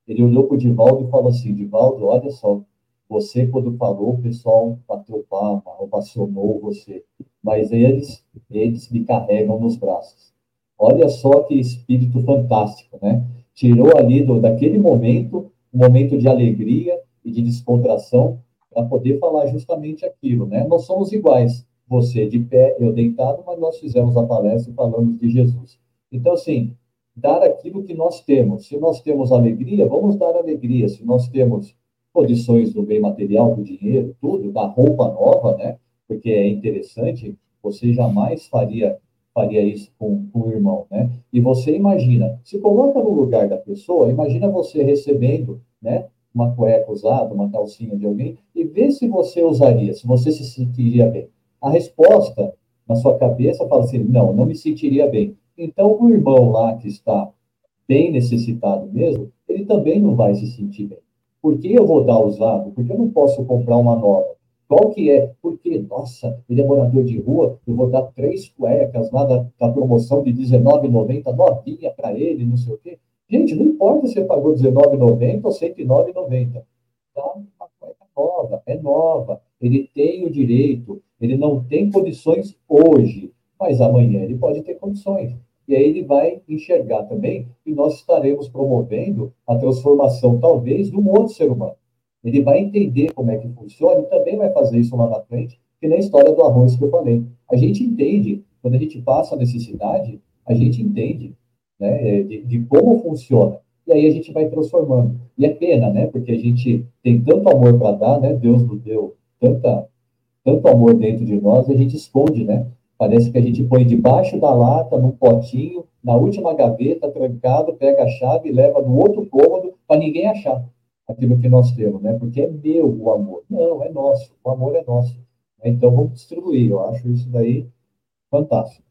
Ele 0.08 0.24
olhou 0.24 0.46
para 0.46 0.56
o 0.56 0.58
Divaldo 0.58 1.08
e 1.08 1.12
falou 1.12 1.30
assim, 1.30 1.54
Divaldo, 1.54 2.06
olha 2.06 2.32
só, 2.32 2.62
você, 3.10 3.48
quando 3.48 3.76
falou, 3.76 4.12
o 4.12 4.22
pessoal 4.22 4.78
bateu 4.88 5.26
palma, 5.30 5.64
ovacionou 5.80 6.60
você, 6.60 7.04
mas 7.44 7.72
eles, 7.72 8.24
eles 8.50 8.90
me 8.92 9.04
carregam 9.04 9.60
nos 9.60 9.76
braços. 9.76 10.32
Olha 10.78 11.10
só 11.10 11.42
que 11.42 11.56
espírito 11.56 12.22
fantástico, 12.22 12.98
né? 13.02 13.26
Tirou 13.54 13.98
ali 13.98 14.24
do, 14.24 14.40
daquele 14.40 14.78
momento, 14.78 15.52
um 15.74 15.80
momento 15.80 16.18
de 16.18 16.28
alegria 16.28 17.00
e 17.26 17.32
de 17.32 17.42
descontração, 17.42 18.40
para 18.72 18.86
poder 18.86 19.20
falar 19.20 19.48
justamente 19.48 20.06
aquilo, 20.06 20.46
né? 20.46 20.66
Nós 20.68 20.86
somos 20.86 21.12
iguais, 21.12 21.66
você 21.90 22.28
de 22.28 22.40
pé, 22.40 22.76
eu 22.80 22.94
deitado, 22.94 23.44
mas 23.46 23.60
nós 23.60 23.80
fizemos 23.80 24.16
a 24.16 24.24
palestra 24.24 24.72
e 24.72 24.76
falamos 24.76 25.18
de 25.18 25.30
Jesus. 25.30 25.80
Então, 26.12 26.34
assim, 26.34 26.76
dar 27.16 27.42
aquilo 27.42 27.84
que 27.84 27.94
nós 27.94 28.22
temos. 28.22 28.68
Se 28.68 28.78
nós 28.78 29.02
temos 29.02 29.32
alegria, 29.32 29.88
vamos 29.88 30.16
dar 30.16 30.36
alegria. 30.36 30.88
Se 30.88 31.04
nós 31.04 31.28
temos 31.28 31.76
condições 32.14 32.74
do 32.74 32.84
bem 32.84 33.00
material, 33.00 33.56
do 33.56 33.64
dinheiro, 33.64 34.16
tudo, 34.22 34.52
da 34.52 34.66
roupa 34.66 35.08
nova, 35.12 35.58
né? 35.58 35.78
Porque 36.08 36.30
é 36.30 36.48
interessante, 36.48 37.36
você 37.62 37.92
jamais 37.94 38.46
faria 38.48 38.98
faria 39.32 39.64
isso 39.64 39.92
com, 39.98 40.28
com 40.34 40.42
o 40.42 40.52
irmão, 40.52 40.86
né? 40.92 41.10
E 41.32 41.40
você 41.40 41.74
imagina, 41.74 42.40
se 42.44 42.60
coloca 42.60 43.00
no 43.00 43.12
lugar 43.12 43.48
da 43.48 43.58
pessoa, 43.58 44.10
imagina 44.10 44.50
você 44.50 44.84
recebendo, 44.84 45.62
né? 45.82 46.08
uma 46.34 46.54
cueca 46.54 46.92
usada, 46.92 47.34
uma 47.34 47.50
calcinha 47.50 47.96
de 47.96 48.06
alguém, 48.06 48.38
e 48.54 48.64
vê 48.64 48.92
se 48.92 49.08
você 49.08 49.44
usaria, 49.44 49.94
se 49.94 50.06
você 50.06 50.32
se 50.32 50.44
sentiria 50.44 51.08
bem. 51.08 51.30
A 51.62 51.70
resposta 51.70 52.54
na 52.88 52.96
sua 52.96 53.18
cabeça 53.18 53.68
fala 53.68 53.84
assim: 53.84 54.00
não, 54.00 54.34
não 54.34 54.46
me 54.46 54.56
sentiria 54.56 55.08
bem. 55.08 55.38
Então, 55.58 55.98
o 56.00 56.10
irmão 56.10 56.52
lá 56.52 56.76
que 56.76 56.88
está 56.88 57.30
bem 57.88 58.12
necessitado 58.12 58.88
mesmo, 58.92 59.32
ele 59.48 59.66
também 59.66 60.00
não 60.00 60.16
vai 60.16 60.36
se 60.36 60.48
sentir 60.48 60.86
bem. 60.86 61.00
Por 61.42 61.58
que 61.58 61.74
eu 61.74 61.86
vou 61.86 62.04
dar 62.04 62.20
usado? 62.20 62.72
Porque 62.72 62.92
eu 62.92 62.98
não 62.98 63.10
posso 63.10 63.44
comprar 63.46 63.78
uma 63.78 63.96
nova. 63.96 64.28
Qual 64.68 64.92
que 64.92 65.10
é? 65.10 65.34
Porque, 65.42 65.80
nossa, 65.80 66.40
ele 66.48 66.62
é 66.62 66.66
morador 66.66 67.04
de 67.04 67.18
rua, 67.20 67.58
eu 67.66 67.76
vou 67.76 67.90
dar 67.90 68.04
três 68.04 68.50
cuecas 68.50 69.12
lá 69.12 69.26
da, 69.26 69.46
da 69.60 69.72
promoção 69.72 70.22
de 70.22 70.30
R$19,90, 70.30 71.36
novinha 71.36 71.90
para 71.90 72.14
ele, 72.14 72.46
não 72.46 72.56
sei 72.56 72.74
o 72.76 72.78
quê. 72.78 73.00
Gente, 73.28 73.56
não 73.56 73.66
importa 73.66 74.08
se 74.08 74.14
você 74.14 74.26
pagou 74.26 74.54
R$19,90 74.54 75.42
ou 75.44 75.52
R$109,90. 75.52 76.62
Tá? 77.16 77.34
Uma 77.36 77.68
cueca 77.80 78.06
nova, 78.16 78.62
é 78.68 78.78
nova. 78.78 79.42
Ele 79.60 79.90
tem 79.94 80.24
o 80.24 80.30
direito, 80.30 81.02
ele 81.20 81.38
não 81.38 81.64
tem 81.64 81.92
condições 81.92 82.56
hoje, 82.68 83.32
mas 83.60 83.82
amanhã 83.82 84.22
ele 84.22 84.36
pode 84.36 84.62
ter 84.62 84.76
condições. 84.76 85.36
E 85.68 85.76
aí 85.76 85.84
ele 85.84 86.04
vai 86.04 86.42
enxergar 86.48 87.04
também 87.04 87.48
que 87.64 87.72
nós 87.72 87.96
estaremos 87.96 88.48
promovendo 88.50 89.32
a 89.46 89.56
transformação, 89.56 90.40
talvez, 90.40 90.92
um 90.94 91.08
outro 91.10 91.34
ser 91.34 91.52
humano. 91.52 91.76
Ele 92.24 92.42
vai 92.42 92.60
entender 92.60 93.14
como 93.14 93.32
é 93.32 93.38
que 93.38 93.48
funciona 93.50 94.02
e 94.02 94.06
também 94.06 94.38
vai 94.38 94.52
fazer 94.52 94.80
isso 94.80 94.96
lá 94.96 95.10
na 95.10 95.22
frente, 95.22 95.60
que 95.80 95.88
na 95.88 95.98
história 95.98 96.34
do 96.34 96.44
arroz 96.44 96.76
que 96.76 96.84
eu 96.84 96.90
falei. 96.90 97.24
A 97.52 97.56
gente 97.56 97.84
entende, 97.84 98.44
quando 98.62 98.76
a 98.76 98.78
gente 98.78 99.00
passa 99.02 99.36
a 99.36 99.38
necessidade, 99.38 100.20
a 100.46 100.54
gente 100.54 100.82
entende 100.82 101.36
né, 101.80 102.20
é, 102.20 102.24
de, 102.24 102.42
de 102.44 102.60
como 102.66 103.00
funciona. 103.02 103.60
e 103.88 103.94
aí 103.94 104.06
a 104.06 104.12
gente 104.12 104.32
vai 104.34 104.50
transformando. 104.50 105.20
E 105.38 105.46
é 105.46 105.50
pena, 105.50 105.90
né? 105.90 106.08
Porque 106.08 106.32
a 106.32 106.38
gente 106.38 106.86
tem 107.02 107.22
tanto 107.22 107.48
amor 107.48 107.78
para 107.78 107.92
dar, 107.92 108.20
né? 108.20 108.34
Deus 108.34 108.62
nos 108.64 108.82
deu 108.82 109.16
tanta, 109.40 109.88
tanto 110.44 110.68
amor 110.68 110.94
dentro 110.94 111.26
de 111.26 111.40
nós 111.40 111.68
e 111.68 111.74
a 111.74 111.78
gente 111.78 111.96
esconde, 111.96 112.44
né? 112.44 112.68
Parece 112.98 113.32
que 113.32 113.38
a 113.38 113.42
gente 113.42 113.64
põe 113.64 113.86
debaixo 113.86 114.40
da 114.40 114.54
lata, 114.54 114.98
num 114.98 115.12
potinho, 115.12 115.86
na 116.04 116.16
última 116.16 116.54
gaveta, 116.54 117.10
trancado, 117.10 117.74
pega 117.74 118.04
a 118.04 118.10
chave 118.10 118.50
e 118.50 118.52
leva 118.52 118.82
no 118.82 118.98
outro 118.98 119.26
cômodo 119.28 119.74
para 119.88 120.00
ninguém 120.00 120.28
achar 120.28 120.64
aquilo 121.08 121.40
que 121.40 121.50
nós 121.50 121.72
temos, 121.72 122.02
né? 122.02 122.14
Porque 122.20 122.42
é 122.42 122.48
meu 122.48 122.88
o 122.88 123.12
amor. 123.12 123.44
Não, 123.50 123.84
é 123.84 123.90
nosso. 123.90 124.32
O 124.44 124.50
amor 124.52 124.76
é 124.76 124.84
nosso. 124.84 125.18
Então 125.64 125.92
vamos 125.92 126.14
distribuir. 126.14 126.70
Eu 126.70 126.86
acho 126.88 127.08
isso 127.10 127.28
daí 127.30 127.68
fantástico. 128.30 128.84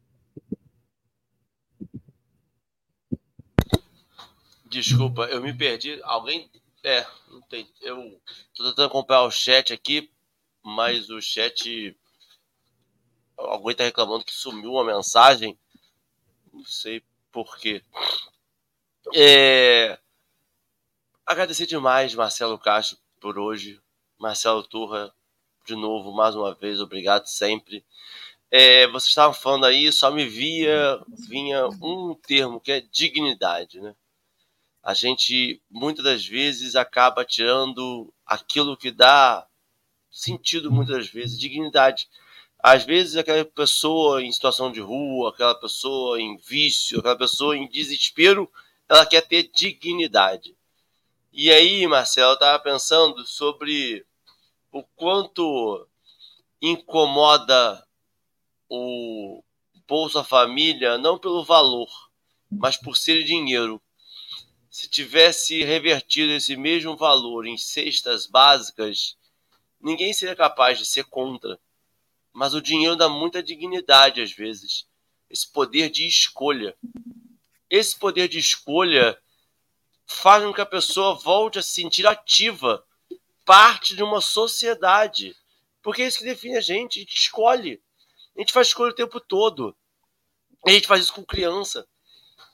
Desculpa, 4.69 5.23
eu 5.23 5.41
me 5.41 5.53
perdi. 5.53 5.99
Alguém. 6.03 6.49
É, 6.83 7.05
não 7.31 7.41
tem. 7.41 7.67
Eu 7.81 8.19
tô 8.55 8.69
tentando 8.69 8.85
acompanhar 8.87 9.23
o 9.23 9.31
chat 9.31 9.73
aqui, 9.73 10.09
mas 10.69 11.09
o 11.09 11.21
chat. 11.21 11.95
Alguém 13.37 13.75
tá 13.75 13.83
reclamando 13.83 14.23
que 14.23 14.33
sumiu 14.33 14.71
uma 14.71 14.83
mensagem. 14.83 15.57
Não 16.51 16.63
sei 16.65 17.03
por 17.31 17.57
quê. 17.57 17.83
É... 19.15 19.97
Agradecer 21.25 21.65
demais, 21.65 22.13
Marcelo 22.13 22.57
Castro, 22.57 22.97
por 23.19 23.37
hoje. 23.37 23.81
Marcelo 24.17 24.63
Turra, 24.63 25.13
de 25.65 25.75
novo, 25.75 26.11
mais 26.11 26.35
uma 26.35 26.53
vez, 26.53 26.81
obrigado 26.81 27.25
sempre. 27.27 27.85
É, 28.51 28.87
vocês 28.87 29.09
estavam 29.09 29.33
falando 29.33 29.65
aí, 29.65 29.91
só 29.91 30.11
me 30.11 30.27
via, 30.27 30.99
vinha 31.29 31.67
um 31.81 32.15
termo 32.15 32.59
que 32.59 32.71
é 32.71 32.81
dignidade, 32.81 33.79
né? 33.79 33.95
a 34.83 34.93
gente 34.93 35.61
muitas 35.69 36.03
das 36.03 36.25
vezes 36.25 36.75
acaba 36.75 37.25
tirando 37.25 38.13
aquilo 38.25 38.77
que 38.77 38.91
dá 38.91 39.45
sentido 40.09 40.71
muitas 40.71 41.07
vezes, 41.07 41.39
dignidade. 41.39 42.07
Às 42.61 42.83
vezes 42.83 43.15
aquela 43.15 43.43
pessoa 43.45 44.21
em 44.21 44.31
situação 44.31 44.71
de 44.71 44.79
rua, 44.79 45.29
aquela 45.29 45.55
pessoa 45.55 46.19
em 46.21 46.37
vício, 46.37 46.99
aquela 46.99 47.17
pessoa 47.17 47.55
em 47.55 47.69
desespero, 47.69 48.51
ela 48.87 49.05
quer 49.05 49.21
ter 49.21 49.49
dignidade. 49.53 50.55
E 51.31 51.51
aí, 51.51 51.85
Marcelo, 51.87 52.31
eu 52.31 52.33
estava 52.33 52.59
pensando 52.59 53.25
sobre 53.25 54.05
o 54.71 54.83
quanto 54.83 55.87
incomoda 56.61 57.85
o 58.67 59.43
Bolsa 59.87 60.23
Família, 60.23 60.97
não 60.97 61.17
pelo 61.17 61.43
valor, 61.43 61.89
mas 62.51 62.77
por 62.77 62.97
ser 62.97 63.23
dinheiro 63.23 63.81
se 64.69 64.87
tivesse 64.87 65.63
revertido 65.63 66.31
esse 66.31 66.55
mesmo 66.55 66.95
valor 66.95 67.47
em 67.47 67.57
cestas 67.57 68.27
básicas, 68.27 69.17
ninguém 69.79 70.13
seria 70.13 70.35
capaz 70.35 70.77
de 70.77 70.85
ser 70.85 71.05
contra. 71.05 71.59
Mas 72.33 72.53
o 72.53 72.61
dinheiro 72.61 72.95
dá 72.95 73.09
muita 73.09 73.41
dignidade 73.43 74.21
às 74.21 74.31
vezes, 74.31 74.87
esse 75.29 75.51
poder 75.51 75.89
de 75.89 76.07
escolha. 76.07 76.75
Esse 77.69 77.97
poder 77.97 78.27
de 78.27 78.39
escolha 78.39 79.19
faz 80.05 80.43
com 80.43 80.53
que 80.53 80.61
a 80.61 80.65
pessoa 80.65 81.15
volte 81.15 81.59
a 81.59 81.61
se 81.61 81.71
sentir 81.71 82.07
ativa, 82.07 82.83
parte 83.45 83.95
de 83.95 84.03
uma 84.03 84.21
sociedade. 84.21 85.35
Porque 85.81 86.01
é 86.01 86.07
isso 86.07 86.19
que 86.19 86.25
define 86.25 86.57
a 86.57 86.61
gente, 86.61 86.97
a 86.97 87.01
gente 87.01 87.15
escolhe. 87.15 87.81
A 88.35 88.39
gente 88.39 88.53
faz 88.53 88.67
escolha 88.67 88.91
o 88.91 88.95
tempo 88.95 89.19
todo. 89.19 89.75
A 90.65 90.71
gente 90.71 90.87
faz 90.87 91.03
isso 91.03 91.13
com 91.13 91.23
criança. 91.23 91.87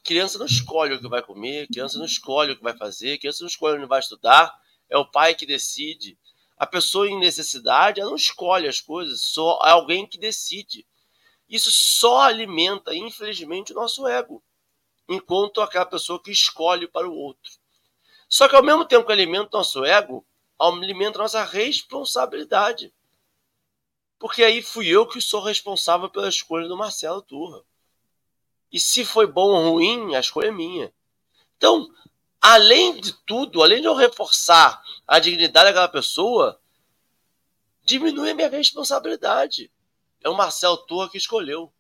Criança 0.04 0.38
não 0.38 0.46
escolhe 0.46 0.94
o 0.94 1.00
que 1.00 1.08
vai 1.08 1.24
comer, 1.24 1.68
criança 1.68 1.98
não 1.98 2.06
escolhe 2.06 2.52
o 2.52 2.58
que 2.58 2.64
vai 2.64 2.78
fazer, 2.78 3.18
criança 3.18 3.44
não 3.44 3.48
escolhe 3.48 3.78
onde 3.78 3.88
vai 3.88 4.00
estudar, 4.00 4.56
é 4.88 4.96
o 4.98 5.10
pai 5.10 5.34
que 5.34 5.48
decide. 5.48 6.18
A 6.58 6.66
pessoa 6.66 7.10
em 7.10 7.20
necessidade, 7.20 8.00
ela 8.00 8.10
não 8.10 8.16
escolhe 8.16 8.68
as 8.68 8.80
coisas, 8.80 9.22
só 9.22 9.60
é 9.66 9.72
alguém 9.72 10.08
que 10.08 10.18
decide. 10.18 10.86
Isso 11.50 11.70
só 11.72 12.22
alimenta, 12.22 12.96
infelizmente, 12.96 13.74
o 13.74 13.76
nosso 13.76 14.08
ego, 14.08 14.42
enquanto 15.08 15.62
aquela 15.62 15.86
pessoa 15.86 16.22
que 16.22 16.32
escolhe 16.32 16.88
para 16.88 17.10
o 17.10 17.16
outro. 17.16 17.52
Só 18.28 18.48
que 18.48 18.56
ao 18.56 18.64
mesmo 18.64 18.86
tempo 18.86 19.06
que 19.06 19.12
alimenta 19.12 19.56
o 19.56 19.60
nosso 19.60 19.84
ego, 19.84 20.26
alimenta 20.60 21.20
a 21.20 21.24
nossa 21.24 21.44
responsabilidade. 21.44 22.94
Porque 24.18 24.44
aí 24.44 24.64
fui 24.64 24.88
eu 24.88 25.06
que 25.08 25.22
sou 25.22 25.42
responsável 25.42 26.10
pela 26.10 26.30
escolha 26.30 26.68
do 26.68 26.78
Marcelo 26.78 27.22
Turra. 27.22 27.62
E 28.72 28.80
se 28.80 29.06
foi 29.06 29.28
bom 29.28 29.50
ou 29.50 29.74
ruim, 29.74 30.16
a 30.16 30.20
escolha 30.20 30.48
é 30.48 30.52
minha. 30.52 30.92
Então, 31.58 31.88
além 32.46 33.00
de 33.00 33.12
tudo, 33.12 33.64
além 33.64 33.82
de 33.82 33.88
eu 33.88 33.96
reforçar 33.96 34.80
a 35.08 35.18
dignidade 35.18 35.66
daquela 35.66 35.88
pessoa, 35.88 36.60
diminui 37.84 38.30
a 38.30 38.36
minha 38.36 38.50
responsabilidade. 38.50 39.72
É 40.24 40.30
o 40.30 40.36
Marcelo 40.36 40.78
Torre 40.78 41.10
que 41.10 41.18
escolheu. 41.18 41.74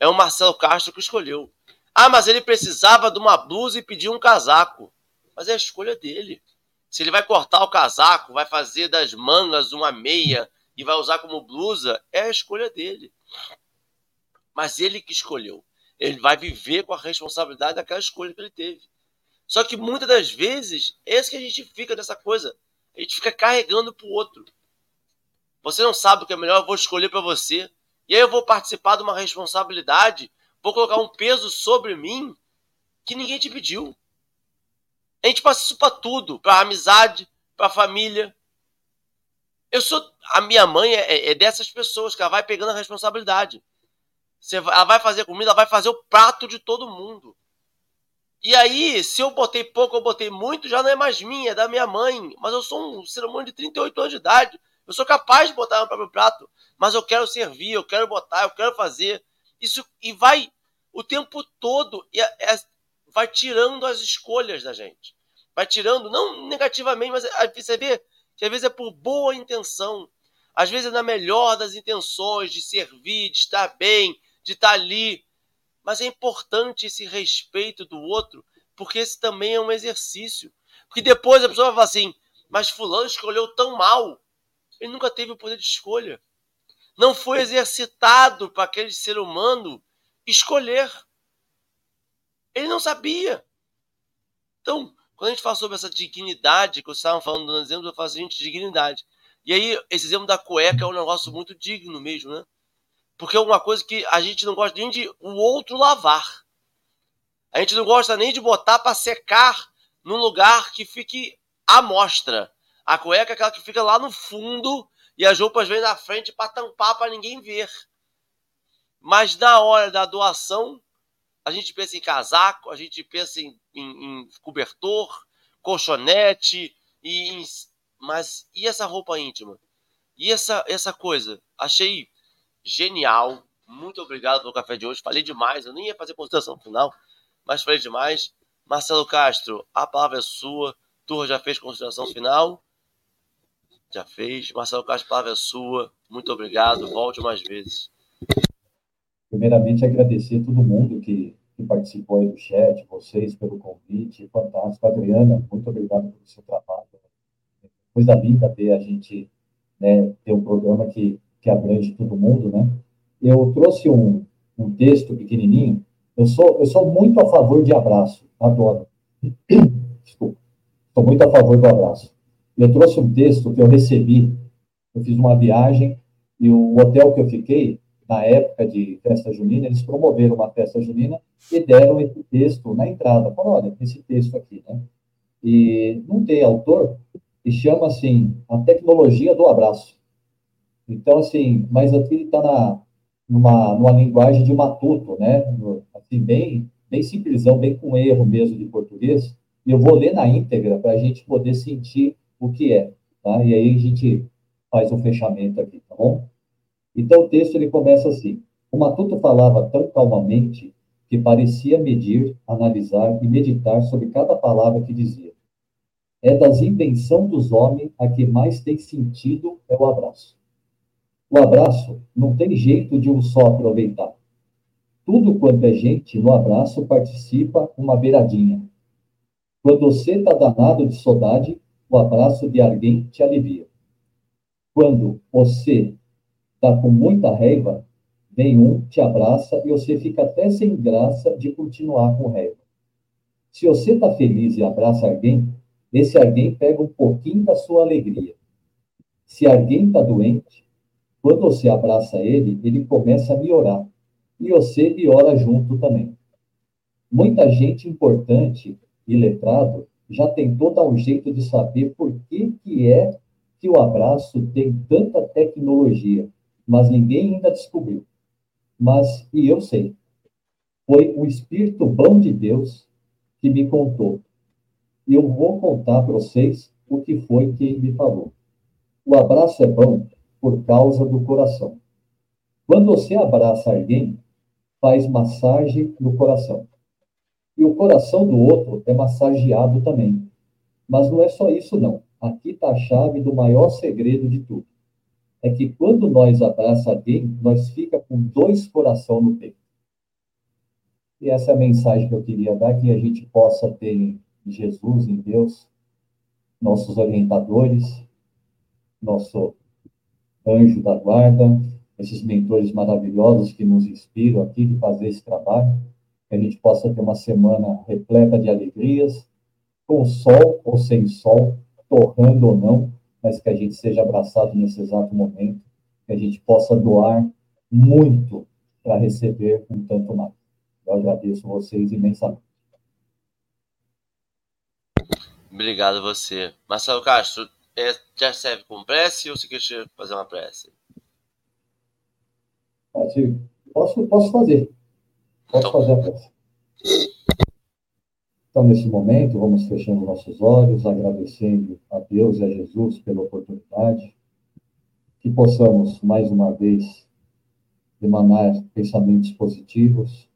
É 0.00 0.08
o 0.08 0.14
Marcelo 0.14 0.54
Castro 0.54 0.92
que 0.92 0.98
escolheu. 0.98 1.52
Ah, 1.94 2.08
mas 2.08 2.26
ele 2.26 2.40
precisava 2.40 3.08
de 3.08 3.20
uma 3.20 3.36
blusa 3.36 3.78
e 3.78 3.82
pediu 3.82 4.12
um 4.12 4.18
casaco. 4.18 4.92
Mas 5.36 5.48
é 5.48 5.52
a 5.52 5.56
escolha 5.56 5.94
dele. 5.94 6.42
Se 6.90 7.02
ele 7.02 7.12
vai 7.12 7.22
cortar 7.22 7.62
o 7.62 7.70
casaco, 7.70 8.32
vai 8.32 8.46
fazer 8.46 8.88
das 8.88 9.14
mangas 9.14 9.72
uma 9.72 9.92
meia 9.92 10.50
e 10.76 10.82
vai 10.82 10.96
usar 10.96 11.18
como 11.18 11.40
blusa, 11.40 12.02
é 12.10 12.22
a 12.22 12.30
escolha 12.30 12.68
dele. 12.68 13.12
Mas 14.52 14.80
ele 14.80 15.00
que 15.00 15.12
escolheu 15.12 15.64
ele 15.98 16.20
vai 16.20 16.36
viver 16.36 16.84
com 16.84 16.92
a 16.92 16.98
responsabilidade 16.98 17.76
daquela 17.76 18.00
escolha 18.00 18.34
que 18.34 18.40
ele 18.40 18.50
teve. 18.50 18.82
Só 19.46 19.62
que 19.62 19.76
muitas 19.76 20.08
das 20.08 20.30
vezes, 20.30 20.98
é 21.04 21.18
isso 21.18 21.30
que 21.30 21.36
a 21.36 21.40
gente 21.40 21.64
fica 21.64 21.94
nessa 21.94 22.16
coisa. 22.16 22.56
A 22.96 23.00
gente 23.00 23.16
fica 23.16 23.32
carregando 23.32 23.92
para 23.92 24.06
o 24.06 24.10
outro. 24.10 24.44
Você 25.62 25.82
não 25.82 25.94
sabe 25.94 26.24
o 26.24 26.26
que 26.26 26.32
é 26.32 26.36
melhor, 26.36 26.60
eu 26.60 26.66
vou 26.66 26.74
escolher 26.74 27.08
para 27.08 27.20
você. 27.20 27.70
E 28.08 28.14
aí 28.14 28.20
eu 28.20 28.30
vou 28.30 28.44
participar 28.44 28.96
de 28.96 29.02
uma 29.02 29.18
responsabilidade, 29.18 30.30
vou 30.62 30.74
colocar 30.74 30.96
um 30.96 31.08
peso 31.08 31.50
sobre 31.50 31.96
mim 31.96 32.36
que 33.04 33.14
ninguém 33.14 33.38
te 33.38 33.50
pediu. 33.50 33.96
A 35.22 35.26
gente 35.26 35.40
passa 35.40 35.64
isso 35.64 35.76
para 35.76 35.90
tudo, 35.90 36.38
para 36.38 36.60
amizade, 36.60 37.26
para 37.56 37.70
família. 37.70 38.34
Eu 39.70 39.80
sou 39.80 40.12
a 40.32 40.40
minha 40.40 40.66
mãe 40.66 40.94
é, 40.94 41.30
é 41.30 41.34
dessas 41.34 41.70
pessoas 41.70 42.14
que 42.14 42.22
ela 42.22 42.30
vai 42.30 42.42
pegando 42.42 42.70
a 42.70 42.74
responsabilidade. 42.74 43.62
Você, 44.38 44.56
ela 44.56 44.84
vai 44.84 45.00
fazer 45.00 45.24
comida, 45.24 45.46
ela 45.46 45.56
vai 45.56 45.66
fazer 45.66 45.88
o 45.88 46.02
prato 46.04 46.46
de 46.46 46.58
todo 46.58 46.90
mundo. 46.90 47.34
E 48.44 48.54
aí, 48.54 49.02
se 49.02 49.22
eu 49.22 49.30
botei 49.30 49.64
pouco, 49.64 49.96
eu 49.96 50.02
botei 50.02 50.28
muito, 50.28 50.68
já 50.68 50.82
não 50.82 50.90
é 50.90 50.94
mais 50.94 51.22
minha, 51.22 51.52
é 51.52 51.54
da 51.54 51.66
minha 51.66 51.86
mãe. 51.86 52.34
Mas 52.38 52.52
eu 52.52 52.62
sou 52.62 53.00
um 53.00 53.06
ser 53.06 53.24
humano 53.24 53.46
de 53.46 53.52
38 53.52 53.98
anos 53.98 54.10
de 54.12 54.18
idade. 54.18 54.60
Eu 54.86 54.92
sou 54.92 55.06
capaz 55.06 55.48
de 55.48 55.54
botar 55.54 55.80
no 55.80 55.88
próprio 55.88 56.10
prato. 56.10 56.48
Mas 56.76 56.92
eu 56.92 57.02
quero 57.02 57.26
servir, 57.26 57.72
eu 57.72 57.82
quero 57.82 58.06
botar, 58.06 58.42
eu 58.42 58.50
quero 58.50 58.74
fazer. 58.74 59.24
Isso 59.58 59.82
e 60.02 60.12
vai 60.12 60.52
o 60.92 61.02
tempo 61.02 61.42
todo 61.58 62.06
e 62.12 62.20
é, 62.20 62.36
é, 62.40 62.58
vai 63.08 63.26
tirando 63.26 63.86
as 63.86 64.00
escolhas 64.00 64.62
da 64.62 64.74
gente. 64.74 65.16
Vai 65.56 65.64
tirando, 65.64 66.10
não 66.10 66.46
negativamente, 66.46 67.12
mas 67.12 67.24
você 67.54 67.78
vê 67.78 67.98
que 68.36 68.44
às 68.44 68.50
vezes 68.50 68.64
é 68.64 68.68
por 68.68 68.90
boa 68.90 69.34
intenção. 69.34 70.06
Às 70.54 70.68
vezes 70.68 70.88
é 70.88 70.90
na 70.90 71.02
melhor 71.02 71.56
das 71.56 71.74
intenções 71.74 72.52
de 72.52 72.60
servir, 72.60 73.30
de 73.30 73.38
estar 73.38 73.68
bem, 73.78 74.20
de 74.42 74.52
estar 74.52 74.72
ali. 74.72 75.24
Mas 75.84 76.00
é 76.00 76.06
importante 76.06 76.86
esse 76.86 77.04
respeito 77.04 77.84
do 77.84 77.98
outro, 77.98 78.44
porque 78.74 78.98
esse 78.98 79.20
também 79.20 79.54
é 79.54 79.60
um 79.60 79.70
exercício. 79.70 80.52
Porque 80.88 81.02
depois 81.02 81.44
a 81.44 81.48
pessoa 81.48 81.66
vai 81.66 81.74
falar 81.74 81.84
assim: 81.84 82.14
mas 82.48 82.70
Fulano 82.70 83.06
escolheu 83.06 83.54
tão 83.54 83.76
mal. 83.76 84.20
Ele 84.80 84.92
nunca 84.92 85.10
teve 85.10 85.32
o 85.32 85.36
poder 85.36 85.56
de 85.56 85.64
escolha. 85.64 86.20
Não 86.96 87.14
foi 87.14 87.40
exercitado 87.40 88.50
para 88.50 88.64
aquele 88.64 88.90
ser 88.90 89.18
humano 89.18 89.82
escolher. 90.26 90.90
Ele 92.54 92.68
não 92.68 92.80
sabia. 92.80 93.44
Então, 94.60 94.94
quando 95.16 95.28
a 95.28 95.34
gente 95.34 95.42
fala 95.42 95.56
sobre 95.56 95.74
essa 95.74 95.90
dignidade, 95.90 96.80
que 96.80 96.86
vocês 96.86 96.98
estavam 96.98 97.20
falando 97.20 97.46
no 97.46 97.58
exemplo, 97.58 97.88
eu 97.88 97.94
falo 97.94 98.06
assim, 98.06 98.20
gente, 98.20 98.38
dignidade. 98.38 99.04
E 99.44 99.52
aí, 99.52 99.78
esse 99.90 100.06
exemplo 100.06 100.26
da 100.26 100.38
cueca 100.38 100.84
é 100.84 100.86
um 100.86 100.92
negócio 100.92 101.30
muito 101.30 101.54
digno 101.54 102.00
mesmo, 102.00 102.32
né? 102.32 102.44
Porque 103.16 103.36
é 103.36 103.40
uma 103.40 103.60
coisa 103.60 103.84
que 103.84 104.04
a 104.06 104.20
gente 104.20 104.44
não 104.44 104.54
gosta 104.54 104.78
nem 104.78 104.90
de 104.90 105.08
o 105.20 105.30
outro 105.30 105.76
lavar. 105.76 106.44
A 107.52 107.60
gente 107.60 107.74
não 107.74 107.84
gosta 107.84 108.16
nem 108.16 108.32
de 108.32 108.40
botar 108.40 108.78
para 108.80 108.94
secar 108.94 109.72
num 110.02 110.16
lugar 110.16 110.72
que 110.72 110.84
fique 110.84 111.38
à 111.66 111.80
mostra. 111.80 112.52
A 112.84 112.98
cueca 112.98 113.32
é 113.32 113.34
aquela 113.34 113.50
que 113.50 113.60
fica 113.60 113.82
lá 113.82 113.98
no 113.98 114.10
fundo 114.10 114.88
e 115.16 115.24
as 115.24 115.38
roupas 115.38 115.68
vêm 115.68 115.80
na 115.80 115.96
frente 115.96 116.32
para 116.32 116.48
tampar 116.48 116.98
para 116.98 117.10
ninguém 117.10 117.40
ver. 117.40 117.70
Mas 119.00 119.36
na 119.36 119.60
hora 119.60 119.90
da 119.90 120.04
doação, 120.04 120.82
a 121.44 121.50
gente 121.50 121.72
pensa 121.72 121.96
em 121.96 122.00
casaco, 122.00 122.70
a 122.70 122.76
gente 122.76 123.04
pensa 123.04 123.40
em, 123.40 123.58
em, 123.74 124.22
em 124.22 124.28
cobertor, 124.40 125.24
colchonete, 125.62 126.76
e 127.02 127.28
em, 127.30 127.44
mas 127.98 128.48
e 128.54 128.66
essa 128.66 128.86
roupa 128.86 129.18
íntima? 129.18 129.58
E 130.16 130.32
essa, 130.32 130.64
essa 130.66 130.92
coisa? 130.92 131.40
Achei 131.56 132.08
genial. 132.64 133.42
Muito 133.66 134.00
obrigado 134.00 134.40
pelo 134.40 134.52
café 134.52 134.76
de 134.76 134.86
hoje. 134.86 135.02
Falei 135.02 135.22
demais, 135.22 135.66
eu 135.66 135.72
nem 135.72 135.86
ia 135.86 135.94
fazer 135.94 136.14
consideração 136.14 136.58
final, 136.58 136.92
mas 137.46 137.62
falei 137.62 137.78
demais. 137.78 138.34
Marcelo 138.66 139.04
Castro, 139.06 139.66
a 139.74 139.86
palavra 139.86 140.18
é 140.18 140.22
sua. 140.22 140.74
Turra 141.06 141.26
já 141.26 141.38
fez 141.38 141.58
consideração 141.58 142.06
final? 142.06 142.62
Já 143.92 144.04
fez. 144.04 144.50
Marcelo 144.52 144.84
Castro, 144.84 145.06
a 145.06 145.10
palavra 145.10 145.32
é 145.32 145.36
sua. 145.36 145.92
Muito 146.08 146.32
obrigado. 146.32 146.88
Volte 146.88 147.20
mais 147.20 147.42
vezes. 147.42 147.90
Primeiramente, 149.28 149.84
agradecer 149.84 150.40
a 150.40 150.44
todo 150.44 150.62
mundo 150.62 151.00
que, 151.00 151.36
que 151.56 151.62
participou 151.64 152.20
aí 152.20 152.28
do 152.28 152.38
chat, 152.38 152.86
vocês 152.88 153.34
pelo 153.34 153.58
convite. 153.58 154.28
Fantástico. 154.28 154.86
Adriana, 154.86 155.46
muito 155.50 155.68
obrigado 155.68 156.10
pelo 156.10 156.26
seu 156.26 156.42
trabalho. 156.42 156.86
Coisa 157.92 158.14
linda 158.14 158.48
ver 158.48 158.72
a 158.72 158.80
gente 158.80 159.30
né, 159.78 160.12
ter 160.24 160.32
um 160.32 160.42
programa 160.42 160.86
que, 160.86 161.20
que 161.44 161.50
abrange 161.50 161.92
todo 161.92 162.16
mundo, 162.16 162.48
né? 162.48 162.66
Eu 163.20 163.52
trouxe 163.52 163.86
um, 163.90 164.24
um 164.58 164.70
texto 164.70 165.14
pequenininho. 165.14 165.84
Eu 166.16 166.26
sou, 166.26 166.56
eu 166.58 166.64
sou 166.64 166.90
muito 166.90 167.20
a 167.20 167.28
favor 167.28 167.62
de 167.62 167.74
abraço. 167.74 168.24
Adoro. 168.40 168.86
Desculpa. 170.02 170.38
Sou 170.94 171.04
muito 171.04 171.22
a 171.22 171.30
favor 171.30 171.58
do 171.58 171.66
abraço. 171.66 172.14
Eu 172.56 172.72
trouxe 172.72 172.98
um 172.98 173.12
texto 173.12 173.52
que 173.52 173.60
eu 173.60 173.66
recebi. 173.66 174.34
Eu 174.94 175.02
fiz 175.02 175.18
uma 175.18 175.36
viagem 175.36 175.98
e 176.40 176.48
o 176.48 176.76
hotel 176.78 177.12
que 177.12 177.20
eu 177.20 177.28
fiquei, 177.28 177.78
na 178.08 178.24
época 178.24 178.66
de 178.66 178.98
festa 179.02 179.30
junina, 179.30 179.66
eles 179.66 179.82
promoveram 179.82 180.36
uma 180.36 180.50
festa 180.50 180.80
junina 180.80 181.20
e 181.52 181.60
deram 181.60 182.00
esse 182.00 182.22
texto 182.24 182.72
na 182.72 182.88
entrada. 182.88 183.30
Falaram, 183.32 183.66
olha, 183.66 183.76
esse 183.82 184.02
texto 184.04 184.34
aqui, 184.34 184.64
né? 184.66 184.80
E 185.42 186.02
não 186.08 186.24
tem 186.24 186.42
autor, 186.42 186.96
e 187.44 187.52
chama 187.52 187.86
assim, 187.86 188.34
a 188.48 188.56
tecnologia 188.56 189.34
do 189.34 189.46
abraço. 189.46 189.94
Então, 190.88 191.18
assim, 191.18 191.66
mas 191.70 191.94
aqui 191.94 192.16
está 192.16 192.42
na, 192.42 192.80
numa, 193.28 193.74
numa 193.74 193.92
linguagem 193.92 194.44
de 194.44 194.52
matuto, 194.52 195.16
né? 195.18 195.44
Assim, 195.94 196.20
bem, 196.20 196.70
bem 196.90 197.02
simplesão, 197.02 197.58
bem 197.58 197.76
com 197.76 197.96
erro 197.96 198.24
mesmo 198.24 198.56
de 198.56 198.66
português. 198.66 199.36
E 199.66 199.70
eu 199.70 199.78
vou 199.78 199.94
ler 199.94 200.12
na 200.12 200.26
íntegra 200.28 200.78
para 200.78 200.92
a 200.92 200.96
gente 200.96 201.24
poder 201.24 201.54
sentir 201.54 202.16
o 202.38 202.50
que 202.50 202.72
é, 202.72 202.92
tá? 203.22 203.42
E 203.42 203.54
aí 203.54 203.74
a 203.74 203.78
gente 203.78 204.24
faz 204.70 204.92
um 204.92 204.98
fechamento 204.98 205.60
aqui, 205.60 205.82
tá 205.88 205.94
bom? 205.96 206.28
Então 206.94 207.22
o 207.22 207.28
texto 207.28 207.54
ele 207.54 207.70
começa 207.70 208.08
assim: 208.08 208.42
O 208.70 208.76
matuto 208.76 209.18
falava 209.20 209.68
tão 209.70 209.88
calmamente 209.88 210.74
que 211.08 211.18
parecia 211.18 211.78
medir, 211.78 212.36
analisar 212.46 213.22
e 213.22 213.28
meditar 213.28 213.80
sobre 213.82 214.08
cada 214.08 214.36
palavra 214.36 214.82
que 214.82 214.92
dizia. 214.92 215.32
É 216.22 216.36
das 216.36 216.60
invenções 216.60 217.30
dos 217.30 217.52
homens 217.52 217.90
a 217.98 218.08
que 218.08 218.26
mais 218.26 218.60
tem 218.60 218.78
sentido 218.78 219.58
é 219.68 219.76
o 219.76 219.84
abraço. 219.86 220.36
O 221.34 221.38
abraço 221.42 222.00
não 222.14 222.36
tem 222.36 222.54
jeito 222.54 222.96
de 222.96 223.10
um 223.10 223.20
só 223.20 223.40
aproveitar. 223.48 224.14
Tudo 225.04 225.34
quanto 225.34 225.64
é 225.64 225.72
gente 225.72 226.16
no 226.16 226.32
abraço 226.32 226.86
participa 226.86 227.68
uma 227.76 227.96
beiradinha. 227.96 228.62
Quando 229.60 229.80
você 229.80 230.12
está 230.12 230.32
danado 230.32 230.86
de 230.86 230.94
saudade, 230.94 231.60
o 231.90 231.98
abraço 231.98 232.48
de 232.48 232.60
alguém 232.60 233.08
te 233.10 233.20
alivia. 233.20 233.66
Quando 234.72 235.20
você 235.32 235.96
está 236.54 236.76
com 236.80 236.88
muita 236.88 237.34
raiva, 237.34 237.84
vem 238.30 238.56
um, 238.56 238.82
te 238.82 239.00
abraça 239.00 239.60
e 239.64 239.70
você 239.70 239.98
fica 239.98 240.22
até 240.22 240.48
sem 240.50 240.76
graça 240.76 241.36
de 241.36 241.50
continuar 241.50 242.16
com 242.16 242.28
raiva. 242.28 242.54
Se 243.50 243.66
você 243.66 243.94
está 243.94 244.12
feliz 244.12 244.56
e 244.56 244.62
abraça 244.62 245.04
alguém, 245.04 245.52
esse 245.92 246.16
alguém 246.16 246.54
pega 246.54 246.80
um 246.80 246.86
pouquinho 246.86 247.42
da 247.42 247.56
sua 247.56 247.82
alegria. 247.82 248.36
Se 249.26 249.48
alguém 249.48 249.88
está 249.88 250.00
doente, 250.00 250.64
quando 251.24 251.40
você 251.40 251.70
abraça 251.70 252.18
ele, 252.18 252.60
ele 252.62 252.84
começa 252.84 253.32
a 253.32 253.38
melhorar. 253.38 253.88
E 254.38 254.50
você 254.50 254.90
melhora 254.90 255.34
junto 255.38 255.78
também. 255.78 256.14
Muita 257.10 257.50
gente 257.50 257.88
importante 257.88 258.78
e 259.08 259.16
letrado 259.16 259.88
já 260.10 260.28
tentou 260.28 260.74
dar 260.74 260.86
um 260.86 260.98
jeito 260.98 261.32
de 261.32 261.40
saber 261.40 261.94
por 261.96 262.12
que, 262.28 262.52
que 262.62 262.92
é 262.92 263.18
que 263.58 263.70
o 263.70 263.80
abraço 263.80 264.46
tem 264.48 264.70
tanta 264.86 265.22
tecnologia, 265.22 266.28
mas 266.66 266.90
ninguém 266.90 267.36
ainda 267.36 267.50
descobriu. 267.50 268.04
Mas, 268.78 269.26
e 269.32 269.48
eu 269.48 269.62
sei, 269.62 269.96
foi 270.86 271.14
o 271.16 271.24
Espírito 271.24 271.86
bom 271.86 272.20
de 272.20 272.34
Deus 272.34 272.86
que 273.40 273.48
me 273.48 273.66
contou. 273.66 274.20
E 275.08 275.14
eu 275.14 275.26
vou 275.26 275.58
contar 275.58 276.02
para 276.02 276.12
vocês 276.12 276.70
o 276.86 277.00
que 277.00 277.18
foi 277.20 277.50
que 277.54 277.64
ele 277.64 277.78
me 277.78 277.92
falou. 277.94 278.30
O 279.06 279.16
abraço 279.16 279.64
é 279.64 279.66
bom 279.66 280.06
por 280.44 280.62
causa 280.64 281.06
do 281.06 281.22
coração. 281.22 281.78
Quando 282.66 282.84
você 282.84 283.14
abraça 283.14 283.74
alguém, 283.74 284.18
faz 284.78 285.08
massagem 285.08 285.96
no 285.98 286.18
coração. 286.18 286.68
E 287.56 287.64
o 287.64 287.74
coração 287.74 288.26
do 288.26 288.36
outro 288.36 288.82
é 288.84 288.92
massageado 288.92 289.80
também. 289.80 290.30
Mas 290.86 291.10
não 291.10 291.22
é 291.22 291.30
só 291.30 291.48
isso, 291.48 291.80
não. 291.80 292.02
Aqui 292.20 292.50
está 292.50 292.68
a 292.68 292.76
chave 292.76 293.22
do 293.22 293.34
maior 293.34 293.70
segredo 293.70 294.28
de 294.28 294.40
tudo. 294.40 294.66
É 295.40 295.48
que 295.48 295.70
quando 295.70 296.10
nós 296.10 296.42
abraça 296.42 296.90
alguém, 296.90 297.38
nós 297.40 297.70
fica 297.70 297.98
com 297.98 298.20
dois 298.20 298.68
corações 298.68 299.24
no 299.24 299.36
peito. 299.36 299.56
E 301.22 301.30
essa 301.30 301.52
é 301.52 301.54
a 301.54 301.58
mensagem 301.58 302.06
que 302.06 302.14
eu 302.14 302.22
queria 302.22 302.54
dar, 302.54 302.78
que 302.78 302.92
a 302.92 302.98
gente 302.98 303.24
possa 303.32 303.70
ter 303.70 303.94
em 303.94 304.20
Jesus, 304.46 305.08
em 305.08 305.16
Deus, 305.16 305.66
nossos 306.60 306.98
orientadores, 306.98 308.04
nosso 309.00 309.54
anjo 310.46 310.82
da 310.82 310.94
guarda, 310.94 311.60
esses 311.98 312.22
mentores 312.22 312.72
maravilhosos 312.72 313.52
que 313.52 313.64
nos 313.64 313.86
inspiram 313.86 314.42
aqui 314.42 314.64
de 314.64 314.78
fazer 314.78 315.08
esse 315.08 315.24
trabalho 315.24 315.80
que 316.28 316.34
a 316.34 316.38
gente 316.38 316.56
possa 316.56 316.92
ter 316.92 317.00
uma 317.00 317.14
semana 317.14 317.82
repleta 317.86 318.38
de 318.38 318.48
alegrias, 318.48 319.28
com 319.86 320.04
sol 320.04 320.60
ou 320.64 320.78
sem 320.78 321.06
sol, 321.06 321.58
torrando 321.88 322.48
ou 322.48 322.56
não, 322.56 322.92
mas 323.22 323.40
que 323.40 323.48
a 323.48 323.54
gente 323.54 323.74
seja 323.74 324.02
abraçado 324.02 324.54
nesse 324.54 324.80
exato 324.80 325.14
momento, 325.14 325.60
que 326.06 326.12
a 326.12 326.16
gente 326.16 326.40
possa 326.40 326.74
doar 326.74 327.26
muito 327.70 328.46
para 328.82 328.98
receber 328.98 329.64
um 329.70 329.84
tanto 329.86 330.14
mais. 330.14 330.32
Eu 330.86 330.94
agradeço 330.94 331.46
vocês 331.46 331.92
imensamente. 331.92 332.42
Obrigado 335.50 335.98
a 335.98 336.00
você. 336.00 336.52
Marcelo 336.68 337.00
Castro, 337.02 337.48
é, 337.76 337.94
já 338.16 338.32
serve 338.32 338.64
com 338.64 338.84
prece 338.84 339.30
ou 339.30 339.36
você 339.36 339.48
quer 339.48 339.60
fazer 339.96 340.14
uma 340.14 340.24
prece? 340.24 340.72
Posso, 343.72 344.06
posso 344.06 344.30
fazer. 344.30 344.70
Pode 345.50 345.70
fazer 345.70 345.92
a 345.92 345.96
peça. 345.96 346.30
Então, 348.50 348.62
nesse 348.62 348.86
momento, 348.86 349.38
vamos 349.38 349.66
fechando 349.66 350.06
nossos 350.06 350.40
olhos, 350.40 350.86
agradecendo 350.86 351.80
a 351.90 351.98
Deus 351.98 352.38
e 352.38 352.44
a 352.44 352.50
Jesus 352.50 353.00
pela 353.00 353.22
oportunidade, 353.22 354.14
que 355.20 355.28
possamos, 355.28 356.00
mais 356.02 356.30
uma 356.30 356.52
vez, 356.52 357.04
emanar 358.00 358.52
pensamentos 358.72 359.32
positivos, 359.32 360.28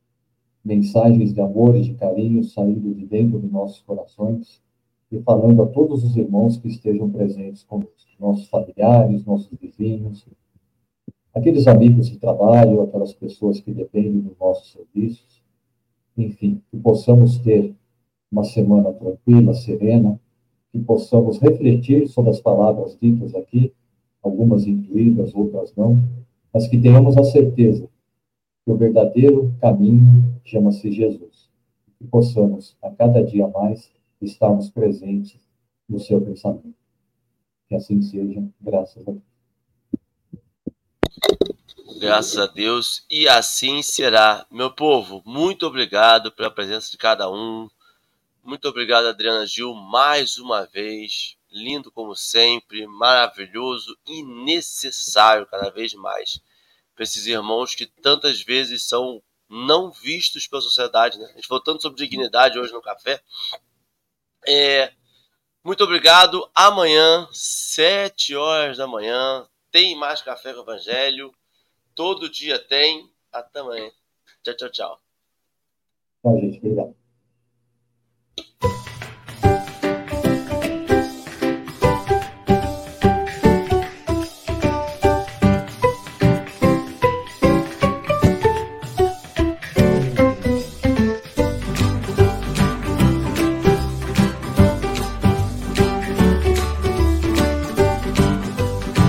mensagens 0.64 1.32
de 1.32 1.40
amor 1.40 1.76
e 1.76 1.82
de 1.82 1.94
carinho 1.94 2.42
saindo 2.42 2.92
de 2.92 3.06
dentro 3.06 3.38
de 3.38 3.46
nossos 3.46 3.80
corações 3.82 4.60
e 5.10 5.20
falando 5.20 5.62
a 5.62 5.66
todos 5.66 6.04
os 6.04 6.16
irmãos 6.16 6.56
que 6.56 6.68
estejam 6.68 7.10
presentes 7.10 7.62
conosco, 7.64 8.08
nossos 8.20 8.48
familiares, 8.48 9.24
nossos 9.24 9.50
vizinhos, 9.58 10.26
aqueles 11.34 11.66
amigos 11.66 12.08
de 12.08 12.18
trabalho, 12.18 12.82
aquelas 12.82 13.12
pessoas 13.14 13.60
que 13.60 13.72
dependem 13.72 14.20
dos 14.20 14.36
nossos 14.38 14.72
serviços, 14.72 15.42
enfim, 16.16 16.60
que 16.70 16.76
possamos 16.76 17.38
ter 17.38 17.74
uma 18.30 18.44
semana 18.44 18.92
tranquila, 18.92 19.54
serena, 19.54 20.20
que 20.70 20.78
possamos 20.78 21.38
refletir 21.38 22.08
sobre 22.08 22.30
as 22.30 22.40
palavras 22.40 22.98
ditas 23.00 23.34
aqui, 23.34 23.72
algumas 24.22 24.66
intuídas, 24.66 25.34
outras 25.34 25.74
não, 25.74 25.98
mas 26.52 26.66
que 26.66 26.78
tenhamos 26.78 27.16
a 27.16 27.24
certeza 27.24 27.88
que 28.64 28.70
o 28.70 28.76
verdadeiro 28.76 29.54
caminho 29.60 30.24
chama-se 30.44 30.90
Jesus. 30.92 31.48
Que 31.98 32.06
possamos, 32.06 32.76
a 32.82 32.90
cada 32.90 33.22
dia 33.22 33.48
mais, 33.48 33.90
estarmos 34.20 34.70
presentes 34.70 35.40
no 35.88 35.98
seu 35.98 36.20
pensamento. 36.20 36.74
Que 37.68 37.74
assim 37.74 38.00
seja, 38.00 38.42
graças 38.60 39.06
a 39.06 39.12
Deus. 39.12 39.22
Graças 41.98 42.38
a 42.38 42.46
Deus, 42.46 43.04
e 43.10 43.28
assim 43.28 43.82
será. 43.82 44.46
Meu 44.50 44.70
povo, 44.70 45.22
muito 45.26 45.66
obrigado 45.66 46.30
pela 46.32 46.50
presença 46.50 46.90
de 46.90 46.96
cada 46.96 47.30
um. 47.30 47.68
Muito 48.42 48.68
obrigado, 48.68 49.06
Adriana 49.06 49.46
Gil, 49.46 49.74
mais 49.74 50.38
uma 50.38 50.64
vez. 50.64 51.36
Lindo 51.50 51.90
como 51.90 52.14
sempre, 52.14 52.86
maravilhoso 52.86 53.96
e 54.06 54.22
necessário 54.22 55.46
cada 55.46 55.70
vez 55.70 55.94
mais 55.94 56.40
para 56.98 57.04
esses 57.04 57.26
irmãos 57.26 57.76
que 57.76 57.86
tantas 57.86 58.42
vezes 58.42 58.82
são 58.82 59.22
não 59.48 59.88
vistos 59.92 60.48
pela 60.48 60.60
sociedade. 60.60 61.16
Né? 61.16 61.26
A 61.26 61.36
gente 61.36 61.46
falou 61.46 61.62
tanto 61.62 61.80
sobre 61.80 61.96
dignidade 61.96 62.58
hoje 62.58 62.72
no 62.72 62.82
café. 62.82 63.22
É, 64.46 64.92
muito 65.64 65.84
obrigado. 65.84 66.48
Amanhã, 66.54 67.28
sete 67.32 68.34
horas 68.34 68.76
da 68.76 68.86
manhã, 68.86 69.46
tem 69.70 69.96
mais 69.96 70.22
Café 70.22 70.54
com 70.54 70.60
Evangelho. 70.60 71.32
Todo 71.94 72.30
dia 72.30 72.58
tem. 72.58 73.10
Até 73.32 73.60
amanhã. 73.60 73.90
Tchau, 74.42 74.54
tchau, 74.54 74.70
tchau. 74.70 75.02
Tchau, 76.22 76.40
gente. 76.40 76.58
Obrigado. 76.58 76.97